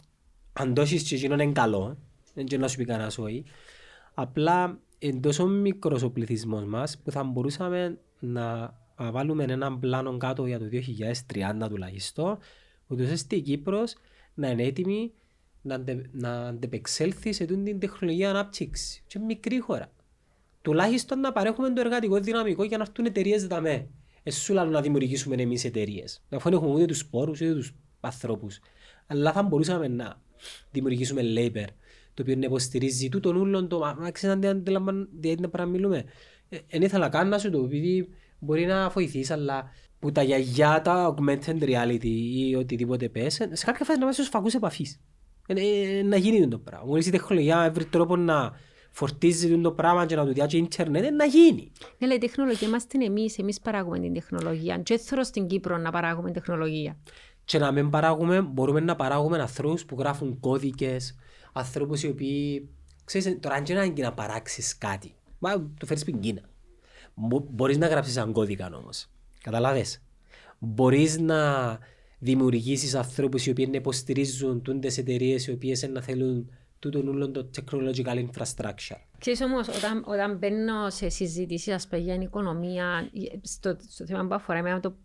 Αν 0.54 0.74
το 0.74 0.82
έχεις 0.82 1.04
και 1.04 1.16
εκείνον 1.16 1.40
είναι 1.40 1.52
καλό, 1.52 1.98
δεν 2.34 2.46
και 2.46 2.58
να 2.58 2.68
σου 2.68 2.78
πει 2.78 2.86
κανένας 2.86 3.18
όχι. 3.18 3.44
Απλά 4.14 4.80
είναι 5.00 5.20
τόσο 5.20 5.46
μικρός 5.46 6.04
ο 6.04 6.10
πληθυσμός 6.10 6.64
μας 6.66 6.98
που 6.98 7.12
θα 7.12 7.24
μπορούσαμε 7.24 7.98
να 8.20 8.76
να 9.00 9.12
βάλουμε 9.12 9.44
έναν 9.44 9.80
πλάνο 9.80 10.18
κάτω 10.18 10.46
για 10.46 10.60
το 10.60 10.66
2030 10.66 11.68
τουλάχιστον, 11.70 12.38
ούτως 12.88 13.12
ώστε 13.12 13.36
η 13.36 13.42
Κύπρος 13.42 13.96
να 14.34 14.50
είναι 14.50 14.64
έτοιμη 14.64 15.12
να, 15.62 15.76
αντε, 15.76 16.10
να 16.12 16.48
αντεπεξέλθει 16.48 17.34
σε 17.34 17.46
τούτη 17.46 17.64
την 17.64 17.80
τεχνολογία 17.80 18.30
ανάπτυξης. 18.30 19.04
Και 19.08 19.20
μικρή 19.20 19.60
χώρα. 19.60 19.92
Τουλάχιστον 20.68 21.20
να 21.20 21.32
παρέχουμε 21.32 21.70
το 21.70 21.82
εργατικό 21.82 22.20
δυναμικό 22.20 22.64
για 22.64 22.78
να 22.78 22.84
έρθουν 22.88 23.06
εταιρείες 23.06 23.48
δαμέ. 23.48 23.88
Εσού 24.24 24.54
λάλλον 24.54 24.72
να 24.72 24.82
δημιουργήσουμε 24.82 25.36
εμείς 25.36 25.66
εταιρείες. 25.66 26.24
Αφού 26.30 26.50
δεν 26.50 26.58
έχουμε 26.58 26.74
ούτε 26.74 26.86
τους 26.86 27.06
πόρους 27.06 27.42
ούτε 27.42 27.54
τους 27.54 27.76
ανθρώπους. 28.00 28.60
Αλλά 29.08 29.32
θα 29.32 29.44
μπορούσαμε 29.44 29.88
να 29.88 30.22
δημιουργήσουμε 30.72 31.22
labor 31.36 31.66
το 32.14 32.22
οποίο 32.22 32.36
να 32.36 32.46
υποστηρίζει 32.46 33.10
τούτον 33.10 33.36
ούλον 33.36 33.68
το... 33.68 33.80
Μα 33.80 33.96
μα 34.00 34.12
ξέρετε 34.12 34.48
αν 34.48 34.58
αντιλαμβάνετε 34.58 35.10
γιατί 35.22 35.50
να 35.58 35.66
μιλούμε. 35.66 36.04
Δεν 36.70 36.82
ήθελα 36.82 37.10
καν 37.10 37.28
να 37.30 37.38
σου 37.38 37.50
το 37.50 37.58
πω, 37.58 37.66
επειδή 37.66 38.10
μπορεί 38.40 38.66
να 38.66 38.90
βοηθήσει, 38.90 39.34
αλλά 39.34 39.72
που 40.00 40.12
τα 40.12 40.24
γιαγιά, 40.24 40.82
τα 40.82 41.16
augmented 41.16 41.64
reality 41.64 42.06
ή 42.36 42.56
οτιδήποτε 42.56 43.10
πες, 43.10 43.34
σε 43.34 43.66
κάποια 43.66 43.86
φάση 43.86 44.00
να 44.00 44.04
είμαστε 44.04 44.22
στους 44.22 44.30
φακούς 44.30 44.54
επαφής. 44.54 45.00
Ε, 45.48 45.54
ε, 45.54 46.04
να 46.04 46.18
γίνει 46.18 46.48
το 46.48 46.60
πράγμα. 46.60 46.86
Μόλις 46.86 47.08
η 47.08 47.12
τεχνολογία 47.12 47.72
βρει 47.74 47.86
τρόπο 47.86 48.16
να 48.16 48.52
φορτίζει 48.92 49.62
το 49.62 49.72
πράγμα 49.72 50.06
και 50.06 50.16
να 50.16 50.26
του 50.26 50.34
διάσει 50.34 50.58
ίντερνετ, 50.58 51.04
ε, 51.04 51.10
να 51.10 51.26
γίνει. 51.26 51.72
Ναι, 51.82 52.06
αλλά 52.06 52.14
η 52.14 52.18
τεχνολογία 52.18 52.70
μας 52.70 52.88
την 52.88 53.02
εμείς, 53.02 53.38
εμείς 53.38 53.60
παράγουμε 53.60 54.00
την 54.00 54.14
τεχνολογία. 54.14 54.78
Και 54.78 54.98
θέλω 54.98 55.24
στην 55.24 55.48
Κύπρο 55.48 55.78
να 55.78 55.92
παράγουμε 55.92 56.32
τεχνολογία. 56.32 56.98
Και 57.46 57.58
να 57.58 57.72
μην 57.72 57.90
παράγουμε, 57.90 58.42
μπορούμε 58.42 58.80
να 58.80 58.96
παράγουμε 58.96 59.38
ανθρώπους 59.42 59.86
που 59.86 59.96
γράφουν 60.00 60.40
κώδικες, 60.40 61.16
ανθρώπους 61.54 62.04
οι 62.04 62.08
οποίοι, 62.08 62.70
ξέρεις, 63.06 63.38
τώρα 63.40 63.56
αν 63.56 63.64
και 63.64 63.74
να 63.74 63.84
είναι 63.84 64.04
να 64.04 64.14
παράξεις 64.14 64.78
κάτι, 64.78 65.14
μα 65.40 65.72
το 65.80 65.86
φέρεις 65.86 66.02
στην 66.02 66.20
Κίνα. 66.20 66.42
Μπο- 67.14 67.46
Μπορείς 67.50 67.78
να 67.78 67.88
γράψεις 67.88 68.16
έναν 68.16 68.32
κώδικα 68.32 68.70
όμως. 68.74 69.08
Καταλάβες. 69.44 70.02
Μπορείς 70.60 71.20
να 71.20 71.80
δημιουργήσεις 72.20 72.96
ανθρώπους 72.96 73.46
οι 73.46 73.50
οποίοι 73.50 73.68
να 73.72 73.78
υποστηρίζουν 73.78 74.62
τούντες 74.62 74.98
εταιρείες 74.98 75.48
οι 75.48 75.52
οποίες 75.52 75.90
να 75.94 76.02
θέλουν 76.02 76.52
τούτον 76.80 77.08
όλο 77.08 77.32
το 77.32 77.50
technological 77.56 78.26
infrastructure. 78.28 79.02
Ξέρεις 79.18 79.42
όμως, 79.42 79.68
όταν, 79.68 80.04
όταν 80.06 80.38
μπαίνω 80.38 80.90
σε 80.90 81.10
συζήτηση 81.10 81.72
ας 81.72 81.88
πούμε, 81.88 82.02
για 82.02 82.14
την 82.14 82.22
οικονομία, 82.22 83.10
στο, 83.42 83.78
στο 83.88 84.06
θέμα 84.06 84.28
που 84.28 84.34
αφορά 84.34 84.58
εμένα 84.58 84.80
το, 84.80 84.96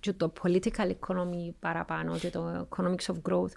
και 0.00 0.12
το 0.12 0.32
political 0.42 0.90
economy 1.00 1.54
παραπάνω 1.60 2.18
και 2.18 2.30
το 2.30 2.68
economics 2.70 3.14
of 3.14 3.30
growth, 3.30 3.52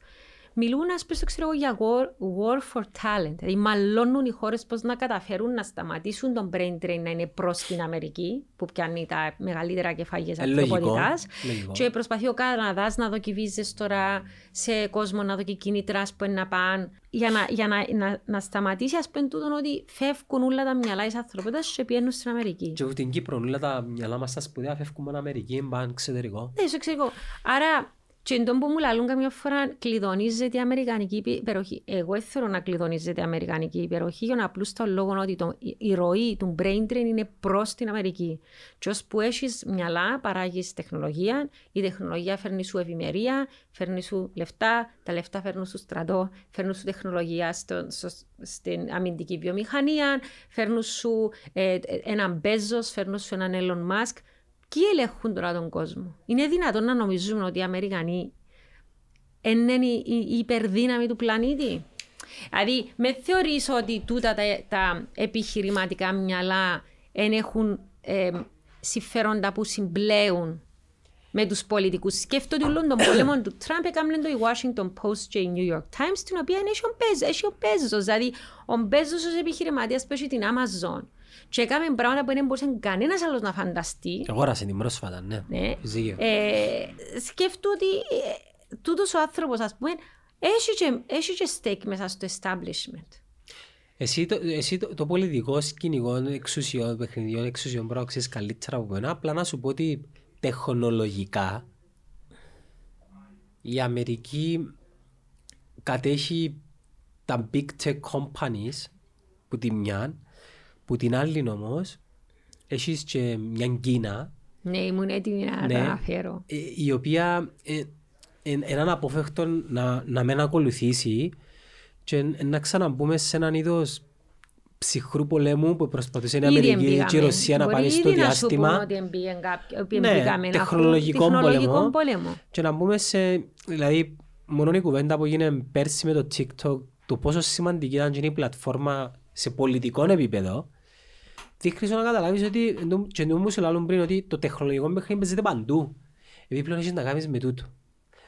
μιλούν 0.60 0.91
ας 0.95 1.01
πούμε, 1.03 1.16
στο 1.16 1.26
ξέρω, 1.26 1.47
εγώ, 1.47 1.57
για 1.57 1.78
war, 1.80 2.05
war 2.38 2.60
for 2.74 2.82
talent. 2.82 3.36
Δηλαδή 3.36 3.55
μαλώνουν 3.55 4.26
οι 4.26 4.30
χώρες 4.30 4.66
πώς 4.66 4.82
να 4.82 4.95
καταφέρουν 4.95 5.53
να 5.53 5.64
σταματήσουν 5.64 6.34
τον 6.34 6.49
brain 6.53 6.78
drain 6.86 6.99
να 7.03 7.10
είναι 7.10 7.28
προς 7.28 7.57
την 7.57 7.82
Αμερική, 7.82 8.43
που 8.55 8.66
πιάνει 8.74 9.05
τα 9.05 9.34
μεγαλύτερα 9.38 9.93
κεφάλια 9.93 10.36
Ε, 10.38 10.45
λογικό, 10.45 10.76
ανθρωπότητας. 10.76 11.26
λογικό. 11.45 11.72
Και 11.72 11.89
προσπαθεί 11.89 12.28
ο 12.28 12.34
Καναδάς 12.34 12.97
να 12.97 13.10
δοκεί 13.10 13.34
βίζες 13.34 13.74
τώρα 13.74 14.22
σε 14.51 14.88
κόσμο, 14.88 15.24
να 15.24 15.36
δοκεί 15.36 15.55
κίνητρα 15.55 16.03
που 16.18 16.24
είναι 16.24 16.34
να 16.34 16.47
πάνε, 16.47 16.91
για 17.10 17.30
να, 17.30 17.45
για 17.49 17.68
να, 17.68 17.78
να, 17.97 18.22
να 18.26 18.39
σταματήσει 18.39 18.95
ας 18.97 19.10
πούμε 19.10 19.28
τούτον 19.28 19.51
ότι 19.51 19.86
φεύγουν 19.88 20.43
όλα 20.43 20.64
τα 20.64 20.76
μυαλά 20.76 21.05
της 21.05 21.16
ανθρωπότητας 21.16 21.74
και 21.76 21.86
πιένουν 21.86 22.12
στην 22.12 22.32
Αμερική. 22.32 22.72
Και 22.74 22.84
από 22.84 22.93
την 22.93 23.10
Κύπρο 23.10 23.38
όλα 23.38 23.60
τα 23.60 23.82
μυαλά 23.88 24.18
μας 24.18 24.34
τα 24.34 24.39
σπουδαία 24.41 24.76
φεύγουν 24.76 24.95
από 24.99 25.07
την 25.10 25.18
Αμερική, 25.18 25.62
πάνε 25.70 25.88
εξωτερικό. 25.91 26.53
Ναι, 26.62 26.68
σου 26.68 26.76
εξηγώ. 26.76 27.12
Άρα, 27.43 27.97
και 28.30 28.36
εντός 28.36 28.58
που 28.58 28.68
μου 28.68 28.78
λαλούν 28.78 29.08
καμιά 29.08 29.30
φορά 29.30 29.68
κλειδονίζεται 29.68 30.58
η 30.58 30.60
Αμερικανική 30.60 31.24
υπεροχή. 31.26 31.82
Εγώ 31.86 32.12
δεν 32.12 32.22
θέλω 32.22 32.48
να 32.48 32.60
κλειδονίζεται 32.60 33.22
η 33.22 33.24
Αμερικανική 33.24 33.82
υπεροχή 33.82 34.26
για 34.26 34.36
να 34.36 34.46
απλούς 34.46 34.74
το 34.74 34.86
λόγο 34.86 35.12
ότι 35.20 35.36
το, 35.36 35.56
η, 35.60 35.76
η 35.78 35.94
ροή 35.94 36.36
του 36.40 36.56
brain 36.62 36.92
drain 36.92 36.96
είναι 36.96 37.30
προς 37.40 37.76
την 37.76 37.90
Αμερική. 37.90 38.40
Και 38.80 38.90
ως 38.90 39.04
που 39.04 39.22
έχεις 39.22 39.64
μυαλά 39.68 40.20
παράγεις 40.20 40.74
τεχνολογία, 40.74 41.50
η 41.72 41.82
τεχνολογία 41.82 42.38
φέρνει 42.38 42.64
σου 42.64 42.78
ευημερία, 42.78 43.48
φέρνει 43.72 44.02
σου 44.02 44.32
λεφτά, 44.34 44.94
τα 45.04 45.14
λεφτά 45.14 45.42
φέρνουν 45.42 45.66
σου 45.66 45.78
στρατό, 45.78 46.30
φέρνουν 46.50 46.74
σου 46.74 46.84
τεχνολογία 46.84 47.54
στο, 47.54 47.86
στο, 47.90 48.10
στην 48.42 48.92
αμυντική 48.92 49.38
βιομηχανία, 49.38 50.22
φέρνουν 50.50 50.84
σου 50.84 51.32
ε, 51.54 51.74
ε, 51.74 51.80
έναν 52.04 52.34
Μπέζος, 52.34 52.90
φέρνουν 52.90 53.20
σου 53.20 53.36
έναν 53.36 53.52
Elon 53.54 53.92
Musk. 53.92 54.18
Ποιοι 54.70 54.84
ελέγχουν 54.92 55.34
τώρα 55.34 55.54
τον 55.54 55.70
κόσμο. 55.70 56.16
Είναι 56.26 56.48
δυνατόν 56.48 56.84
να 56.84 56.94
νομίζουμε 56.94 57.44
ότι 57.44 57.60
οι 57.60 57.62
Αμερικανοί 57.62 58.34
είναι 59.42 59.74
η, 59.74 60.04
η, 60.06 60.26
η 60.30 60.38
υπερδύναμη 60.38 61.08
του 61.08 61.16
πλανήτη; 61.16 61.86
Δηλαδή, 62.50 62.92
με 62.96 63.14
θεωρείς 63.14 63.70
ότι 63.70 64.04
τούτα 64.06 64.34
τα, 64.34 64.44
τα 64.70 65.08
επιχειρηματικά 65.14 66.14
μυαλά 66.14 66.84
εν 67.12 67.32
έχουν 67.32 67.80
ε, 68.02 68.32
συμφέροντα 68.80 69.52
που 69.52 69.64
συμπλέουν 69.64 70.62
με 71.32 71.46
τους 71.46 71.66
πολιτικούς; 71.66 72.20
Σκέφτονται 72.20 72.66
όλων 72.66 72.88
των 72.88 72.98
πόλεμων 72.98 73.44
του 73.44 73.58
Τραμπ 73.58 73.86
έκαμε 73.86 74.18
το 74.18 74.30
η 74.30 74.38
Washington 74.40 74.92
Post 75.02 75.20
και 75.30 75.40
η 75.40 75.54
New 75.56 75.74
York 75.76 75.84
Times 75.98 76.20
την 76.26 76.38
οποία 76.42 76.58
έχει 76.72 76.86
ο 76.86 76.96
Μπέζος. 76.98 77.30
Έχει 77.30 77.46
ο 77.46 77.56
Μπέζος. 77.60 78.04
Δηλαδή, 78.04 78.34
ο 78.66 78.78
Μπέζος 78.78 79.26
ως 79.26 79.36
επιχειρηματίας 79.40 80.08
που 80.08 80.14
έχει 80.14 80.28
την 80.28 80.42
Amazon 80.42 81.02
και 81.50 81.62
έκαμε 81.62 81.96
πράγματα 81.96 82.26
που 82.26 82.34
δεν 82.34 82.46
μπορούσε 82.46 82.78
κανένας 82.80 83.22
άλλος 83.22 83.42
να 83.42 83.54
φανταστεί. 83.54 84.26
Αγόρασε 84.28 84.66
την 84.66 84.78
πρόσφατα, 84.78 85.22
ναι. 85.22 85.44
Ναι. 85.48 85.76
Ζήγιο. 85.84 86.16
Ε, 86.20 86.86
σκέφτομαι 87.26 87.76
ότι 87.76 87.86
ε, 87.86 88.76
τούτος 88.82 89.14
ο 89.14 89.20
άνθρωπος, 89.20 89.60
ας 89.60 89.76
πούμε, 89.78 89.90
έχει 90.40 90.76
και, 90.76 91.00
έχει 91.06 91.34
και 91.34 91.50
stake 91.62 91.86
μέσα 91.86 92.08
στο 92.08 92.28
establishment. 92.28 93.20
Εσύ, 93.98 94.26
το, 94.26 94.40
εσύ 94.44 94.78
το, 94.78 94.94
το 94.94 95.06
πολιτικό 95.06 95.62
σκηνικό 95.62 96.16
εξουσιών, 96.16 96.98
παιχνιδιών 96.98 97.46
εξουσιών 97.46 97.86
μπορεί 97.86 98.00
να 98.00 98.06
ξέρεις 98.06 98.30
καλύτερα 98.30 98.78
από 98.78 98.88
μένα. 98.94 99.10
Απλά 99.10 99.34
να 99.34 99.44
σου 99.44 99.60
πω 99.60 99.68
ότι 99.68 100.10
τεχνολογικά 100.40 101.68
η 103.62 103.82
Αμερική 103.82 104.74
κατέχει 105.84 106.62
τα 107.26 107.50
big 107.54 107.66
tech 107.84 108.00
companies 108.00 108.86
που 109.48 109.58
τη 109.58 109.72
μια, 109.72 110.18
που 110.90 110.96
την 110.96 111.16
άλλη 111.16 111.50
όμως 111.50 111.98
έχεις 112.68 113.04
και 113.04 113.38
μια 113.40 113.68
Κίνα 113.68 114.32
Ναι, 114.62 114.78
ήμουν 114.78 115.10
έτοιμη 115.10 115.44
να 115.46 115.62
Ναι. 115.68 115.74
τα 115.74 115.80
αναφέρω. 115.80 116.44
ε, 116.46 116.56
η 116.76 116.92
οποία 116.92 117.50
ε, 117.64 117.82
είναι 118.44 118.66
έναν 118.70 118.90
απόφευκτο 118.90 119.46
να, 119.70 120.04
να 120.08 120.24
μην 120.24 120.40
ακολουθήσει 120.40 121.32
και 122.04 122.18
ε, 122.18 122.44
να 122.44 122.60
ξαναμπούμε 122.60 123.18
σε 123.18 123.38
έναν 123.38 123.54
είδος 123.54 124.02
ψυχρού 124.78 125.28
πολέμου 125.28 125.76
που 125.76 125.88
προσπαθούσε 125.88 126.38
η 126.38 126.40
Ήδη 126.40 126.48
Αμερική 126.48 126.72
εμπήκαμε. 126.72 127.04
και 127.10 127.18
η 127.18 127.20
Ρωσία 127.20 127.58
να 127.58 127.64
Μπορεί 127.64 127.76
πάει 127.76 127.90
στο 127.90 128.10
ήδη 128.10 128.20
να 128.20 128.32
σου 128.32 128.40
πούν 128.48 128.50
διάστημα 128.50 128.80
ότι 128.82 128.96
εμπήγαν 128.96 129.42
κάποιο- 129.42 129.80
ότι 129.80 130.00
Ναι, 130.00 130.10
εμπήκαμε 130.10 130.48
ένα 130.48 130.58
τεχνολογικό 130.58 131.18
χρόνο- 131.24 131.36
τεχνολογικό 131.42 131.72
πόλεμο. 131.90 131.90
πόλεμο. 131.92 132.36
και 132.52 132.62
να 132.62 132.72
μπούμε 132.72 132.98
σε, 132.98 133.44
δηλαδή 133.68 134.16
μόνο 134.46 134.72
η 134.72 134.82
κουβέντα 134.82 135.18
που 135.18 135.26
έγινε 135.26 135.52
πέρσι 135.72 136.06
με 136.08 136.14
το 136.14 136.28
TikTok 136.38 136.80
το 137.06 137.18
πόσο 137.18 137.42
σημαντική 137.42 137.96
ήταν 137.96 138.12
και 138.12 138.18
είναι 138.18 138.28
η 138.28 138.32
πλατφόρμα 138.32 139.12
σε 139.34 139.50
πολιτικό 139.50 140.04
επίπεδο 140.04 140.70
δείχνεις 141.62 141.89
σου 141.89 141.95
να 141.97 142.03
καταλάβεις 142.03 142.43
ότι 142.43 142.68
εντό- 142.68 143.07
και 143.07 143.22
εντό 143.22 143.38
μου 143.38 143.49
σου 143.49 143.62
λάλλον 143.62 143.86
πριν 143.86 143.99
ότι 143.99 144.26
το 144.28 144.39
τεχνολογικό 144.39 144.93
παιχνίδι 144.93 145.20
παίζεται 145.22 145.41
παντού. 145.41 145.95
Επειδή 146.43 146.64
πλέον 146.64 146.80
έχεις 146.80 146.93
να 146.93 147.03
κάνεις 147.03 147.28
με 147.28 147.38
τούτο. 147.39 147.64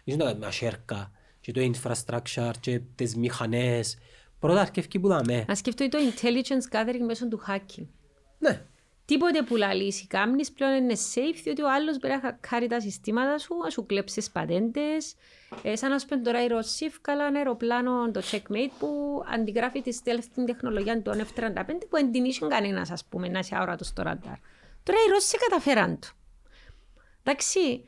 Έχεις 0.04 0.20
να 0.20 0.26
κάνεις 0.26 0.40
με 0.40 0.46
ασέρκα 0.46 1.12
και 1.42 1.52
το 1.52 1.72
infrastructure 1.74 2.52
και 2.60 2.82
τις 2.96 3.16
μηχανές. 3.16 3.98
Πρώτα 4.40 4.62
αρκεύει 4.62 5.00
που 5.00 5.08
δαμε 5.08 5.46
Να 5.48 5.56
σκεφτώ 5.56 5.90
το 5.90 5.98
intelligence 5.98 6.76
gathering 6.76 7.06
μέσω 7.06 7.28
του 7.28 7.42
hacking. 7.48 7.86
ναι 8.40 8.66
Τίποτε 9.06 9.42
που 9.42 9.56
λαλείς 9.56 10.02
ή 10.02 10.08
κάμνεις 10.08 10.52
πλέον 10.52 10.74
είναι 10.74 10.96
safe, 11.14 11.40
διότι 11.44 11.62
ο 11.62 11.72
άλλος 11.72 12.00
μπορεί 12.00 12.14
να 12.14 12.20
χακάρει 12.20 12.68
τα 12.68 12.80
συστήματα 12.80 13.38
σου, 13.38 13.56
να 13.64 13.70
σου 13.70 13.86
κλέψεις 13.86 14.24
τις 14.24 14.32
πατέντες. 14.32 15.16
Ε, 15.64 15.76
σαν 15.76 15.90
να 15.90 16.00
σου 16.00 16.06
πει 16.06 16.20
τώρα 16.20 16.44
η 16.44 16.48
Ρωσή 16.48 16.88
βγάλα 16.88 17.26
ένα 17.26 17.38
αεροπλάνο, 17.38 18.12
το 18.12 18.22
Checkmate, 18.32 18.72
που 18.80 19.22
αντιγράφει 19.34 19.82
τη 19.82 20.00
stealth 20.04 20.44
τεχνολογία 20.46 21.02
του 21.02 21.12
F-35, 21.12 21.64
που 21.66 21.88
δεν 21.92 22.12
την 22.12 22.26
είχε 22.26 22.46
κανένας, 22.48 22.92
ας 22.92 23.06
πούμε, 23.06 23.28
να 23.28 23.40
είσαι 23.40 23.56
αόρατος 23.56 23.88
στο 23.88 24.02
ραντάρ. 24.02 24.38
Τώρα 24.84 25.00
οι 25.08 25.10
Ρώσοι 25.12 25.38
καταφέραν 25.38 26.00
το. 26.00 26.08
Εντάξει, 27.24 27.86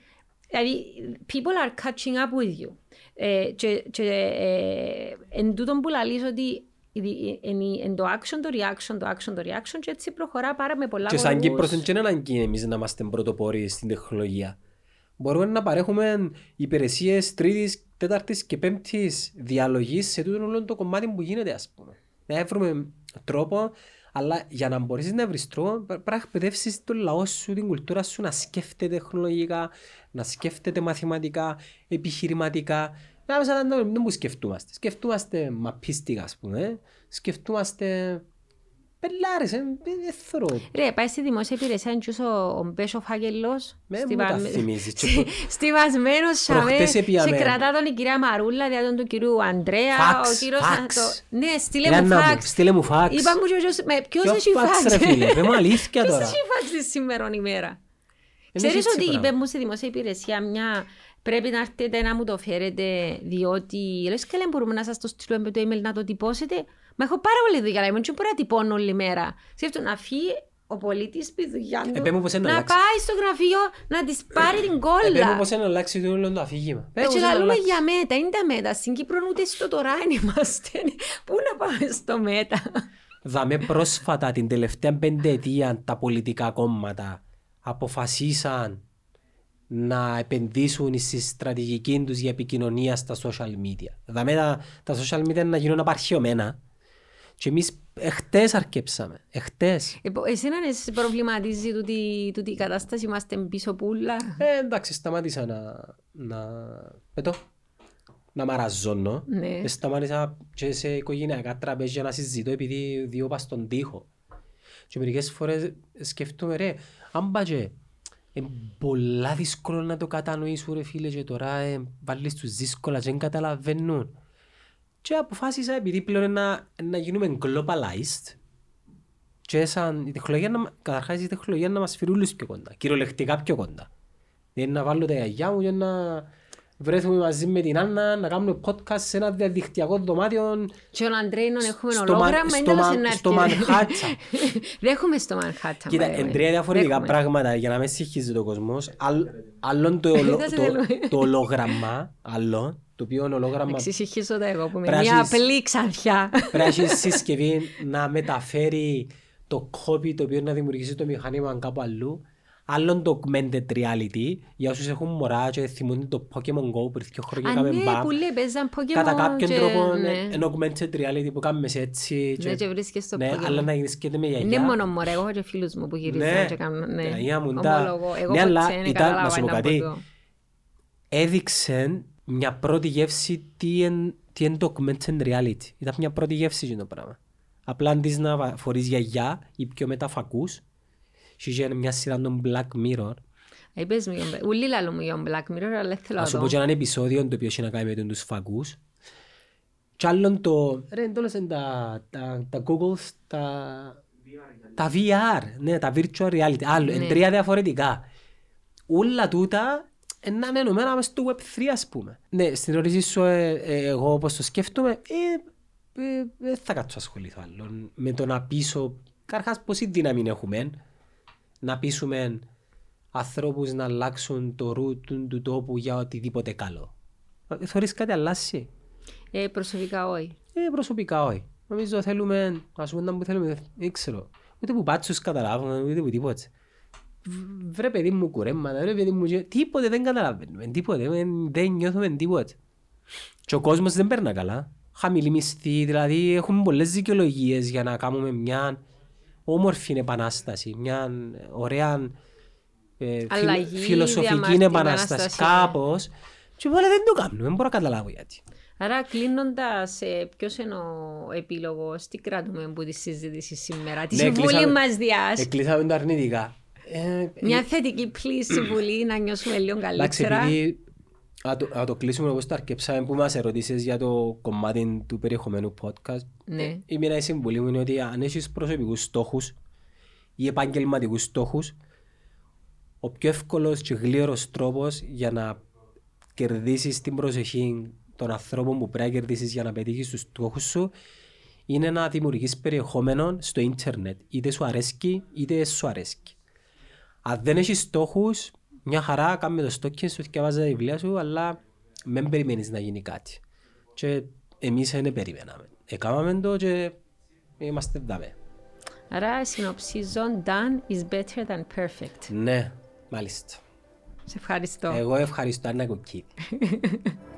δηλαδή, 0.49 0.85
people 1.33 1.65
are 1.65 1.85
catching 1.85 2.15
up 2.15 2.31
with 2.39 2.65
you. 2.65 2.71
Ε, 3.15 3.51
και, 3.55 3.83
και 3.91 4.03
ε, 4.03 5.15
εν 5.29 5.55
τούτον 5.55 5.79
που 5.79 5.89
λαλείς 5.89 6.23
ότι 6.23 6.63
εν 7.81 7.95
το 7.95 8.03
action, 8.03 8.39
το 8.41 8.49
reaction, 8.53 8.97
το 8.99 9.09
action, 9.09 9.35
το 9.35 9.41
reaction 9.45 9.79
και 9.79 9.91
έτσι 9.91 10.11
προχωρά 10.11 10.55
πάρα 10.55 10.77
με 10.77 10.87
πολλά 10.87 11.09
Και 11.09 11.17
σαν 11.17 11.39
Κύπρος 11.39 11.69
δεν 11.69 11.81
είναι 11.87 11.99
αναγκή 11.99 12.41
εμείς 12.41 12.65
να 12.65 12.75
είμαστε 12.75 13.03
πρωτοπόροι 13.03 13.67
στην 13.67 13.87
τεχνολογία. 13.87 14.57
Μπορούμε 15.15 15.45
να 15.45 15.63
παρέχουμε 15.63 16.31
υπηρεσίες 16.55 17.33
τρίτης, 17.33 17.85
τέταρτης 17.97 18.45
και 18.45 18.57
πέμπτης 18.57 19.33
διαλογής 19.35 20.11
σε 20.11 20.23
τούτο 20.23 20.43
όλο 20.43 20.65
το 20.65 20.75
κομμάτι 20.75 21.07
που 21.07 21.21
γίνεται 21.21 21.53
ας 21.53 21.69
πούμε. 21.75 21.97
Να 22.25 22.43
βρούμε 22.43 22.85
τρόπο 23.23 23.71
αλλά 24.15 24.43
για 24.47 24.69
να 24.69 24.79
μπορείς 24.79 25.13
να 25.13 25.27
βρεις 25.27 25.47
τρόπο 25.47 25.79
πρέπει 25.79 26.09
να 26.09 26.15
εκπαιδεύσεις 26.15 26.83
τον 26.83 26.97
λαό 26.97 27.25
σου, 27.25 27.53
την 27.53 27.67
κουλτούρα 27.67 28.03
σου 28.03 28.21
να 28.21 28.31
σκέφτεται 28.31 28.95
τεχνολογικά, 28.95 29.69
να 30.11 30.23
σκέφτεται 30.23 30.81
μαθηματικά, 30.81 31.59
επιχειρηματικά 31.87 32.95
να 33.25 33.37
μην 33.39 33.67
δεν 33.67 34.01
μου 34.03 34.09
σκεφτούμαστε. 34.09 34.73
Σκεφτούμαστε 34.73 35.49
μαπίστικα, 35.51 36.23
ας 36.23 36.37
πούμε. 36.37 36.79
Σκεφτούμαστε 37.07 38.21
πελάρες, 39.03 39.51
δεν 39.51 40.13
θέλω. 40.29 40.61
Ρε, 40.75 40.91
πάει 40.91 41.07
στη 41.07 41.21
δημόσια 41.21 41.57
υπηρεσία 41.59 41.95
και 41.95 42.13
ο 42.21 42.63
Μπέσο 42.73 42.99
Φάγελος. 42.99 43.77
Με 43.87 44.03
μου 44.09 44.15
τα 44.15 44.37
θυμίζεις. 44.37 44.93
Στιβασμένος 45.49 46.37
σε 46.37 47.29
κρατά 47.29 47.71
τον 47.71 47.85
η 47.85 47.93
κυρία 47.93 48.19
Μαρούλα, 48.19 48.67
δηλαδή 48.69 48.85
τον 48.87 48.95
του 48.95 49.03
κυρίου 49.03 49.43
Αντρέα. 49.43 49.97
Φάξ, 49.97 50.39
φάξ. 50.61 51.23
Ναι, 51.29 51.57
στείλε 51.57 52.01
μου 52.01 52.07
φάξ. 52.07 52.49
Στείλε 52.49 52.71
μου 52.71 52.83
φάξ. 52.83 53.15
Είπα 53.15 53.31
μου 53.35 53.45
και 53.45 54.07
ποιος 54.09 54.35
έχει 54.35 54.49
φάξ. 54.49 54.83
ρε 54.83 54.97
φίλε, 54.97 55.33
πέ 55.33 55.43
μου 55.43 55.55
αλήθεια 55.55 56.03
τώρα. 56.05 56.17
Ποιος 56.17 56.29
έχει 56.29 56.41
φάξ 56.53 56.71
τη 56.71 56.89
σήμερα 56.89 57.29
ημέρα; 57.33 57.79
Ξέρεις 58.53 58.85
ότι 58.95 59.15
είπε 59.15 59.31
μου 59.31 59.45
στη 59.45 59.57
δημόσια 59.57 59.87
υπηρεσία 59.87 60.41
μια 60.41 60.85
πρέπει 61.23 61.49
να 61.49 61.59
έρθετε 61.59 62.01
να 62.01 62.15
μου 62.15 62.23
το 62.23 62.37
φέρετε, 62.37 63.19
διότι 63.23 64.05
λες 64.09 64.25
και 64.25 64.37
λέμε 64.37 64.49
μπορούμε 64.51 64.73
να 64.73 64.83
σας 64.83 64.97
το 64.99 65.07
στείλουμε 65.07 65.43
με 65.43 65.51
το 65.51 65.61
email 65.61 65.81
να 65.81 65.93
το 65.93 66.03
τυπώσετε. 66.03 66.55
Μα 66.95 67.05
έχω 67.05 67.19
πάρα 67.19 67.37
πολύ 67.47 67.61
δουλειά, 67.63 67.85
είμαι 67.85 67.99
και 67.99 68.11
μπορεί 68.11 68.27
να 68.31 68.35
τυπώνω 68.35 68.73
όλη 68.73 68.93
μέρα. 68.93 69.35
Σκέφτομαι 69.55 69.89
να 69.89 69.97
φύγει 69.97 70.31
ο 70.67 70.77
πολίτης 70.77 71.31
πει 71.31 71.49
δουλειά 71.49 71.81
του, 71.81 71.89
ε, 71.95 72.11
να, 72.11 72.51
να 72.51 72.63
πάει 72.63 72.97
στο 72.99 73.13
γραφείο 73.21 73.59
να 73.87 74.03
της 74.03 74.25
πάρει 74.33 74.59
την 74.61 74.79
κόλλα. 74.79 75.19
Επέμου 75.19 75.37
πώς 75.37 75.49
να 75.49 75.63
αλλάξει 75.63 76.01
το 76.01 76.11
όλο 76.11 76.31
το 76.31 76.41
αφήγημα. 76.41 76.89
Έτσι 76.93 77.19
λαλούμε 77.19 77.53
για 77.53 77.81
μέτα, 77.81 78.15
είναι 78.15 78.29
τα 78.29 78.45
μέτα. 78.55 78.73
Στην 78.73 78.93
Κύπρο 78.93 79.17
ούτε 79.29 79.45
στο 79.45 79.67
τώρα 79.67 79.91
είμαστε. 80.09 80.79
Πού 81.25 81.35
να 81.51 81.65
πάμε 81.65 81.91
στο 81.91 82.19
μέτα. 82.19 82.61
Δαμε 83.23 83.57
πρόσφατα 83.57 84.31
την 84.31 84.47
τελευταία 84.47 84.93
πενταετία 84.93 85.81
τα 85.85 85.97
πολιτικά 85.97 86.51
κόμματα 86.51 87.23
αποφασίσαν 87.59 88.81
να 89.75 90.17
επενδύσουν 90.17 90.99
στη 90.99 91.19
στρατηγική 91.19 92.03
τους 92.05 92.17
για 92.17 92.29
επικοινωνία 92.29 92.95
στα 92.95 93.15
social 93.15 93.49
media. 93.49 93.93
Δηλαδή 94.05 94.33
τα, 94.33 94.61
τα 94.83 94.95
social 94.95 95.19
media 95.19 95.45
να 95.45 95.57
γίνουν 95.57 95.79
απαρχαιωμένα 95.79 96.59
και 97.35 97.49
εμείς 97.49 97.79
εχθές 97.93 98.53
αρκέψαμε. 98.53 99.19
Εχθές. 99.29 99.99
Ε, 100.01 100.09
εσύ 100.31 100.47
να 100.49 100.73
σε 100.73 100.91
προβληματίζει 100.91 101.71
τούτη, 101.71 102.31
τούτη 102.33 102.51
η 102.51 102.55
κατάσταση, 102.55 103.05
είμαστε 103.05 103.37
πίσω 103.37 103.73
πουλά. 103.73 104.15
Ε, 104.37 104.59
εντάξει, 104.59 104.93
σταμάτησα 104.93 105.45
να, 105.45 105.85
να, 106.11 106.47
πέτω, 107.13 107.33
να 108.33 108.45
μαραζώνω. 108.45 109.23
Ναι. 109.27 109.47
Ε, 109.47 109.67
σταμάτησα 109.67 110.37
και 110.53 110.71
σε 110.71 110.95
οικογενειακά 110.95 111.57
τραπέζια 111.57 112.03
να 112.03 112.11
συζητώ 112.11 112.51
επειδή 112.51 113.05
δύο 113.09 113.27
πας 113.27 113.41
στον 113.41 113.67
τοίχο. 113.67 114.07
Και 114.87 114.99
μερικές 114.99 115.31
φορές 115.31 115.73
σκεφτούμε 116.01 116.55
ρε, 116.55 116.75
αν 117.11 117.31
πάει 117.31 117.71
είναι 118.33 118.49
πολλά 118.77 119.35
δύσκολο 119.35 119.81
να 119.81 119.97
το 119.97 120.07
κατανοήσουν 120.07 120.73
ρε 120.73 120.83
φίλε 120.83 121.09
και 121.09 121.23
τώρα 121.23 121.55
ε, 121.55 121.83
βάλεις 122.05 122.35
τους 122.35 122.55
δύσκολα 122.55 122.99
και 122.99 123.09
δεν 123.09 123.17
καταλαβαίνουν. 123.19 124.17
Και 125.01 125.13
αποφάσισα 125.13 125.73
επειδή 125.73 126.01
πλέον 126.01 126.31
να, 126.31 126.67
να 126.83 126.97
γίνουμε 126.97 127.37
globalized 127.41 128.35
και 129.41 129.65
σαν 129.65 130.05
η 130.07 130.11
τεχνολογία, 130.11 130.49
να, 130.49 130.71
καταρχάς 130.81 131.21
η 131.21 131.27
τεχνολογία 131.27 131.69
να 131.69 131.79
μας 131.79 131.97
φέρει 131.97 132.11
όλους 132.11 132.33
πιο 132.33 132.45
κοντά, 132.45 132.73
κυριολεκτικά 132.73 133.41
πιο 133.41 133.55
κοντά. 133.55 133.91
Δεν 134.53 134.71
να 134.71 134.83
βάλω 134.83 135.05
τα 135.05 135.13
γιαγιά 135.13 135.51
μου 135.51 135.61
και 135.61 135.71
να 135.71 136.23
βρέθουμε 136.83 137.17
μαζί 137.17 137.47
με 137.47 137.61
την 137.61 137.77
Άννα 137.77 138.15
να 138.15 138.27
κάνουμε 138.27 138.59
podcast 138.65 138.99
σε 138.99 139.17
ένα 139.17 139.31
διαδικτυακό 139.31 139.97
δωμάτιο 139.97 140.69
και 140.89 141.03
ο 141.03 141.07
Αντρέινον 141.23 141.63
έχουμε 141.65 141.93
ολόγραμμα 141.97 142.49
στο, 142.49 142.73
μα, 142.75 143.11
στο 143.11 143.31
Μανχάτσα 143.31 144.07
δεν 144.81 144.91
έχουμε 144.91 145.17
στο 145.17 145.35
Μανχάτσα 145.35 145.89
κοίτα, 145.89 146.05
εν 146.05 146.31
τρία 146.31 146.49
διαφορετικά 146.49 147.01
πράγματα 147.01 147.55
για 147.55 147.69
να 147.69 147.77
με 147.77 147.87
συγχύζει 147.87 148.33
το 148.33 148.43
κόσμος. 148.43 148.89
Άλλον 149.59 149.99
το, 149.99 150.11
το 151.09 151.17
ολόγραμμα 151.17 152.13
άλλο 152.21 152.77
το 152.95 153.03
οποίο 153.03 153.23
ολόγραμμα 153.23 153.71
Εξησυχίζω 153.73 154.37
τα 154.37 154.47
εγώ 154.47 154.69
που 154.69 154.77
είμαι 154.77 154.97
μια 154.99 155.19
απλή 155.19 155.61
ξανθιά. 155.61 156.29
πρέπει 156.51 156.81
να 156.81 156.87
συσκευή 157.03 157.61
να 157.85 158.09
μεταφέρει 158.09 159.09
το 159.47 159.69
κόπι 159.85 160.13
το 160.13 160.23
οποίο 160.23 160.41
να 160.41 160.53
δημιουργήσει 160.53 160.95
το 160.95 161.05
μηχανήμα 161.05 161.57
κάπου 161.59 161.81
αλλού 161.81 162.21
Άλλον 162.65 163.03
το 163.03 163.19
augmented 163.19 163.65
reality, 163.75 164.37
για 164.55 164.71
όσους 164.71 164.87
έχουν 164.87 165.07
μωρά 165.07 165.49
και 165.49 165.67
θυμούνται 165.67 166.05
το 166.05 166.27
Pokemon 166.33 166.41
Go 166.43 166.91
πριν 166.91 167.07
δύο 167.11 167.23
χρόνια 167.25 167.51
είχαμε 167.51 167.69
μπαμ. 167.69 168.01
που 168.01 168.11
λέει 168.11 168.31
παίζαν 168.35 168.69
Pokemon 168.69 168.93
Κατά 168.93 169.13
κάποιον 169.13 169.49
και... 169.49 169.55
τρόπο 169.55 169.95
είναι 169.95 170.45
augmented 170.45 170.95
reality 170.95 171.29
που 171.33 171.39
κάνουμε 171.39 171.69
έτσι. 171.73 172.37
Ναι, 172.43 172.55
και 172.55 172.67
βρίσκεις 172.67 173.09
το 173.09 173.17
ναι, 173.17 173.31
Pokemon. 173.33 173.43
αλλά 173.45 173.61
να 173.61 173.73
γίνεις 173.73 173.97
και 173.97 174.09
με 174.09 174.27
γιαγιά. 174.27 174.45
Είναι 174.45 174.59
μόνο 174.59 174.87
μωρά, 174.87 175.11
εγώ 175.11 175.21
έχω 175.21 175.31
και 175.31 175.41
φίλους 175.41 175.73
μου 175.75 175.87
που 175.87 175.95
γυρίζαν 175.95 176.33
ναι, 176.33 176.45
και 176.45 176.55
κάνουν. 176.55 176.93
Ναι, 176.93 177.07
γιαγιά 177.07 177.39
μου, 177.39 177.51
ναι, 177.51 178.41
αλλά 178.41 178.85
ήταν, 178.85 179.23
να 179.23 179.29
σου 179.29 179.41
πω 179.41 179.47
κάτι, 179.47 179.83
έδειξε 181.09 182.03
μια 182.23 182.53
πρώτη 182.53 182.87
γεύση 182.87 183.51
τι 183.57 183.77
είναι 184.39 184.57
το 184.57 184.73
augmented 184.77 185.21
reality. 185.21 185.65
Ήταν 185.77 185.93
μια 185.97 186.11
πρώτη 186.11 186.33
γεύση 186.33 186.65
για 186.65 186.77
το 186.77 186.85
πράγμα. 186.85 187.19
Απλά 187.65 187.91
αντί 187.91 188.17
να 188.17 188.57
φορείς 188.57 188.87
γιαγιά 188.87 189.41
ή 189.55 189.65
πιο 189.65 189.87
μεταφακούς, 189.87 190.61
και 191.43 191.49
είχε 191.49 191.73
μια 191.73 191.91
σειρά 191.91 192.21
των 192.21 192.41
Black 192.45 192.67
Mirror. 192.85 193.13
Είπες 193.73 194.07
μου, 194.07 194.15
ούλοι 194.45 194.67
λαλό 194.67 194.91
μου 194.91 195.01
για 195.01 195.23
Black 195.25 195.53
Mirror, 195.53 195.73
αλλά 195.79 195.95
θέλω 195.95 196.19
να 196.19 196.25
σου 196.25 196.39
πω 196.39 196.47
και 196.47 196.55
έναν 196.55 196.69
επεισόδιο 196.69 197.27
το 197.27 197.35
οποίο 197.35 197.47
έχει 197.47 197.61
να 197.61 197.69
κάνει 197.69 197.95
με 197.95 198.03
τους 198.03 198.21
φακούς. 198.21 198.75
Κι 199.95 200.07
άλλον 200.07 200.41
το... 200.41 200.83
Ρε, 200.91 201.03
εντόλος 201.03 201.33
είναι 201.33 201.47
τα, 201.47 202.03
τα, 202.09 202.45
τα 202.49 202.63
Google, 202.65 202.97
τα... 203.27 204.03
Τα 204.73 204.91
VR, 204.93 205.43
ναι, 205.59 205.79
τα 205.79 205.93
virtual 205.95 206.29
reality. 206.29 206.63
Άλλο, 206.63 206.97
ναι. 206.97 207.07
τρία 207.07 207.29
διαφορετικά. 207.29 208.09
Όλα 208.85 209.27
τούτα 209.27 209.89
να 210.31 210.47
είναι 210.47 210.59
ενωμένα 210.59 210.95
μες 210.95 211.05
στο 211.05 211.23
Web3 211.27 211.61
ας 211.71 211.87
πούμε. 211.87 212.19
Ναι, 212.29 212.55
στην 212.55 212.73
ερώτηση 212.73 213.01
σου 213.01 213.23
ε, 213.23 213.51
ε, 213.51 213.85
εγώ 213.87 214.13
όπως 214.13 214.35
το 214.35 214.43
σκέφτομαι, 214.43 214.89
ε, 214.89 216.01
ε, 216.01 216.25
δεν 216.37 216.57
θα 216.57 216.73
κάτσω 216.73 216.97
ασχοληθώ 216.97 217.41
άλλο 217.43 217.89
με 217.95 218.13
το 218.13 218.25
να 218.25 218.41
πείσω, 218.41 218.95
καρχάς 219.25 219.61
πόση 219.65 219.85
δύναμη 219.85 220.23
έχουμε, 220.25 220.69
να 221.63 221.79
πείσουμε 221.79 222.39
ανθρώπους 223.11 223.73
να 223.73 223.83
αλλάξουν 223.83 224.55
το 224.55 224.71
ρούτ 224.71 225.05
του 225.27 225.41
τόπου 225.41 225.77
για 225.77 225.95
οτιδήποτε 225.95 226.53
καλό. 226.53 226.95
Ε, 227.47 227.65
θεωρείς 227.65 227.93
κάτι 227.93 228.11
αλλάσει. 228.11 228.69
Ε, 229.31 229.47
προσωπικά 229.47 230.09
όχι. 230.09 230.37
Ε, 230.53 230.61
προσωπικά 230.71 231.23
όχι. 231.23 231.43
Νομίζω 231.67 232.01
θέλουμε, 232.01 232.61
ας 232.75 232.91
πούμε, 232.91 233.01
να 233.01 233.17
που 233.17 233.23
θέλουμε, 233.23 233.57
δεν 233.75 233.91
ξέρω. 233.91 234.29
Ούτε 234.59 234.73
που 234.73 234.83
πάτσους 234.83 235.19
καταλάβουμε, 235.19 235.81
ούτε 235.81 236.01
που 236.01 236.09
τίποτε. 236.09 236.41
Βρε 237.71 237.89
παιδί 237.89 238.11
μου 238.11 238.29
κουρέμματα, 238.29 238.79
βρε 238.79 238.93
παιδί 238.95 239.11
μου, 239.11 239.25
τίποτε 239.47 239.89
δεν 239.89 240.03
καταλαβαίνουμε, 240.03 240.67
τίποτε, 240.67 241.09
δεν 241.51 241.71
νιώθουμε 241.71 242.09
τίποτε. 242.09 242.53
Και 243.41 243.55
ο 243.55 243.61
κόσμος 243.61 243.93
δεν 243.93 244.07
παίρνει 244.07 244.33
καλά. 244.33 244.71
Χαμηλή 244.91 245.29
μισθή, 245.29 245.85
δηλαδή 245.85 246.33
έχουμε 246.33 246.61
πολλές 246.63 246.91
δικαιολογίες 246.91 247.69
για 247.69 247.83
να 247.83 247.97
κάνουμε 247.97 248.31
μια 248.31 248.81
όμορφη 249.43 249.93
επανάσταση, 249.93 250.75
μια 250.77 251.11
ωραία 251.51 252.09
ε, 252.97 253.25
Αλλαγή, 253.29 253.77
φιλοσοφική 253.77 254.63
επανάσταση, 254.63 255.27
ναι. 255.41 255.47
κάπως. 255.47 256.09
Και 256.55 256.69
πάλι 256.69 256.87
δεν 256.87 257.03
το 257.05 257.13
κάνουμε, 257.21 257.43
δεν 257.43 257.51
μπορώ 257.51 257.63
να 257.63 257.77
καταλάβω 257.77 258.09
γιατί. 258.09 258.41
Άρα 258.77 259.03
κλείνοντας, 259.03 260.01
ε, 260.01 260.29
ποιος 260.37 260.57
είναι 260.57 260.75
ο 260.75 261.31
επίλογος, 261.35 262.07
τι 262.07 262.17
κρατούμε 262.17 262.63
από 262.63 262.83
τη 262.83 262.91
συζήτηση 262.91 263.55
σήμερα, 263.55 264.07
τη 264.07 264.15
ναι, 264.15 264.21
συμβουλή 264.21 264.67
μας 264.67 264.95
διάς. 264.95 265.39
Εκλείσαμε 265.39 265.83
τα 265.83 265.95
αρνητικά. 265.95 266.55
Ε, 266.91 267.27
Μια 267.41 267.57
ε, 267.57 267.61
θετική 267.61 268.07
πλήση 268.07 268.53
συμβουλή 268.53 269.05
να 269.05 269.17
νιώσουμε 269.17 269.57
λίγο 269.57 269.79
καλύτερα. 269.79 270.35
Εντάξει, 270.35 270.77
να 271.43 271.57
το, 271.57 271.67
να 271.73 271.85
το 271.85 271.95
κλείσουμε 271.95 272.29
όπως 272.29 272.45
το 272.45 272.53
αρκεψάμε 272.53 273.05
που 273.05 273.15
μας 273.15 273.35
ερωτήσεις 273.35 273.83
για 273.83 273.97
το 273.97 274.37
κομμάτι 274.41 275.03
του 275.07 275.19
περιεχομένου 275.19 275.73
podcast. 275.81 276.27
Ναι. 276.45 276.79
Η 276.85 276.97
μία 276.97 277.21
συμβουλή 277.21 277.59
μου 277.61 277.67
είναι 277.67 277.79
ότι 277.79 277.99
αν 277.99 278.21
έχεις 278.21 278.51
προσωπικούς 278.51 279.01
στόχους 279.01 279.53
ή 280.35 280.47
επαγγελματικούς 280.47 281.23
στόχους, 281.23 281.75
ο 282.99 283.09
πιο 283.09 283.29
εύκολος 283.29 283.81
και 283.81 283.93
γλίωρο 283.93 284.35
τρόπος 284.51 285.01
για 285.01 285.31
να 285.31 285.61
κερδίσεις 286.33 287.01
την 287.01 287.15
προσοχή 287.15 287.91
των 288.15 288.31
ανθρώπων 288.31 288.79
που 288.79 288.89
πρέπει 288.89 289.09
να 289.09 289.19
κερδίσεις 289.19 289.53
για 289.53 289.63
να 289.63 289.71
πετύχεις 289.71 290.09
τους 290.09 290.19
στόχους 290.19 290.63
σου 290.63 290.91
είναι 291.65 291.91
να 291.91 292.09
δημιουργείς 292.09 292.57
περιεχόμενο 292.57 293.37
στο 293.39 293.61
ίντερνετ. 293.61 294.17
Είτε 294.29 294.51
σου 294.51 294.65
αρέσκει, 294.65 295.23
είτε 295.33 295.65
σου 295.65 295.87
αρέσκει. 295.87 296.35
Αν 297.21 297.39
δεν 297.43 297.57
έχεις 297.57 297.79
στόχους, 297.79 298.51
μια 298.83 299.01
χαρά 299.01 299.35
κάνουμε 299.35 299.61
το 299.61 299.69
στόχο 299.69 300.07
σου, 300.07 300.23
διαβάζει 300.31 300.59
τα 300.59 300.65
βιβλία 300.65 300.97
σου, 300.97 301.19
αλλά 301.19 301.59
δεν 302.05 302.29
περιμένεις 302.29 302.69
να 302.69 302.79
γίνει 302.79 303.01
κάτι. 303.01 303.39
Και 303.93 304.23
εμείς 304.59 304.91
δεν 304.91 305.13
περιμέναμε. 305.13 305.69
Εκάμαμε 305.85 306.39
το 306.39 306.57
και 306.57 306.91
είμαστε 307.57 308.01
δάμε. 308.05 308.35
Άρα 309.09 309.45
συνοψίζω, 309.45 310.21
done 310.45 310.91
is 310.91 311.13
better 311.13 311.45
than 311.47 311.63
perfect. 311.75 312.29
Ναι, 312.29 312.71
μάλιστα. 313.09 313.55
Σε 314.25 314.37
ευχαριστώ. 314.37 314.87
Εγώ 314.87 315.15
ευχαριστώ, 315.15 315.69
Άννα 315.69 315.85
Κουκκίδη. 315.85 316.25